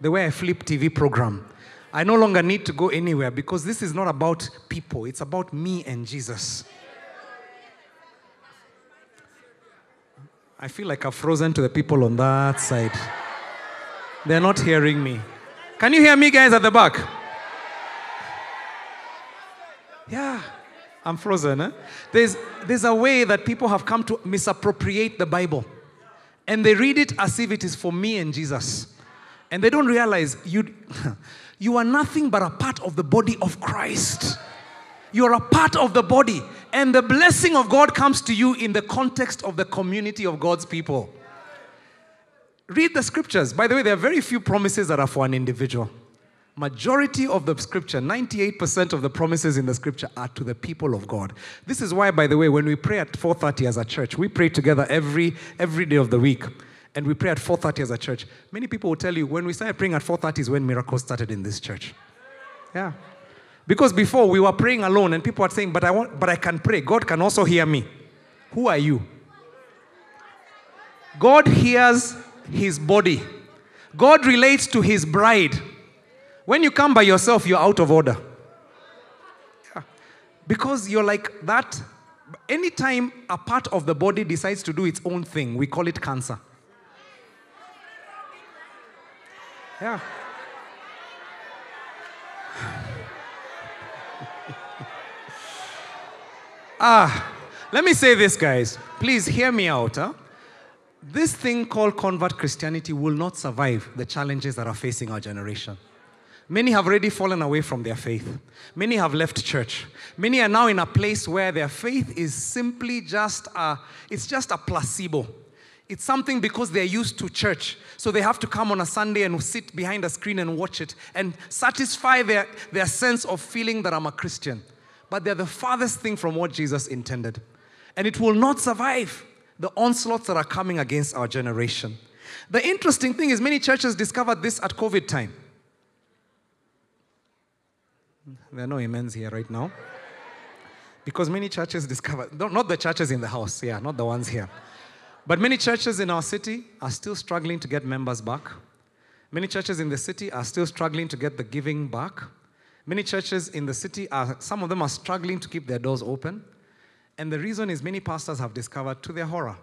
the 0.01 0.09
way 0.09 0.25
I 0.25 0.31
flip 0.31 0.63
TV 0.63 0.95
program. 0.95 1.45
I 1.93 2.05
no 2.05 2.15
longer 2.15 2.41
need 2.41 2.65
to 2.67 2.73
go 2.73 2.89
anywhere 2.91 3.33
because 3.33 3.65
this 3.65 3.83
is 3.83 3.95
not 3.95 4.07
about 4.07 4.49
people, 4.69 5.07
it's 5.07 5.23
about 5.23 5.53
me 5.53 5.83
and 5.87 6.07
Jesus. 6.07 6.63
I 10.61 10.67
feel 10.67 10.89
like 10.89 11.07
I've 11.07 11.15
frozen 11.15 11.53
to 11.53 11.63
the 11.63 11.69
people 11.69 12.03
on 12.03 12.17
that 12.17 12.61
side. 12.61 12.91
They're 14.27 14.41
not 14.41 14.59
hearing 14.59 15.01
me. 15.01 15.21
Can 15.79 15.93
you 15.93 16.01
hear 16.01 16.17
me, 16.17 16.33
guys, 16.33 16.53
at 16.53 16.63
the 16.63 16.71
back? 16.71 16.99
Yeah, 20.11 20.43
I'm 21.05 21.17
frozen. 21.17 21.61
Eh? 21.61 21.71
There's, 22.11 22.37
there's 22.67 22.83
a 22.83 22.93
way 22.93 23.23
that 23.23 23.45
people 23.45 23.69
have 23.69 23.87
come 23.87 24.03
to 24.05 24.19
misappropriate 24.25 25.17
the 25.19 25.27
Bible. 25.27 25.65
And 26.45 26.67
they 26.67 26.75
read 26.75 26.99
it 26.99 27.13
as 27.21 27.39
if 27.39 27.53
it 27.53 27.63
is 27.63 27.77
for 27.77 27.93
me 27.93 28.19
and 28.19 28.35
Jesus. 28.35 28.93
And 29.53 29.63
they 29.63 29.71
don't 29.71 29.87
realize 29.87 30.37
you, 30.45 30.75
you 31.61 31.77
are 31.77 31.85
nothing 31.85 32.31
but 32.31 32.43
a 32.43 32.51
part 32.51 32.81
of 32.81 32.97
the 32.97 33.05
body 33.05 33.37
of 33.41 33.61
Christ. 33.61 34.37
You 35.13 35.27
are 35.27 35.35
a 35.35 35.41
part 35.41 35.77
of 35.77 35.95
the 35.95 36.03
body. 36.03 36.43
And 36.73 36.95
the 36.95 37.03
blessing 37.03 37.57
of 37.57 37.69
God 37.69 37.95
comes 37.95 38.21
to 38.23 38.35
you 38.35 38.55
in 38.55 38.73
the 38.73 38.83
context 38.83 39.43
of 39.43 39.57
the 39.57 39.65
community 39.65 40.27
of 40.27 40.39
God's 40.39 40.65
people. 40.65 41.13
Read 42.69 42.95
the 42.95 43.03
scriptures. 43.03 43.53
By 43.53 43.67
the 43.67 43.75
way, 43.75 43.83
there 43.83 43.95
are 43.95 43.97
very 43.97 44.21
few 44.21 44.41
promises 44.41 44.89
that 44.89 45.01
are 45.01 45.07
for 45.07 45.25
an 45.25 45.33
individual. 45.33 45.91
Majority 46.55 47.27
of 47.27 47.47
the 47.47 47.57
scripture, 47.57 48.01
98% 48.01 48.93
of 48.93 49.01
the 49.01 49.09
promises 49.09 49.57
in 49.57 49.65
the 49.65 49.75
scripture 49.75 50.09
are 50.17 50.29
to 50.29 50.43
the 50.43 50.55
people 50.55 50.95
of 50.95 51.07
God. 51.07 51.33
This 51.67 51.81
is 51.81 51.95
why, 51.95 52.11
by 52.11 52.27
the 52.27 52.37
way, 52.37 52.49
when 52.49 52.67
we 52.67 52.75
pray 52.75 52.99
at 52.99 53.17
4:30 53.17 53.67
as 53.67 53.77
a 53.77 53.85
church, 53.85 54.19
we 54.19 54.29
pray 54.29 54.49
together 54.49 54.85
every 54.91 55.37
every 55.59 55.87
day 55.87 55.97
of 55.97 56.11
the 56.11 56.19
week. 56.19 56.45
And 56.97 57.07
we 57.07 57.15
pray 57.15 57.31
at 57.31 57.39
4:30 57.39 57.83
as 57.83 57.91
a 57.93 57.97
church. 57.97 58.27
Many 58.51 58.67
people 58.67 58.91
will 58.91 58.97
tell 58.97 59.17
you 59.17 59.25
when 59.25 59.47
we 59.47 59.53
started 59.53 59.79
praying 59.79 59.95
at 59.95 60.03
4:30 60.03 60.41
is 60.41 60.51
when 60.51 60.67
miracles 60.67 61.03
started 61.03 61.31
in 61.31 61.45
this 61.45 61.61
church. 61.61 61.95
Yeah. 62.75 62.93
Because 63.69 63.93
before 63.93 64.27
we 64.27 64.41
were 64.41 64.53
praying 64.53 64.83
alone 64.83 65.13
and 65.13 65.23
people 65.23 65.43
were 65.43 65.51
saying, 65.51 65.73
but 65.73 65.85
I 65.85 65.91
want 65.91 66.19
but 66.19 66.31
I 66.31 66.37
can 66.37 66.59
pray. 66.59 66.81
God 66.81 67.07
can 67.07 67.21
also 67.21 67.45
hear 67.45 67.67
me. 67.67 67.85
Who 68.53 68.67
are 68.67 68.79
you? 68.79 69.03
God 71.19 71.47
hears 71.47 72.17
his 72.51 72.79
body. 72.79 73.21
God 73.95 74.25
relates 74.25 74.67
to 74.69 74.81
his 74.81 75.05
bride. 75.05 75.55
When 76.47 76.63
you 76.63 76.71
come 76.71 76.95
by 76.95 77.03
yourself, 77.03 77.47
you're 77.47 77.59
out 77.59 77.79
of 77.79 77.91
order. 77.91 78.17
Yeah. 79.77 79.83
Because 80.47 80.89
you're 80.89 81.05
like 81.05 81.31
that. 81.43 81.83
Anytime 82.49 83.13
a 83.29 83.37
part 83.37 83.69
of 83.69 83.85
the 83.85 83.95
body 83.95 84.25
decides 84.25 84.63
to 84.63 84.73
do 84.73 84.87
its 84.87 85.03
own 85.05 85.25
thing, 85.25 85.57
we 85.57 85.67
call 85.67 85.87
it 85.89 86.01
cancer. 86.01 86.39
Yeah. 89.81 90.01
Ah, 96.81 97.33
let 97.73 97.85
me 97.85 97.93
say 97.93 98.15
this, 98.15 98.37
guys. 98.37 98.79
Please 98.99 99.27
hear 99.27 99.53
me 99.53 99.69
out. 99.69 99.97
Huh? 99.97 100.13
This 101.03 101.33
thing 101.35 101.67
called 101.67 101.97
convert 101.97 102.37
Christianity 102.37 102.93
will 102.93 103.15
not 103.15 103.37
survive 103.37 103.89
the 103.97 104.05
challenges 104.05 104.57
that 104.57 104.67
are 104.67 104.75
facing 104.75 105.11
our 105.11 105.21
generation. 105.21 105.77
Many 106.49 106.71
have 106.71 106.87
already 106.87 107.11
fallen 107.11 107.43
away 107.43 107.61
from 107.61 107.83
their 107.83 107.95
faith. 107.95 108.39
Many 108.75 108.97
have 108.97 109.13
left 109.13 109.45
church. 109.45 109.87
Many 110.17 110.41
are 110.41 110.49
now 110.49 110.67
in 110.67 110.79
a 110.79 110.87
place 110.87 111.29
where 111.29 111.53
their 111.53 111.69
faith 111.69 112.17
is 112.17 112.33
simply 112.33 113.03
just 113.03 113.49
a, 113.55 113.79
it's 114.11 114.27
just 114.27 114.51
a 114.51 114.57
placebo. 114.57 115.27
It's 115.89 116.05
something 116.05 116.41
because 116.41 116.71
they're 116.71 116.85
used 116.85 117.19
to 117.19 117.29
church. 117.29 117.77
So 117.97 118.11
they 118.11 118.23
have 118.23 118.39
to 118.41 118.47
come 118.47 118.73
on 118.73 118.81
a 118.81 118.87
Sunday 118.87 119.23
and 119.25 119.43
sit 119.43 119.77
behind 119.77 120.05
a 120.05 120.11
screen 120.11 120.39
and 120.39 120.57
watch 120.57 120.81
it 120.81 120.95
and 121.15 121.35
satisfy 121.51 122.23
their, 122.23 122.47
their 122.73 122.87
sense 122.87 123.25
of 123.27 123.41
feeling 123.41 123.83
that 123.83 123.93
I'm 123.93 124.07
a 124.07 124.13
Christian. 124.13 124.63
But 125.11 125.25
they're 125.25 125.35
the 125.35 125.47
farthest 125.47 126.01
thing 126.01 126.17
from 126.17 126.35
what 126.35 126.53
Jesus 126.53 126.87
intended. 126.87 127.41
And 127.97 128.07
it 128.07 128.21
will 128.21 128.35
not 128.35 128.61
survive 128.61 129.25
the 129.59 129.71
onslaughts 129.77 130.27
that 130.27 130.37
are 130.37 130.45
coming 130.45 130.79
against 130.79 131.17
our 131.17 131.27
generation. 131.27 131.97
The 132.51 132.65
interesting 132.65 133.15
thing 133.15 133.31
is, 133.31 133.41
many 133.41 133.59
churches 133.59 133.95
discovered 133.95 134.43
this 134.43 134.63
at 134.63 134.77
COVID 134.77 135.09
time. 135.09 135.33
There 138.53 138.65
are 138.65 138.69
no 138.69 138.79
amens 138.79 139.15
here 139.15 139.31
right 139.31 139.49
now. 139.49 139.71
Because 141.05 141.31
many 141.31 141.49
churches 141.49 141.87
discovered, 141.87 142.39
not 142.39 142.69
the 142.69 142.77
churches 142.77 143.11
in 143.11 143.21
the 143.21 143.29
house, 143.29 143.63
yeah, 143.63 143.79
not 143.79 143.97
the 143.97 144.05
ones 144.05 144.29
here. 144.29 144.49
But 145.27 145.41
many 145.41 145.57
churches 145.57 146.01
in 146.01 146.11
our 146.11 146.23
city 146.23 146.65
are 146.83 146.91
still 146.91 147.15
struggling 147.15 147.59
to 147.61 147.69
get 147.69 147.85
members 147.85 148.21
back. 148.21 148.51
Many 149.31 149.47
churches 149.47 149.81
in 149.81 149.89
the 149.89 149.97
city 149.97 150.31
are 150.33 150.45
still 150.45 150.67
struggling 150.67 151.09
to 151.09 151.17
get 151.17 151.37
the 151.37 151.45
giving 151.45 151.89
back. 151.89 152.23
Many 152.89 153.03
churches 153.03 153.49
in 153.49 153.67
the 153.67 153.75
city 153.75 154.11
are, 154.11 154.35
some 154.39 154.63
of 154.63 154.71
them 154.71 154.81
are 154.81 154.89
struggling 154.89 155.39
to 155.41 155.49
keep 155.51 155.67
their 155.67 155.79
doors 155.79 156.03
open. 156.03 156.43
And 157.19 157.31
the 157.31 157.39
reason 157.39 157.69
is 157.69 157.83
many 157.83 158.01
pastors 158.01 158.39
have 158.39 158.55
discovered, 158.55 159.03
to 159.03 159.13
their 159.13 159.27
horror, 159.27 159.59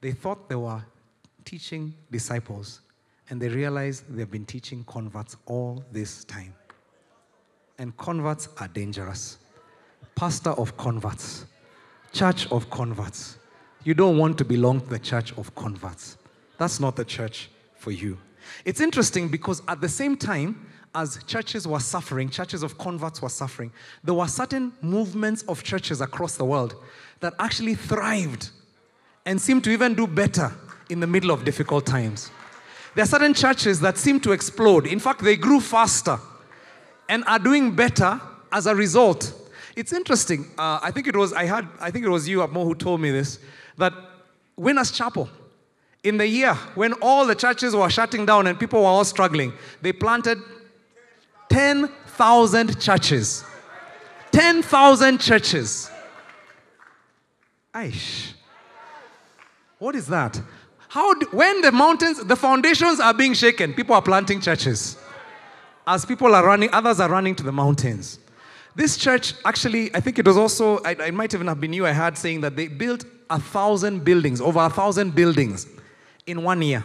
they 0.00 0.12
thought 0.12 0.48
they 0.48 0.54
were 0.54 0.80
teaching 1.44 1.92
disciples, 2.12 2.80
and 3.30 3.42
they 3.42 3.48
realized 3.48 4.04
they've 4.08 4.30
been 4.30 4.46
teaching 4.46 4.84
converts 4.84 5.36
all 5.46 5.82
this 5.90 6.22
time. 6.24 6.54
And 7.78 7.96
converts 7.96 8.48
are 8.58 8.68
dangerous. 8.68 9.38
Pastor 10.14 10.50
of 10.50 10.76
converts, 10.76 11.46
church 12.12 12.46
of 12.52 12.70
converts. 12.70 13.38
You 13.82 13.94
don't 13.94 14.18
want 14.18 14.38
to 14.38 14.44
belong 14.44 14.82
to 14.82 14.86
the 14.86 15.00
church 15.00 15.36
of 15.36 15.52
converts. 15.56 16.16
That's 16.58 16.78
not 16.78 16.94
the 16.94 17.04
church 17.04 17.50
for 17.74 17.90
you. 17.90 18.18
It's 18.64 18.80
interesting 18.80 19.28
because 19.28 19.62
at 19.66 19.80
the 19.80 19.88
same 19.88 20.16
time, 20.16 20.68
as 20.94 21.22
churches 21.24 21.66
were 21.66 21.80
suffering, 21.80 22.28
churches 22.28 22.62
of 22.62 22.76
converts 22.78 23.22
were 23.22 23.28
suffering, 23.28 23.72
there 24.04 24.14
were 24.14 24.28
certain 24.28 24.72
movements 24.82 25.42
of 25.44 25.62
churches 25.62 26.00
across 26.00 26.36
the 26.36 26.44
world 26.44 26.74
that 27.20 27.32
actually 27.38 27.74
thrived 27.74 28.50
and 29.24 29.40
seemed 29.40 29.64
to 29.64 29.70
even 29.70 29.94
do 29.94 30.06
better 30.06 30.52
in 30.90 31.00
the 31.00 31.06
middle 31.06 31.30
of 31.30 31.44
difficult 31.44 31.86
times. 31.86 32.30
There 32.94 33.02
are 33.02 33.06
certain 33.06 33.32
churches 33.32 33.80
that 33.80 33.96
seem 33.96 34.20
to 34.20 34.32
explode. 34.32 34.86
In 34.86 34.98
fact, 34.98 35.22
they 35.22 35.36
grew 35.36 35.60
faster 35.60 36.18
and 37.08 37.24
are 37.26 37.38
doing 37.38 37.74
better 37.74 38.20
as 38.50 38.66
a 38.66 38.74
result. 38.74 39.32
It's 39.76 39.92
interesting. 39.92 40.44
Uh, 40.58 40.80
I 40.82 40.90
think 40.90 41.06
it 41.06 41.16
was 41.16 41.32
I 41.32 41.44
had 41.44 41.66
I 41.80 41.90
think 41.90 42.04
it 42.04 42.10
was 42.10 42.28
you, 42.28 42.38
Abmo, 42.38 42.64
who 42.64 42.74
told 42.74 43.00
me 43.00 43.10
this 43.10 43.38
that 43.78 43.94
Winners 44.56 44.90
Chapel, 44.90 45.30
in 46.04 46.18
the 46.18 46.26
year 46.26 46.54
when 46.74 46.92
all 46.94 47.24
the 47.26 47.34
churches 47.34 47.74
were 47.74 47.88
shutting 47.88 48.26
down 48.26 48.46
and 48.46 48.60
people 48.60 48.80
were 48.80 48.88
all 48.88 49.04
struggling, 49.04 49.54
they 49.80 49.92
planted 49.92 50.38
10,000 51.52 52.80
churches. 52.80 53.44
10,000 54.30 55.20
churches. 55.20 55.90
Aish. 57.74 58.32
What 59.78 59.94
is 59.94 60.06
that? 60.06 60.40
How 60.88 61.12
do, 61.14 61.26
when 61.30 61.60
the 61.60 61.70
mountains, 61.70 62.24
the 62.24 62.36
foundations 62.36 63.00
are 63.00 63.12
being 63.12 63.34
shaken, 63.34 63.74
people 63.74 63.94
are 63.94 64.00
planting 64.00 64.40
churches. 64.40 64.96
As 65.86 66.06
people 66.06 66.34
are 66.34 66.44
running, 66.44 66.70
others 66.72 67.00
are 67.00 67.10
running 67.10 67.34
to 67.34 67.42
the 67.42 67.52
mountains. 67.52 68.18
This 68.74 68.96
church, 68.96 69.34
actually, 69.44 69.94
I 69.94 70.00
think 70.00 70.18
it 70.18 70.26
was 70.26 70.38
also, 70.38 70.78
I, 70.84 70.92
it 70.92 71.12
might 71.12 71.34
even 71.34 71.48
have 71.48 71.60
been 71.60 71.74
you 71.74 71.86
I 71.86 71.92
heard 71.92 72.16
saying 72.16 72.40
that 72.42 72.56
they 72.56 72.68
built 72.68 73.04
a 73.28 73.38
thousand 73.38 74.04
buildings, 74.04 74.40
over 74.40 74.60
a 74.60 74.70
thousand 74.70 75.14
buildings 75.14 75.66
in 76.26 76.42
one 76.42 76.62
year 76.62 76.82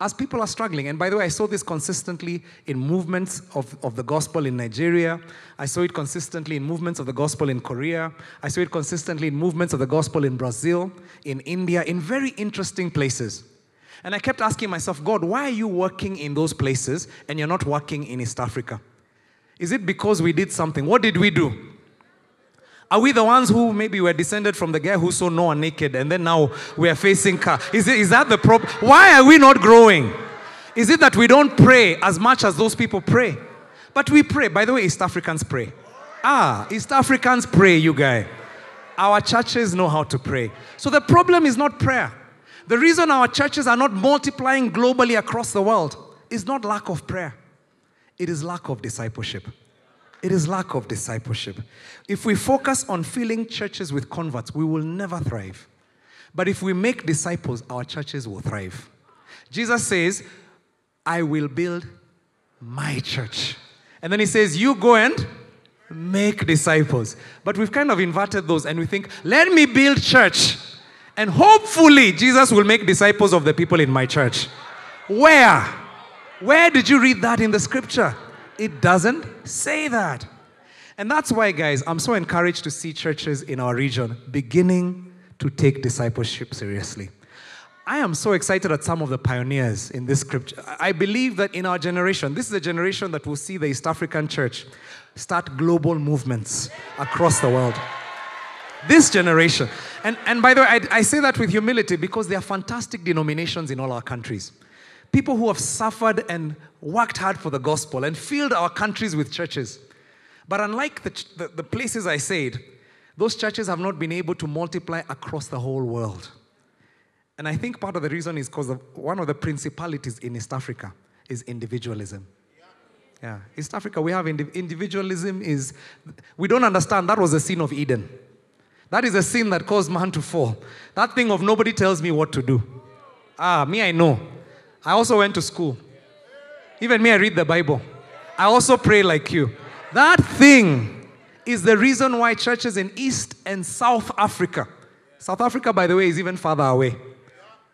as 0.00 0.14
people 0.14 0.40
are 0.40 0.46
struggling. 0.46 0.88
And 0.88 0.98
by 0.98 1.10
the 1.10 1.16
way, 1.16 1.24
I 1.24 1.28
saw 1.28 1.46
this 1.46 1.62
consistently 1.62 2.42
in 2.66 2.78
movements 2.78 3.42
of, 3.54 3.76
of 3.84 3.96
the 3.96 4.04
gospel 4.04 4.46
in 4.46 4.56
Nigeria. 4.56 5.20
I 5.58 5.66
saw 5.66 5.80
it 5.82 5.92
consistently 5.92 6.56
in 6.56 6.62
movements 6.62 7.00
of 7.00 7.06
the 7.06 7.12
gospel 7.12 7.48
in 7.48 7.60
Korea. 7.60 8.12
I 8.42 8.48
saw 8.48 8.60
it 8.60 8.70
consistently 8.70 9.26
in 9.26 9.34
movements 9.34 9.72
of 9.72 9.80
the 9.80 9.86
gospel 9.86 10.24
in 10.24 10.36
Brazil, 10.36 10.92
in 11.24 11.40
India, 11.40 11.82
in 11.82 11.98
very 11.98 12.30
interesting 12.30 12.90
places. 12.90 13.42
And 14.04 14.14
I 14.14 14.20
kept 14.20 14.40
asking 14.40 14.70
myself, 14.70 15.02
God, 15.02 15.24
why 15.24 15.44
are 15.44 15.50
you 15.50 15.66
working 15.66 16.16
in 16.16 16.32
those 16.32 16.52
places 16.52 17.08
and 17.28 17.36
you're 17.36 17.48
not 17.48 17.66
working 17.66 18.04
in 18.04 18.20
East 18.20 18.38
Africa? 18.38 18.80
Is 19.58 19.72
it 19.72 19.84
because 19.84 20.22
we 20.22 20.32
did 20.32 20.52
something? 20.52 20.86
What 20.86 21.02
did 21.02 21.16
we 21.16 21.30
do? 21.30 21.77
Are 22.90 23.00
we 23.00 23.12
the 23.12 23.24
ones 23.24 23.50
who 23.50 23.72
maybe 23.72 24.00
were 24.00 24.14
descended 24.14 24.56
from 24.56 24.72
the 24.72 24.80
guy 24.80 24.94
who 24.96 25.10
saw 25.10 25.28
Noah 25.28 25.54
naked 25.54 25.94
and 25.94 26.10
then 26.10 26.24
now 26.24 26.50
we 26.76 26.88
are 26.88 26.94
facing 26.94 27.36
car? 27.36 27.60
Is, 27.72 27.86
it, 27.86 27.98
is 27.98 28.08
that 28.10 28.28
the 28.28 28.38
problem? 28.38 28.70
Why 28.80 29.14
are 29.14 29.24
we 29.24 29.36
not 29.36 29.58
growing? 29.58 30.12
Is 30.74 30.88
it 30.88 31.00
that 31.00 31.16
we 31.16 31.26
don't 31.26 31.54
pray 31.56 31.96
as 31.96 32.18
much 32.18 32.44
as 32.44 32.56
those 32.56 32.74
people 32.74 33.00
pray? 33.00 33.36
But 33.92 34.10
we 34.10 34.22
pray. 34.22 34.48
By 34.48 34.64
the 34.64 34.72
way, 34.72 34.84
East 34.84 35.02
Africans 35.02 35.42
pray. 35.42 35.72
Ah, 36.24 36.66
East 36.70 36.90
Africans 36.92 37.44
pray, 37.44 37.76
you 37.76 37.92
guys. 37.92 38.26
Our 38.96 39.20
churches 39.20 39.74
know 39.74 39.88
how 39.88 40.04
to 40.04 40.18
pray. 40.18 40.50
So 40.76 40.88
the 40.88 41.00
problem 41.00 41.46
is 41.46 41.56
not 41.56 41.78
prayer. 41.78 42.12
The 42.68 42.78
reason 42.78 43.10
our 43.10 43.28
churches 43.28 43.66
are 43.66 43.76
not 43.76 43.92
multiplying 43.92 44.70
globally 44.70 45.18
across 45.18 45.52
the 45.52 45.62
world 45.62 45.96
is 46.30 46.46
not 46.46 46.64
lack 46.64 46.88
of 46.88 47.06
prayer, 47.06 47.34
it 48.18 48.28
is 48.28 48.44
lack 48.44 48.68
of 48.68 48.82
discipleship. 48.82 49.44
It 50.22 50.32
is 50.32 50.48
lack 50.48 50.74
of 50.74 50.88
discipleship. 50.88 51.56
If 52.08 52.24
we 52.24 52.34
focus 52.34 52.88
on 52.88 53.04
filling 53.04 53.46
churches 53.46 53.92
with 53.92 54.10
converts, 54.10 54.54
we 54.54 54.64
will 54.64 54.82
never 54.82 55.20
thrive. 55.20 55.68
But 56.34 56.48
if 56.48 56.62
we 56.62 56.72
make 56.72 57.06
disciples, 57.06 57.62
our 57.70 57.84
churches 57.84 58.26
will 58.26 58.40
thrive. 58.40 58.88
Jesus 59.50 59.86
says, 59.86 60.22
I 61.06 61.22
will 61.22 61.48
build 61.48 61.86
my 62.60 62.98
church. 63.00 63.56
And 64.02 64.12
then 64.12 64.20
he 64.20 64.26
says, 64.26 64.60
You 64.60 64.74
go 64.74 64.96
and 64.96 65.26
make 65.90 66.46
disciples. 66.46 67.16
But 67.44 67.56
we've 67.56 67.72
kind 67.72 67.90
of 67.90 68.00
inverted 68.00 68.46
those 68.46 68.66
and 68.66 68.78
we 68.78 68.86
think, 68.86 69.08
Let 69.24 69.52
me 69.52 69.66
build 69.66 70.02
church. 70.02 70.56
And 71.16 71.30
hopefully, 71.30 72.12
Jesus 72.12 72.52
will 72.52 72.64
make 72.64 72.86
disciples 72.86 73.32
of 73.32 73.44
the 73.44 73.52
people 73.52 73.80
in 73.80 73.90
my 73.90 74.06
church. 74.06 74.46
Where? 75.08 75.62
Where 76.40 76.70
did 76.70 76.88
you 76.88 77.00
read 77.00 77.22
that 77.22 77.40
in 77.40 77.50
the 77.50 77.58
scripture? 77.58 78.14
It 78.58 78.80
doesn't 78.80 79.24
say 79.46 79.88
that. 79.88 80.26
And 80.98 81.08
that's 81.08 81.30
why, 81.30 81.52
guys, 81.52 81.84
I'm 81.86 82.00
so 82.00 82.14
encouraged 82.14 82.64
to 82.64 82.70
see 82.72 82.92
churches 82.92 83.42
in 83.42 83.60
our 83.60 83.74
region 83.74 84.16
beginning 84.32 85.12
to 85.38 85.48
take 85.48 85.80
discipleship 85.80 86.52
seriously. 86.54 87.10
I 87.86 87.98
am 87.98 88.14
so 88.14 88.32
excited 88.32 88.70
at 88.72 88.84
some 88.84 89.00
of 89.00 89.08
the 89.08 89.16
pioneers 89.16 89.90
in 89.92 90.04
this 90.04 90.20
scripture. 90.20 90.62
I 90.78 90.92
believe 90.92 91.36
that 91.36 91.54
in 91.54 91.64
our 91.64 91.78
generation, 91.78 92.34
this 92.34 92.48
is 92.48 92.52
a 92.52 92.60
generation 92.60 93.12
that 93.12 93.26
will 93.26 93.36
see 93.36 93.56
the 93.56 93.66
East 93.66 93.86
African 93.86 94.28
church 94.28 94.66
start 95.14 95.56
global 95.56 95.98
movements 95.98 96.68
across 96.98 97.40
the 97.40 97.48
world. 97.48 97.74
This 98.88 99.08
generation. 99.08 99.68
And, 100.04 100.18
and 100.26 100.42
by 100.42 100.52
the 100.52 100.60
way, 100.62 100.66
I, 100.68 100.80
I 100.90 101.02
say 101.02 101.20
that 101.20 101.38
with 101.38 101.50
humility 101.50 101.96
because 101.96 102.28
there 102.28 102.38
are 102.38 102.42
fantastic 102.42 103.04
denominations 103.04 103.70
in 103.70 103.80
all 103.80 103.92
our 103.92 104.02
countries. 104.02 104.52
People 105.10 105.36
who 105.36 105.48
have 105.48 105.58
suffered 105.58 106.24
and 106.28 106.56
worked 106.80 107.18
hard 107.18 107.38
for 107.38 107.50
the 107.50 107.58
gospel 107.58 108.04
and 108.04 108.16
filled 108.16 108.52
our 108.52 108.70
countries 108.70 109.16
with 109.16 109.32
churches. 109.32 109.78
But 110.46 110.60
unlike 110.60 111.02
the, 111.02 111.24
the, 111.36 111.48
the 111.48 111.62
places 111.62 112.06
I 112.06 112.16
said, 112.16 112.58
those 113.16 113.34
churches 113.36 113.66
have 113.66 113.78
not 113.78 113.98
been 113.98 114.12
able 114.12 114.34
to 114.36 114.46
multiply 114.46 115.00
across 115.08 115.48
the 115.48 115.58
whole 115.58 115.82
world. 115.82 116.30
And 117.36 117.46
I 117.46 117.56
think 117.56 117.80
part 117.80 117.96
of 117.96 118.02
the 118.02 118.08
reason 118.08 118.38
is 118.38 118.48
because 118.48 118.70
one 118.94 119.18
of 119.18 119.26
the 119.26 119.34
principalities 119.34 120.18
in 120.18 120.36
East 120.36 120.52
Africa 120.52 120.92
is 121.28 121.42
individualism. 121.42 122.26
Yeah, 123.22 123.40
East 123.56 123.74
Africa, 123.74 124.00
we 124.00 124.12
have 124.12 124.28
indi- 124.28 124.46
individualism 124.54 125.42
is, 125.42 125.72
we 126.36 126.46
don't 126.46 126.62
understand 126.62 127.08
that 127.08 127.18
was 127.18 127.32
the 127.32 127.40
sin 127.40 127.60
of 127.60 127.72
Eden. 127.72 128.08
That 128.90 129.04
is 129.04 129.14
a 129.16 129.22
sin 129.22 129.50
that 129.50 129.66
caused 129.66 129.90
man 129.90 130.12
to 130.12 130.22
fall. 130.22 130.56
That 130.94 131.14
thing 131.14 131.30
of 131.30 131.42
nobody 131.42 131.72
tells 131.72 132.00
me 132.00 132.12
what 132.12 132.32
to 132.32 132.42
do. 132.42 132.62
Ah, 133.38 133.64
me, 133.64 133.82
I 133.82 133.90
know. 133.90 134.20
I 134.84 134.92
also 134.92 135.18
went 135.18 135.34
to 135.34 135.42
school. 135.42 135.76
Even 136.80 137.02
me, 137.02 137.10
I 137.10 137.16
read 137.16 137.34
the 137.34 137.44
Bible. 137.44 137.80
I 138.36 138.44
also 138.44 138.76
pray 138.76 139.02
like 139.02 139.32
you. 139.32 139.50
That 139.92 140.22
thing 140.22 141.08
is 141.44 141.62
the 141.62 141.76
reason 141.76 142.18
why 142.18 142.34
churches 142.34 142.76
in 142.76 142.92
East 142.94 143.34
and 143.46 143.64
South 143.64 144.10
Africa, 144.18 144.68
South 145.18 145.40
Africa, 145.40 145.72
by 145.72 145.86
the 145.86 145.96
way, 145.96 146.08
is 146.08 146.18
even 146.18 146.36
farther 146.36 146.64
away. 146.64 146.96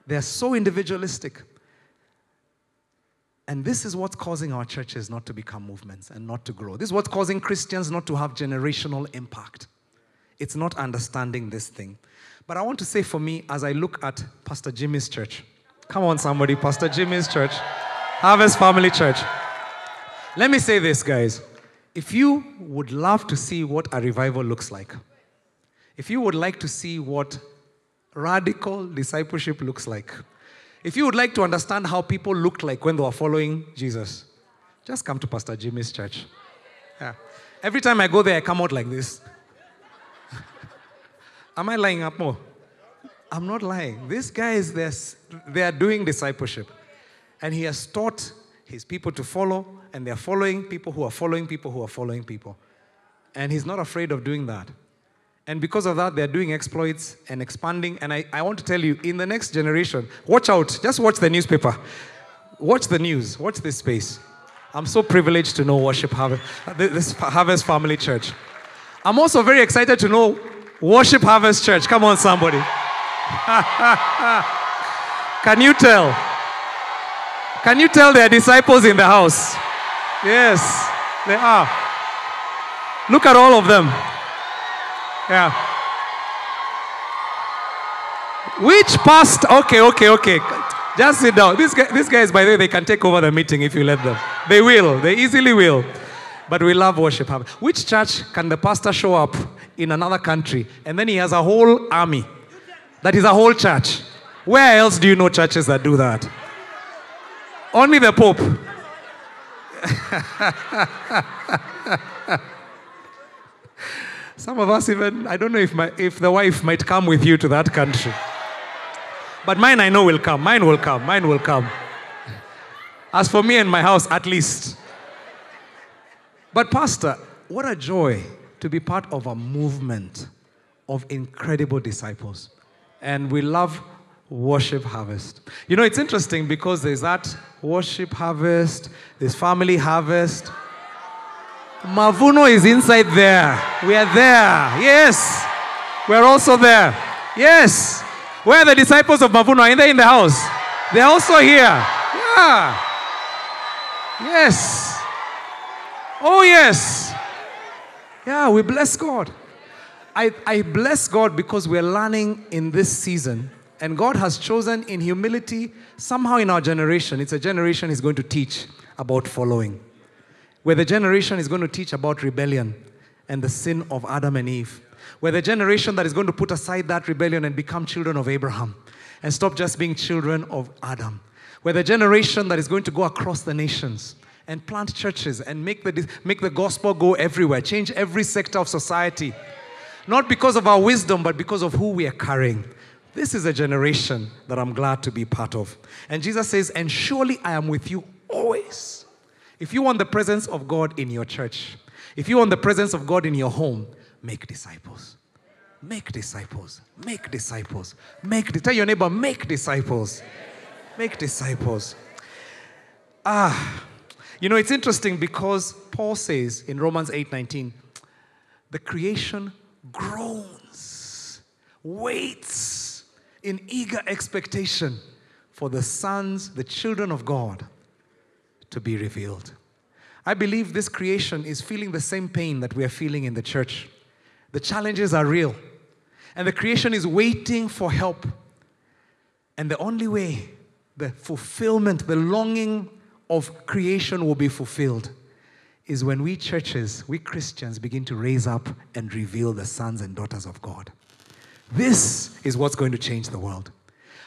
They're 0.07 0.23
so 0.23 0.55
individualistic. 0.55 1.43
And 3.47 3.65
this 3.65 3.85
is 3.85 3.95
what's 3.95 4.17
causing 4.17 4.53
our 4.53 4.65
churches 4.65 5.11
not 5.11 5.27
to 5.27 5.35
become 5.35 5.67
movements 5.67 6.11
and 6.11 6.27
not 6.27 6.45
to 6.47 6.53
grow. 6.53 6.77
This 6.77 6.89
is 6.89 6.93
what's 6.93 7.09
causing 7.09 7.41
Christians 7.41 7.91
not 7.91 8.07
to 8.07 8.17
have 8.17 8.35
generational 8.35 9.13
impact. 9.15 9.67
It's 10.39 10.57
not 10.57 10.75
understanding 10.77 11.51
this 11.51 11.69
thing. 11.69 11.99
But 12.47 12.57
I 12.57 12.63
want 12.63 12.79
to 12.79 12.85
say 12.85 13.03
for 13.03 13.21
me, 13.21 13.45
as 13.51 13.65
I 13.65 13.73
look 13.73 14.03
at 14.03 14.25
Pastor 14.45 14.71
Jimmy's 14.71 15.09
church, 15.09 15.45
come 15.89 16.05
on, 16.05 16.17
somebody, 16.17 16.57
Pastor 16.57 16.89
Jimmy's 16.89 17.29
church, 17.29 17.53
Harvest 18.21 18.59
Family 18.59 18.91
Church. 18.91 19.19
Let 20.37 20.51
me 20.51 20.59
say 20.59 20.79
this, 20.79 21.03
guys. 21.03 21.43
If 21.95 22.13
you 22.13 22.45
would 22.59 22.91
love 22.91 23.27
to 23.27 23.37
see 23.37 23.65
what 23.65 23.87
a 23.93 24.01
revival 24.01 24.43
looks 24.43 24.71
like, 24.71 24.95
if 25.97 26.09
you 26.11 26.21
would 26.21 26.35
like 26.35 26.59
to 26.61 26.69
see 26.69 26.99
what 26.99 27.39
radical 28.15 28.87
discipleship 28.87 29.61
looks 29.61 29.87
like, 29.87 30.13
if 30.83 30.97
you 30.97 31.05
would 31.05 31.15
like 31.15 31.35
to 31.35 31.43
understand 31.43 31.87
how 31.87 32.03
people 32.03 32.35
looked 32.35 32.63
like 32.63 32.85
when 32.85 32.97
they 32.97 33.03
were 33.03 33.13
following 33.13 33.65
Jesus, 33.75 34.25
just 34.85 35.05
come 35.05 35.19
to 35.19 35.27
Pastor 35.27 35.57
Jimmy's 35.57 35.93
church. 35.93 36.25
Yeah. 37.01 37.15
Every 37.63 37.81
time 37.81 38.01
I 38.01 38.09
go 38.09 38.23
there, 38.23 38.37
I 38.37 38.41
come 38.41 38.61
out 38.61 38.73
like 38.73 38.89
this. 38.89 39.21
Am 41.57 41.69
I 41.69 41.77
lying 41.77 42.03
up 42.03 42.19
more? 42.19 42.37
I'm 43.31 43.47
not 43.47 43.63
lying. 43.63 44.09
These 44.09 44.31
guys, 44.31 44.73
they're, 44.73 44.93
they 45.49 45.63
are 45.63 45.73
doing 45.73 46.05
discipleship. 46.05 46.69
And 47.45 47.53
he 47.53 47.65
has 47.65 47.87
taught 47.87 48.33
his 48.65 48.87
people 48.87 49.13
to 49.13 49.23
follow, 49.23 49.67
and 49.93 50.07
they're 50.07 50.17
following 50.17 50.63
people 50.63 50.93
who 50.93 51.03
are 51.03 51.11
following 51.11 51.47
people 51.47 51.71
who 51.71 51.83
are 51.83 51.89
following 51.89 52.25
people. 52.25 52.57
And 53.35 53.53
he's 53.53 53.67
not 53.67 53.79
afraid 53.79 54.13
of 54.13 54.25
doing 54.25 54.47
that. 54.47 54.71
And 55.47 55.61
because 55.61 55.85
of 55.85 55.97
that, 55.97 56.17
they're 56.17 56.27
doing 56.27 56.55
exploits 56.55 57.19
and 57.29 57.43
expanding. 57.43 57.99
And 58.01 58.15
I, 58.15 58.25
I 58.33 58.41
want 58.41 58.59
to 58.61 58.65
tell 58.65 58.83
you, 58.83 58.99
in 59.05 59.19
the 59.19 59.27
next 59.27 59.53
generation, 59.53 60.09
watch 60.27 60.49
out. 60.49 60.79
Just 60.83 61.01
watch 61.01 61.17
the 61.17 61.29
newspaper. 61.29 61.77
Watch 62.59 62.89
the 62.89 62.99
news. 62.99 63.39
Watch 63.39 63.59
this 63.59 63.77
space. 63.77 64.21
I'm 64.73 64.87
so 64.87 65.03
privileged 65.03 65.55
to 65.57 65.67
know 65.67 65.77
Worship 65.77 66.13
Harvest, 66.13 66.43
this 66.79 67.13
Harvest 67.13 67.67
Family 67.67 67.99
Church. 67.99 68.33
I'm 69.05 69.19
also 69.19 69.43
very 69.43 69.61
excited 69.61 69.99
to 69.99 70.09
know 70.09 70.41
Worship 70.81 71.21
Harvest 71.21 71.63
Church. 71.63 71.87
Come 71.89 72.05
on, 72.05 72.17
somebody. 72.17 72.57
Can 75.45 75.61
you 75.61 75.75
tell? 75.75 76.34
Can 77.65 77.81
you 77.81 77.89
tell 77.89 78.13
there 78.13 78.27
are 78.27 78.29
disciples 78.29 78.85
in 78.85 78.95
the 78.95 79.05
house? 79.05 79.55
Yes, 80.23 80.61
they 81.27 81.35
are. 81.35 81.67
Look 83.09 83.25
at 83.25 83.35
all 83.37 83.55
of 83.59 83.67
them. 83.67 83.87
Yeah. 85.31 85.51
Which 88.61 88.99
past? 88.99 89.47
Okay, 89.47 89.81
okay, 89.81 90.11
okay. 90.11 90.39
Just 90.99 91.23
sit 91.23 91.35
down. 91.35 91.57
These 91.57 91.73
guys, 91.73 91.91
these 91.91 92.09
guys, 92.11 92.31
by 92.31 92.45
the 92.45 92.51
way, 92.51 92.57
they 92.57 92.69
can 92.69 92.85
take 92.85 93.03
over 93.03 93.23
the 93.23 93.33
meeting 93.33 93.63
if 93.63 93.75
you 93.75 93.83
let 93.83 94.05
them. 94.05 94.19
They 94.47 94.61
will. 94.61 95.01
They 95.01 95.17
easily 95.17 95.55
will. 95.55 95.87
But 96.51 96.63
we 96.63 96.75
love 96.75 96.99
worship. 96.99 97.31
Which 97.61 97.87
church 97.87 98.31
can 98.35 98.51
the 98.51 98.59
pastor 98.59 98.93
show 98.93 99.15
up 99.15 99.35
in 99.79 99.91
another 99.91 100.19
country 100.19 100.67
and 100.85 100.99
then 100.99 101.09
he 101.09 101.17
has 101.17 101.33
a 101.33 101.43
whole 101.43 101.91
army? 101.91 102.27
That 103.01 103.15
is 103.15 103.25
a 103.25 103.31
whole 103.31 103.55
church. 103.55 104.03
Where 104.45 104.77
else 104.77 104.99
do 104.99 105.09
you 105.09 105.17
know 105.17 105.31
churches 105.31 105.65
that 105.67 105.83
do 105.83 105.97
that? 105.97 106.29
Only 107.75 107.99
the 107.99 108.13
Pope. 108.13 108.39
Some 114.37 114.61
of 114.61 114.71
us 114.71 114.89
even, 114.89 115.27
I 115.27 115.37
don't 115.37 115.51
know 115.51 115.59
if, 115.59 115.75
my, 115.75 115.91
if 115.99 116.21
the 116.21 116.31
wife 116.31 116.63
might 116.63 116.87
come 116.87 117.07
with 117.07 117.25
you 117.25 117.37
to 117.37 117.49
that 117.49 117.73
country. 117.73 118.13
But 119.45 119.59
mine 119.59 119.81
I 119.81 119.89
know 119.89 120.05
will 120.05 120.21
come. 120.21 120.41
Mine 120.43 120.65
will 120.65 120.79
come. 120.79 121.05
Mine 121.05 121.27
will 121.27 121.41
come. 121.41 121.69
As 123.13 123.29
for 123.29 123.43
me 123.43 123.57
and 123.57 123.69
my 123.69 123.83
house, 123.83 124.09
at 124.11 124.25
least. 124.25 124.77
But, 126.53 126.71
Pastor, 126.71 127.17
what 127.49 127.69
a 127.69 127.75
joy 127.75 128.23
to 128.61 128.69
be 128.69 128.79
part 128.79 129.13
of 129.13 129.27
a 129.27 129.35
movement 129.35 130.29
of 130.89 131.05
incredible 131.09 131.81
disciples. 131.81 132.51
And 133.03 133.33
we 133.33 133.43
love 133.43 133.81
Worship 134.31 134.83
Harvest. 134.83 135.41
You 135.69 135.77
know, 135.77 135.83
it's 135.83 135.99
interesting 135.99 136.49
because 136.49 136.83
there's 136.83 137.01
that 137.03 137.37
Worship 137.63 138.13
Harvest, 138.13 138.89
there's 139.19 139.35
Family 139.35 139.77
Harvest. 139.77 140.51
Mavuno 141.83 142.51
is 142.51 142.65
inside 142.65 143.07
there. 143.15 143.61
We 143.87 143.95
are 143.95 144.07
there. 144.15 144.81
Yes. 144.81 145.47
We're 146.09 146.25
also 146.25 146.57
there. 146.57 146.97
Yes. 147.37 148.03
Where 148.43 148.61
are 148.61 148.65
the 148.65 148.75
disciples 148.75 149.23
of 149.23 149.31
Mavuno? 149.31 149.61
Are 149.61 149.77
they 149.77 149.91
in 149.91 149.97
the 149.97 150.05
house? 150.05 150.43
They're 150.93 151.07
also 151.07 151.39
here. 151.39 151.63
Yeah. 151.63 152.81
Yes. 154.21 154.99
Oh, 156.21 156.43
yes. 156.43 157.13
Yeah, 158.27 158.49
we 158.49 158.63
bless 158.63 158.97
God. 158.97 159.31
I, 160.17 160.33
I 160.47 160.63
bless 160.63 161.09
God 161.09 161.37
because 161.37 161.69
we're 161.69 161.83
learning 161.83 162.47
in 162.51 162.71
this 162.71 162.97
season, 162.97 163.51
and 163.81 163.97
God 163.97 164.17
has 164.17 164.39
chosen 164.39 164.85
in 164.85 165.01
humility, 165.01 165.73
somehow 165.97 166.37
in 166.37 166.51
our 166.51 166.61
generation, 166.61 167.21
it's 167.21 167.33
a 167.33 167.39
generation 167.39 167.89
He's 167.89 168.01
going 168.01 168.15
to 168.17 168.23
teach 168.23 168.67
about 168.99 169.27
following. 169.27 169.81
Where 170.63 170.75
the 170.75 170.85
generation 170.85 171.39
is 171.39 171.49
going 171.49 171.61
to 171.61 171.69
teach 171.69 171.93
about 171.93 172.23
rebellion 172.23 172.75
and 173.29 173.43
the 173.43 173.49
sin 173.49 173.87
of 173.91 174.05
Adam 174.09 174.37
and 174.37 174.49
Eve. 174.49 174.81
Where 175.21 175.33
the 175.33 175.43
generation 175.43 175.97
that 175.97 176.07
is 176.07 176.13
going 176.13 176.27
to 176.27 176.33
put 176.33 176.51
aside 176.51 176.89
that 176.89 177.09
rebellion 177.09 177.45
and 177.45 177.55
become 177.55 177.85
children 177.85 178.17
of 178.17 178.29
Abraham 178.29 178.75
and 179.23 179.33
stop 179.33 179.57
just 179.57 179.79
being 179.79 179.95
children 179.95 180.45
of 180.45 180.71
Adam. 180.83 181.21
Where 181.63 181.75
the 181.75 181.85
generation 181.85 182.49
that 182.49 182.59
is 182.59 182.69
going 182.69 182.85
to 182.85 182.91
go 182.91 183.05
across 183.05 183.43
the 183.43 183.55
nations 183.55 184.17
and 184.47 184.65
plant 184.67 184.95
churches 184.95 185.41
and 185.41 185.65
make 185.65 185.83
the, 185.83 186.07
make 186.25 186.41
the 186.41 186.51
gospel 186.51 186.95
go 186.95 187.15
everywhere, 187.15 187.61
change 187.61 187.91
every 187.93 188.23
sector 188.25 188.59
of 188.59 188.69
society. 188.69 189.35
Not 190.07 190.29
because 190.29 190.57
of 190.57 190.67
our 190.67 190.81
wisdom, 190.81 191.23
but 191.23 191.37
because 191.37 191.63
of 191.63 191.73
who 191.73 191.91
we 191.91 192.07
are 192.07 192.13
carrying. 192.13 192.65
This 193.15 193.33
is 193.33 193.45
a 193.45 193.53
generation 193.53 194.29
that 194.49 194.59
I'm 194.59 194.73
glad 194.73 195.03
to 195.05 195.13
be 195.13 195.25
part 195.25 195.55
of. 195.55 195.77
And 196.09 196.23
Jesus 196.23 196.49
says, 196.49 196.71
And 196.71 196.91
surely 196.91 197.39
I 197.45 197.53
am 197.53 197.69
with 197.69 197.91
you 197.91 198.03
always. 198.29 199.07
If 199.61 199.73
you 199.73 199.83
want 199.83 199.99
the 199.99 200.05
presence 200.05 200.49
of 200.49 200.67
God 200.67 200.99
in 200.99 201.11
your 201.11 201.25
church, 201.25 201.77
if 202.17 202.29
you 202.29 202.39
want 202.39 202.51
the 202.51 202.57
presence 202.57 202.93
of 202.93 203.07
God 203.07 203.25
in 203.25 203.35
your 203.35 203.51
home, 203.51 203.87
make 204.21 204.47
disciples. 204.47 205.17
Make 205.81 206.11
disciples. 206.13 206.81
Make 207.07 207.31
disciples. 207.31 207.95
Make 208.23 208.51
tell 208.63 208.73
your 208.73 208.87
neighbor, 208.87 209.09
make 209.09 209.47
disciples. 209.47 210.23
Make 210.99 211.19
disciples. 211.19 211.95
Ah, 213.25 213.85
you 214.41 214.49
know, 214.49 214.57
it's 214.57 214.71
interesting 214.71 215.19
because 215.19 215.73
Paul 215.91 216.17
says 216.17 216.63
in 216.63 216.81
Romans 216.81 217.11
8:19, 217.11 217.73
the 218.71 218.79
creation 218.79 219.53
groans, 219.93 221.43
waits 221.83 222.74
in 223.45 223.61
eager 223.69 224.01
expectation 224.07 224.99
for 225.53 225.71
the 225.71 225.83
sons, 225.83 226.55
the 226.55 226.65
children 226.65 227.13
of 227.13 227.25
God 227.25 227.65
to 228.71 228.81
be 228.81 228.97
revealed. 228.97 229.53
I 230.27 230.35
believe 230.35 230.73
this 230.73 230.89
creation 230.89 231.45
is 231.45 231.61
feeling 231.61 231.93
the 231.93 232.01
same 232.01 232.29
pain 232.29 232.61
that 232.61 232.75
we 232.75 232.83
are 232.83 232.89
feeling 232.89 233.25
in 233.25 233.35
the 233.35 233.43
church. 233.43 233.89
The 234.53 234.61
challenges 234.61 235.13
are 235.13 235.27
real, 235.27 235.55
and 236.35 236.49
the 236.49 236.53
creation 236.53 236.95
is 236.95 237.07
waiting 237.07 237.69
for 237.69 237.93
help. 237.93 238.27
And 239.57 239.71
the 239.71 239.79
only 239.79 240.09
way 240.09 240.51
the 240.97 241.11
fulfillment, 241.11 242.07
the 242.07 242.17
longing 242.17 242.89
of 243.29 243.67
creation 243.67 244.25
will 244.25 244.35
be 244.35 244.49
fulfilled 244.49 245.11
is 245.87 246.03
when 246.03 246.23
we 246.23 246.37
churches, 246.37 247.07
we 247.07 247.19
Christians, 247.19 247.79
begin 247.79 248.05
to 248.07 248.17
raise 248.17 248.47
up 248.47 248.69
and 248.95 249.13
reveal 249.13 249.53
the 249.53 249.67
sons 249.67 250.01
and 250.01 250.15
daughters 250.15 250.47
of 250.47 250.61
God. 250.63 250.91
This 251.73 252.39
is 252.45 252.57
what's 252.57 252.75
going 252.75 252.93
to 252.93 252.99
change 252.99 253.29
the 253.29 253.39
world. 253.39 253.71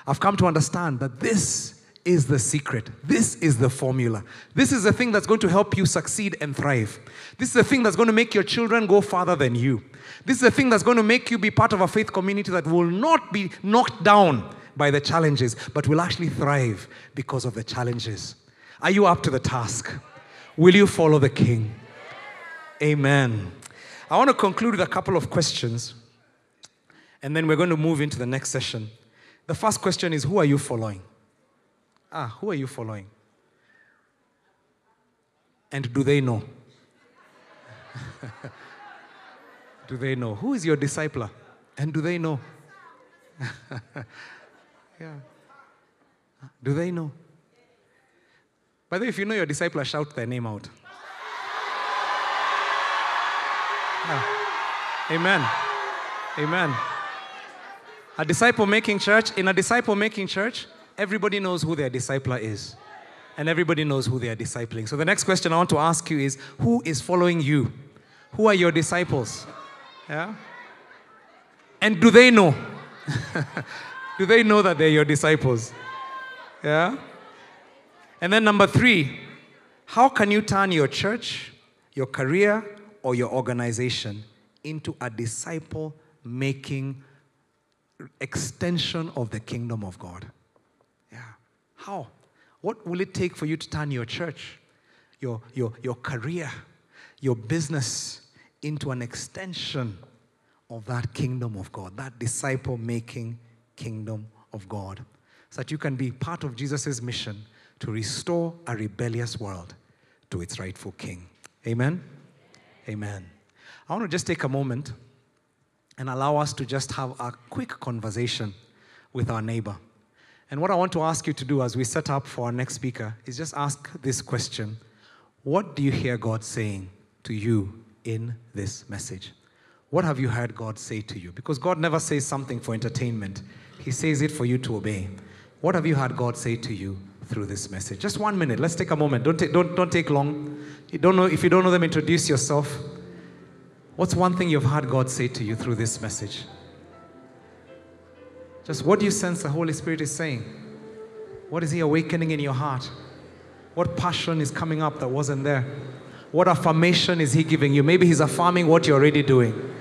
I've 0.05 0.19
come 0.19 0.37
to 0.37 0.45
understand 0.45 0.99
that 0.99 1.19
this 1.19 1.83
is 2.05 2.25
the 2.27 2.39
secret. 2.39 2.89
This 3.03 3.35
is 3.35 3.57
the 3.57 3.69
formula. 3.69 4.23
This 4.55 4.71
is 4.71 4.83
the 4.83 4.93
thing 4.93 5.11
that's 5.11 5.27
going 5.27 5.41
to 5.41 5.49
help 5.49 5.75
you 5.75 5.85
succeed 5.85 6.37
and 6.39 6.55
thrive. 6.55 6.99
This 7.37 7.49
is 7.49 7.53
the 7.53 7.63
thing 7.63 7.83
that's 7.83 7.97
going 7.97 8.07
to 8.07 8.13
make 8.13 8.33
your 8.33 8.43
children 8.43 8.87
go 8.87 9.01
farther 9.01 9.35
than 9.35 9.55
you. 9.55 9.83
This 10.25 10.37
is 10.37 10.41
the 10.41 10.51
thing 10.51 10.69
that's 10.69 10.83
going 10.83 10.97
to 10.97 11.03
make 11.03 11.29
you 11.29 11.37
be 11.37 11.51
part 11.51 11.73
of 11.73 11.81
a 11.81 11.87
faith 11.87 12.13
community 12.13 12.51
that 12.51 12.65
will 12.65 12.85
not 12.85 13.33
be 13.33 13.51
knocked 13.61 14.03
down 14.03 14.55
by 14.77 14.89
the 14.89 15.01
challenges, 15.01 15.55
but 15.73 15.87
will 15.87 15.99
actually 15.99 16.29
thrive 16.29 16.87
because 17.13 17.43
of 17.43 17.55
the 17.55 17.63
challenges. 17.63 18.35
Are 18.81 18.91
you 18.91 19.05
up 19.05 19.23
to 19.23 19.29
the 19.29 19.39
task? 19.39 19.91
Will 20.55 20.75
you 20.75 20.87
follow 20.87 21.19
the 21.19 21.29
King? 21.29 21.73
Amen. 22.81 23.51
I 24.09 24.17
want 24.17 24.29
to 24.29 24.33
conclude 24.33 24.71
with 24.71 24.81
a 24.81 24.87
couple 24.87 25.17
of 25.17 25.29
questions, 25.29 25.93
and 27.21 27.35
then 27.35 27.47
we're 27.47 27.55
going 27.55 27.69
to 27.69 27.77
move 27.77 28.01
into 28.01 28.17
the 28.17 28.25
next 28.25 28.49
session. 28.49 28.89
The 29.47 29.55
first 29.55 29.81
question 29.81 30.13
is 30.13 30.23
Who 30.23 30.37
are 30.37 30.45
you 30.45 30.57
following? 30.57 31.01
Ah, 32.11 32.37
who 32.39 32.51
are 32.51 32.55
you 32.55 32.67
following? 32.67 33.07
And 35.71 35.93
do 35.93 36.03
they 36.03 36.21
know? 36.21 36.43
do 39.87 39.97
they 39.97 40.15
know? 40.15 40.35
Who 40.35 40.53
is 40.53 40.65
your 40.65 40.77
discipler? 40.77 41.29
And 41.77 41.93
do 41.93 42.01
they 42.01 42.17
know? 42.17 42.39
yeah. 44.99 45.15
Do 46.63 46.73
they 46.73 46.91
know? 46.91 47.11
By 48.89 48.99
the 48.99 49.05
way, 49.05 49.09
if 49.09 49.19
you 49.19 49.25
know 49.25 49.35
your 49.35 49.45
discipler, 49.45 49.83
shout 49.83 50.15
their 50.15 50.25
name 50.25 50.47
out. 50.47 50.69
Yeah. 54.07 54.23
Amen. 55.11 55.45
Amen. 56.39 56.96
A 58.17 58.25
disciple 58.25 58.65
making 58.65 58.99
church, 58.99 59.31
in 59.37 59.47
a 59.47 59.53
disciple 59.53 59.95
making 59.95 60.27
church, 60.27 60.65
everybody 60.97 61.39
knows 61.39 61.61
who 61.61 61.75
their 61.75 61.89
discipler 61.89 62.39
is. 62.39 62.75
And 63.37 63.47
everybody 63.47 63.83
knows 63.83 64.07
who 64.07 64.17
they 64.17 64.29
are 64.29 64.35
discipling. 64.35 64.89
So 64.89 64.97
the 64.97 65.05
next 65.05 65.23
question 65.23 65.53
I 65.53 65.57
want 65.57 65.69
to 65.69 65.77
ask 65.77 66.09
you 66.09 66.17
is 66.17 66.39
who 66.59 66.81
is 66.83 66.99
following 67.01 67.39
you? 67.39 67.71
Who 68.33 68.47
are 68.47 68.55
your 68.55 68.71
disciples? 68.71 69.45
Yeah? 70.09 70.33
And 71.79 72.01
do 72.01 72.09
they 72.09 72.31
know? 72.31 72.55
do 74.17 74.25
they 74.25 74.41
know 74.41 74.63
that 74.63 74.79
they're 74.79 74.89
your 74.89 75.05
disciples? 75.05 75.71
Yeah? 76.63 76.97
And 78.19 78.33
then 78.33 78.43
number 78.43 78.65
three, 78.65 79.19
how 79.85 80.09
can 80.09 80.31
you 80.31 80.41
turn 80.41 80.71
your 80.71 80.87
church, 80.87 81.53
your 81.93 82.07
career, 82.07 82.65
or 83.03 83.13
your 83.13 83.29
organization 83.29 84.23
into 84.63 84.95
a 84.99 85.09
disciple 85.11 85.95
making 86.23 87.03
extension 88.21 89.11
of 89.15 89.29
the 89.29 89.39
kingdom 89.39 89.83
of 89.83 89.97
God? 89.99 90.29
Yeah. 91.11 91.19
How? 91.75 92.07
What 92.61 92.85
will 92.87 93.01
it 93.01 93.13
take 93.13 93.35
for 93.35 93.45
you 93.45 93.57
to 93.57 93.69
turn 93.69 93.91
your 93.91 94.05
church, 94.05 94.59
your, 95.19 95.41
your, 95.53 95.73
your 95.81 95.95
career, 95.95 96.51
your 97.21 97.35
business 97.35 98.21
into 98.61 98.91
an 98.91 99.01
extension 99.01 99.97
of 100.69 100.85
that 100.85 101.13
kingdom 101.13 101.55
of 101.55 101.71
God, 101.71 101.95
that 101.97 102.19
disciple 102.19 102.77
making 102.77 103.39
kingdom 103.75 104.27
of 104.53 104.67
God, 104.67 105.03
so 105.49 105.61
that 105.61 105.71
you 105.71 105.77
can 105.77 105.95
be 105.95 106.11
part 106.11 106.43
of 106.43 106.55
Jesus' 106.55 107.01
mission 107.01 107.45
to 107.79 107.91
restore 107.91 108.53
a 108.65 108.75
rebellious 108.75 109.39
world 109.39 109.75
to 110.29 110.41
its 110.41 110.59
rightful 110.59 110.93
king. 110.93 111.27
Amen? 111.65 112.03
Amen. 112.89 113.25
I 113.87 113.93
want 113.93 114.03
to 114.03 114.09
just 114.09 114.27
take 114.27 114.43
a 114.43 114.49
moment 114.49 114.91
and 115.97 116.09
allow 116.09 116.37
us 116.37 116.53
to 116.53 116.65
just 116.65 116.91
have 116.93 117.19
a 117.19 117.31
quick 117.49 117.69
conversation 117.69 118.53
with 119.13 119.29
our 119.29 119.41
neighbor. 119.41 119.75
And 120.49 120.61
what 120.61 120.71
I 120.71 120.75
want 120.75 120.91
to 120.93 121.01
ask 121.01 121.27
you 121.27 121.33
to 121.33 121.45
do 121.45 121.61
as 121.61 121.75
we 121.75 121.83
set 121.83 122.09
up 122.09 122.25
for 122.25 122.45
our 122.45 122.51
next 122.51 122.75
speaker 122.75 123.15
is 123.25 123.35
just 123.35 123.53
ask 123.57 123.89
this 124.01 124.21
question 124.21 124.77
What 125.43 125.75
do 125.75 125.83
you 125.83 125.91
hear 125.91 126.17
God 126.17 126.43
saying 126.43 126.89
to 127.23 127.33
you 127.33 127.83
in 128.05 128.33
this 128.53 128.89
message? 128.89 129.33
What 129.89 130.05
have 130.05 130.19
you 130.19 130.29
heard 130.29 130.55
God 130.55 130.77
say 130.77 131.01
to 131.01 131.19
you? 131.19 131.31
Because 131.31 131.57
God 131.57 131.77
never 131.79 131.99
says 131.99 132.25
something 132.25 132.59
for 132.59 132.73
entertainment, 132.73 133.41
He 133.79 133.91
says 133.91 134.21
it 134.21 134.31
for 134.31 134.45
you 134.45 134.57
to 134.59 134.77
obey. 134.77 135.09
What 135.61 135.75
have 135.75 135.85
you 135.85 135.95
heard 135.95 136.15
God 136.15 136.37
say 136.37 136.55
to 136.55 136.73
you 136.73 136.97
through 137.25 137.47
this 137.47 137.71
message? 137.71 137.99
Just 137.99 138.19
one 138.19 138.37
minute. 138.37 138.59
Let's 138.59 138.75
take 138.75 138.91
a 138.91 138.95
moment. 138.95 139.23
Don't 139.23 139.39
take, 139.39 139.51
don't, 139.51 139.75
don't 139.75 139.91
take 139.91 140.09
long. 140.09 140.63
You 140.91 140.99
don't 140.99 141.15
know, 141.15 141.25
if 141.25 141.43
you 141.43 141.49
don't 141.49 141.63
know 141.63 141.71
them, 141.71 141.83
introduce 141.83 142.29
yourself. 142.29 142.77
What's 143.97 144.15
one 144.15 144.37
thing 144.37 144.47
you've 144.47 144.63
heard 144.63 144.89
God 144.89 145.09
say 145.09 145.27
to 145.27 145.43
you 145.43 145.55
through 145.55 145.75
this 145.75 145.99
message? 145.99 146.43
Just 148.63 148.85
what 148.85 148.99
do 148.99 149.05
you 149.05 149.11
sense 149.11 149.41
the 149.41 149.49
Holy 149.49 149.73
Spirit 149.73 150.01
is 150.01 150.15
saying? 150.15 150.43
What 151.49 151.63
is 151.63 151.71
He 151.71 151.79
awakening 151.79 152.29
in 152.29 152.39
your 152.39 152.53
heart? 152.53 152.89
What 153.73 153.97
passion 153.97 154.39
is 154.39 154.51
coming 154.51 154.83
up 154.83 154.99
that 154.99 155.07
wasn't 155.07 155.43
there? 155.43 155.65
What 156.31 156.47
affirmation 156.47 157.19
is 157.19 157.33
He 157.33 157.43
giving 157.43 157.73
you? 157.73 157.81
Maybe 157.81 158.05
He's 158.05 158.19
affirming 158.19 158.67
what 158.67 158.85
you're 158.85 158.97
already 158.97 159.23
doing. 159.23 159.73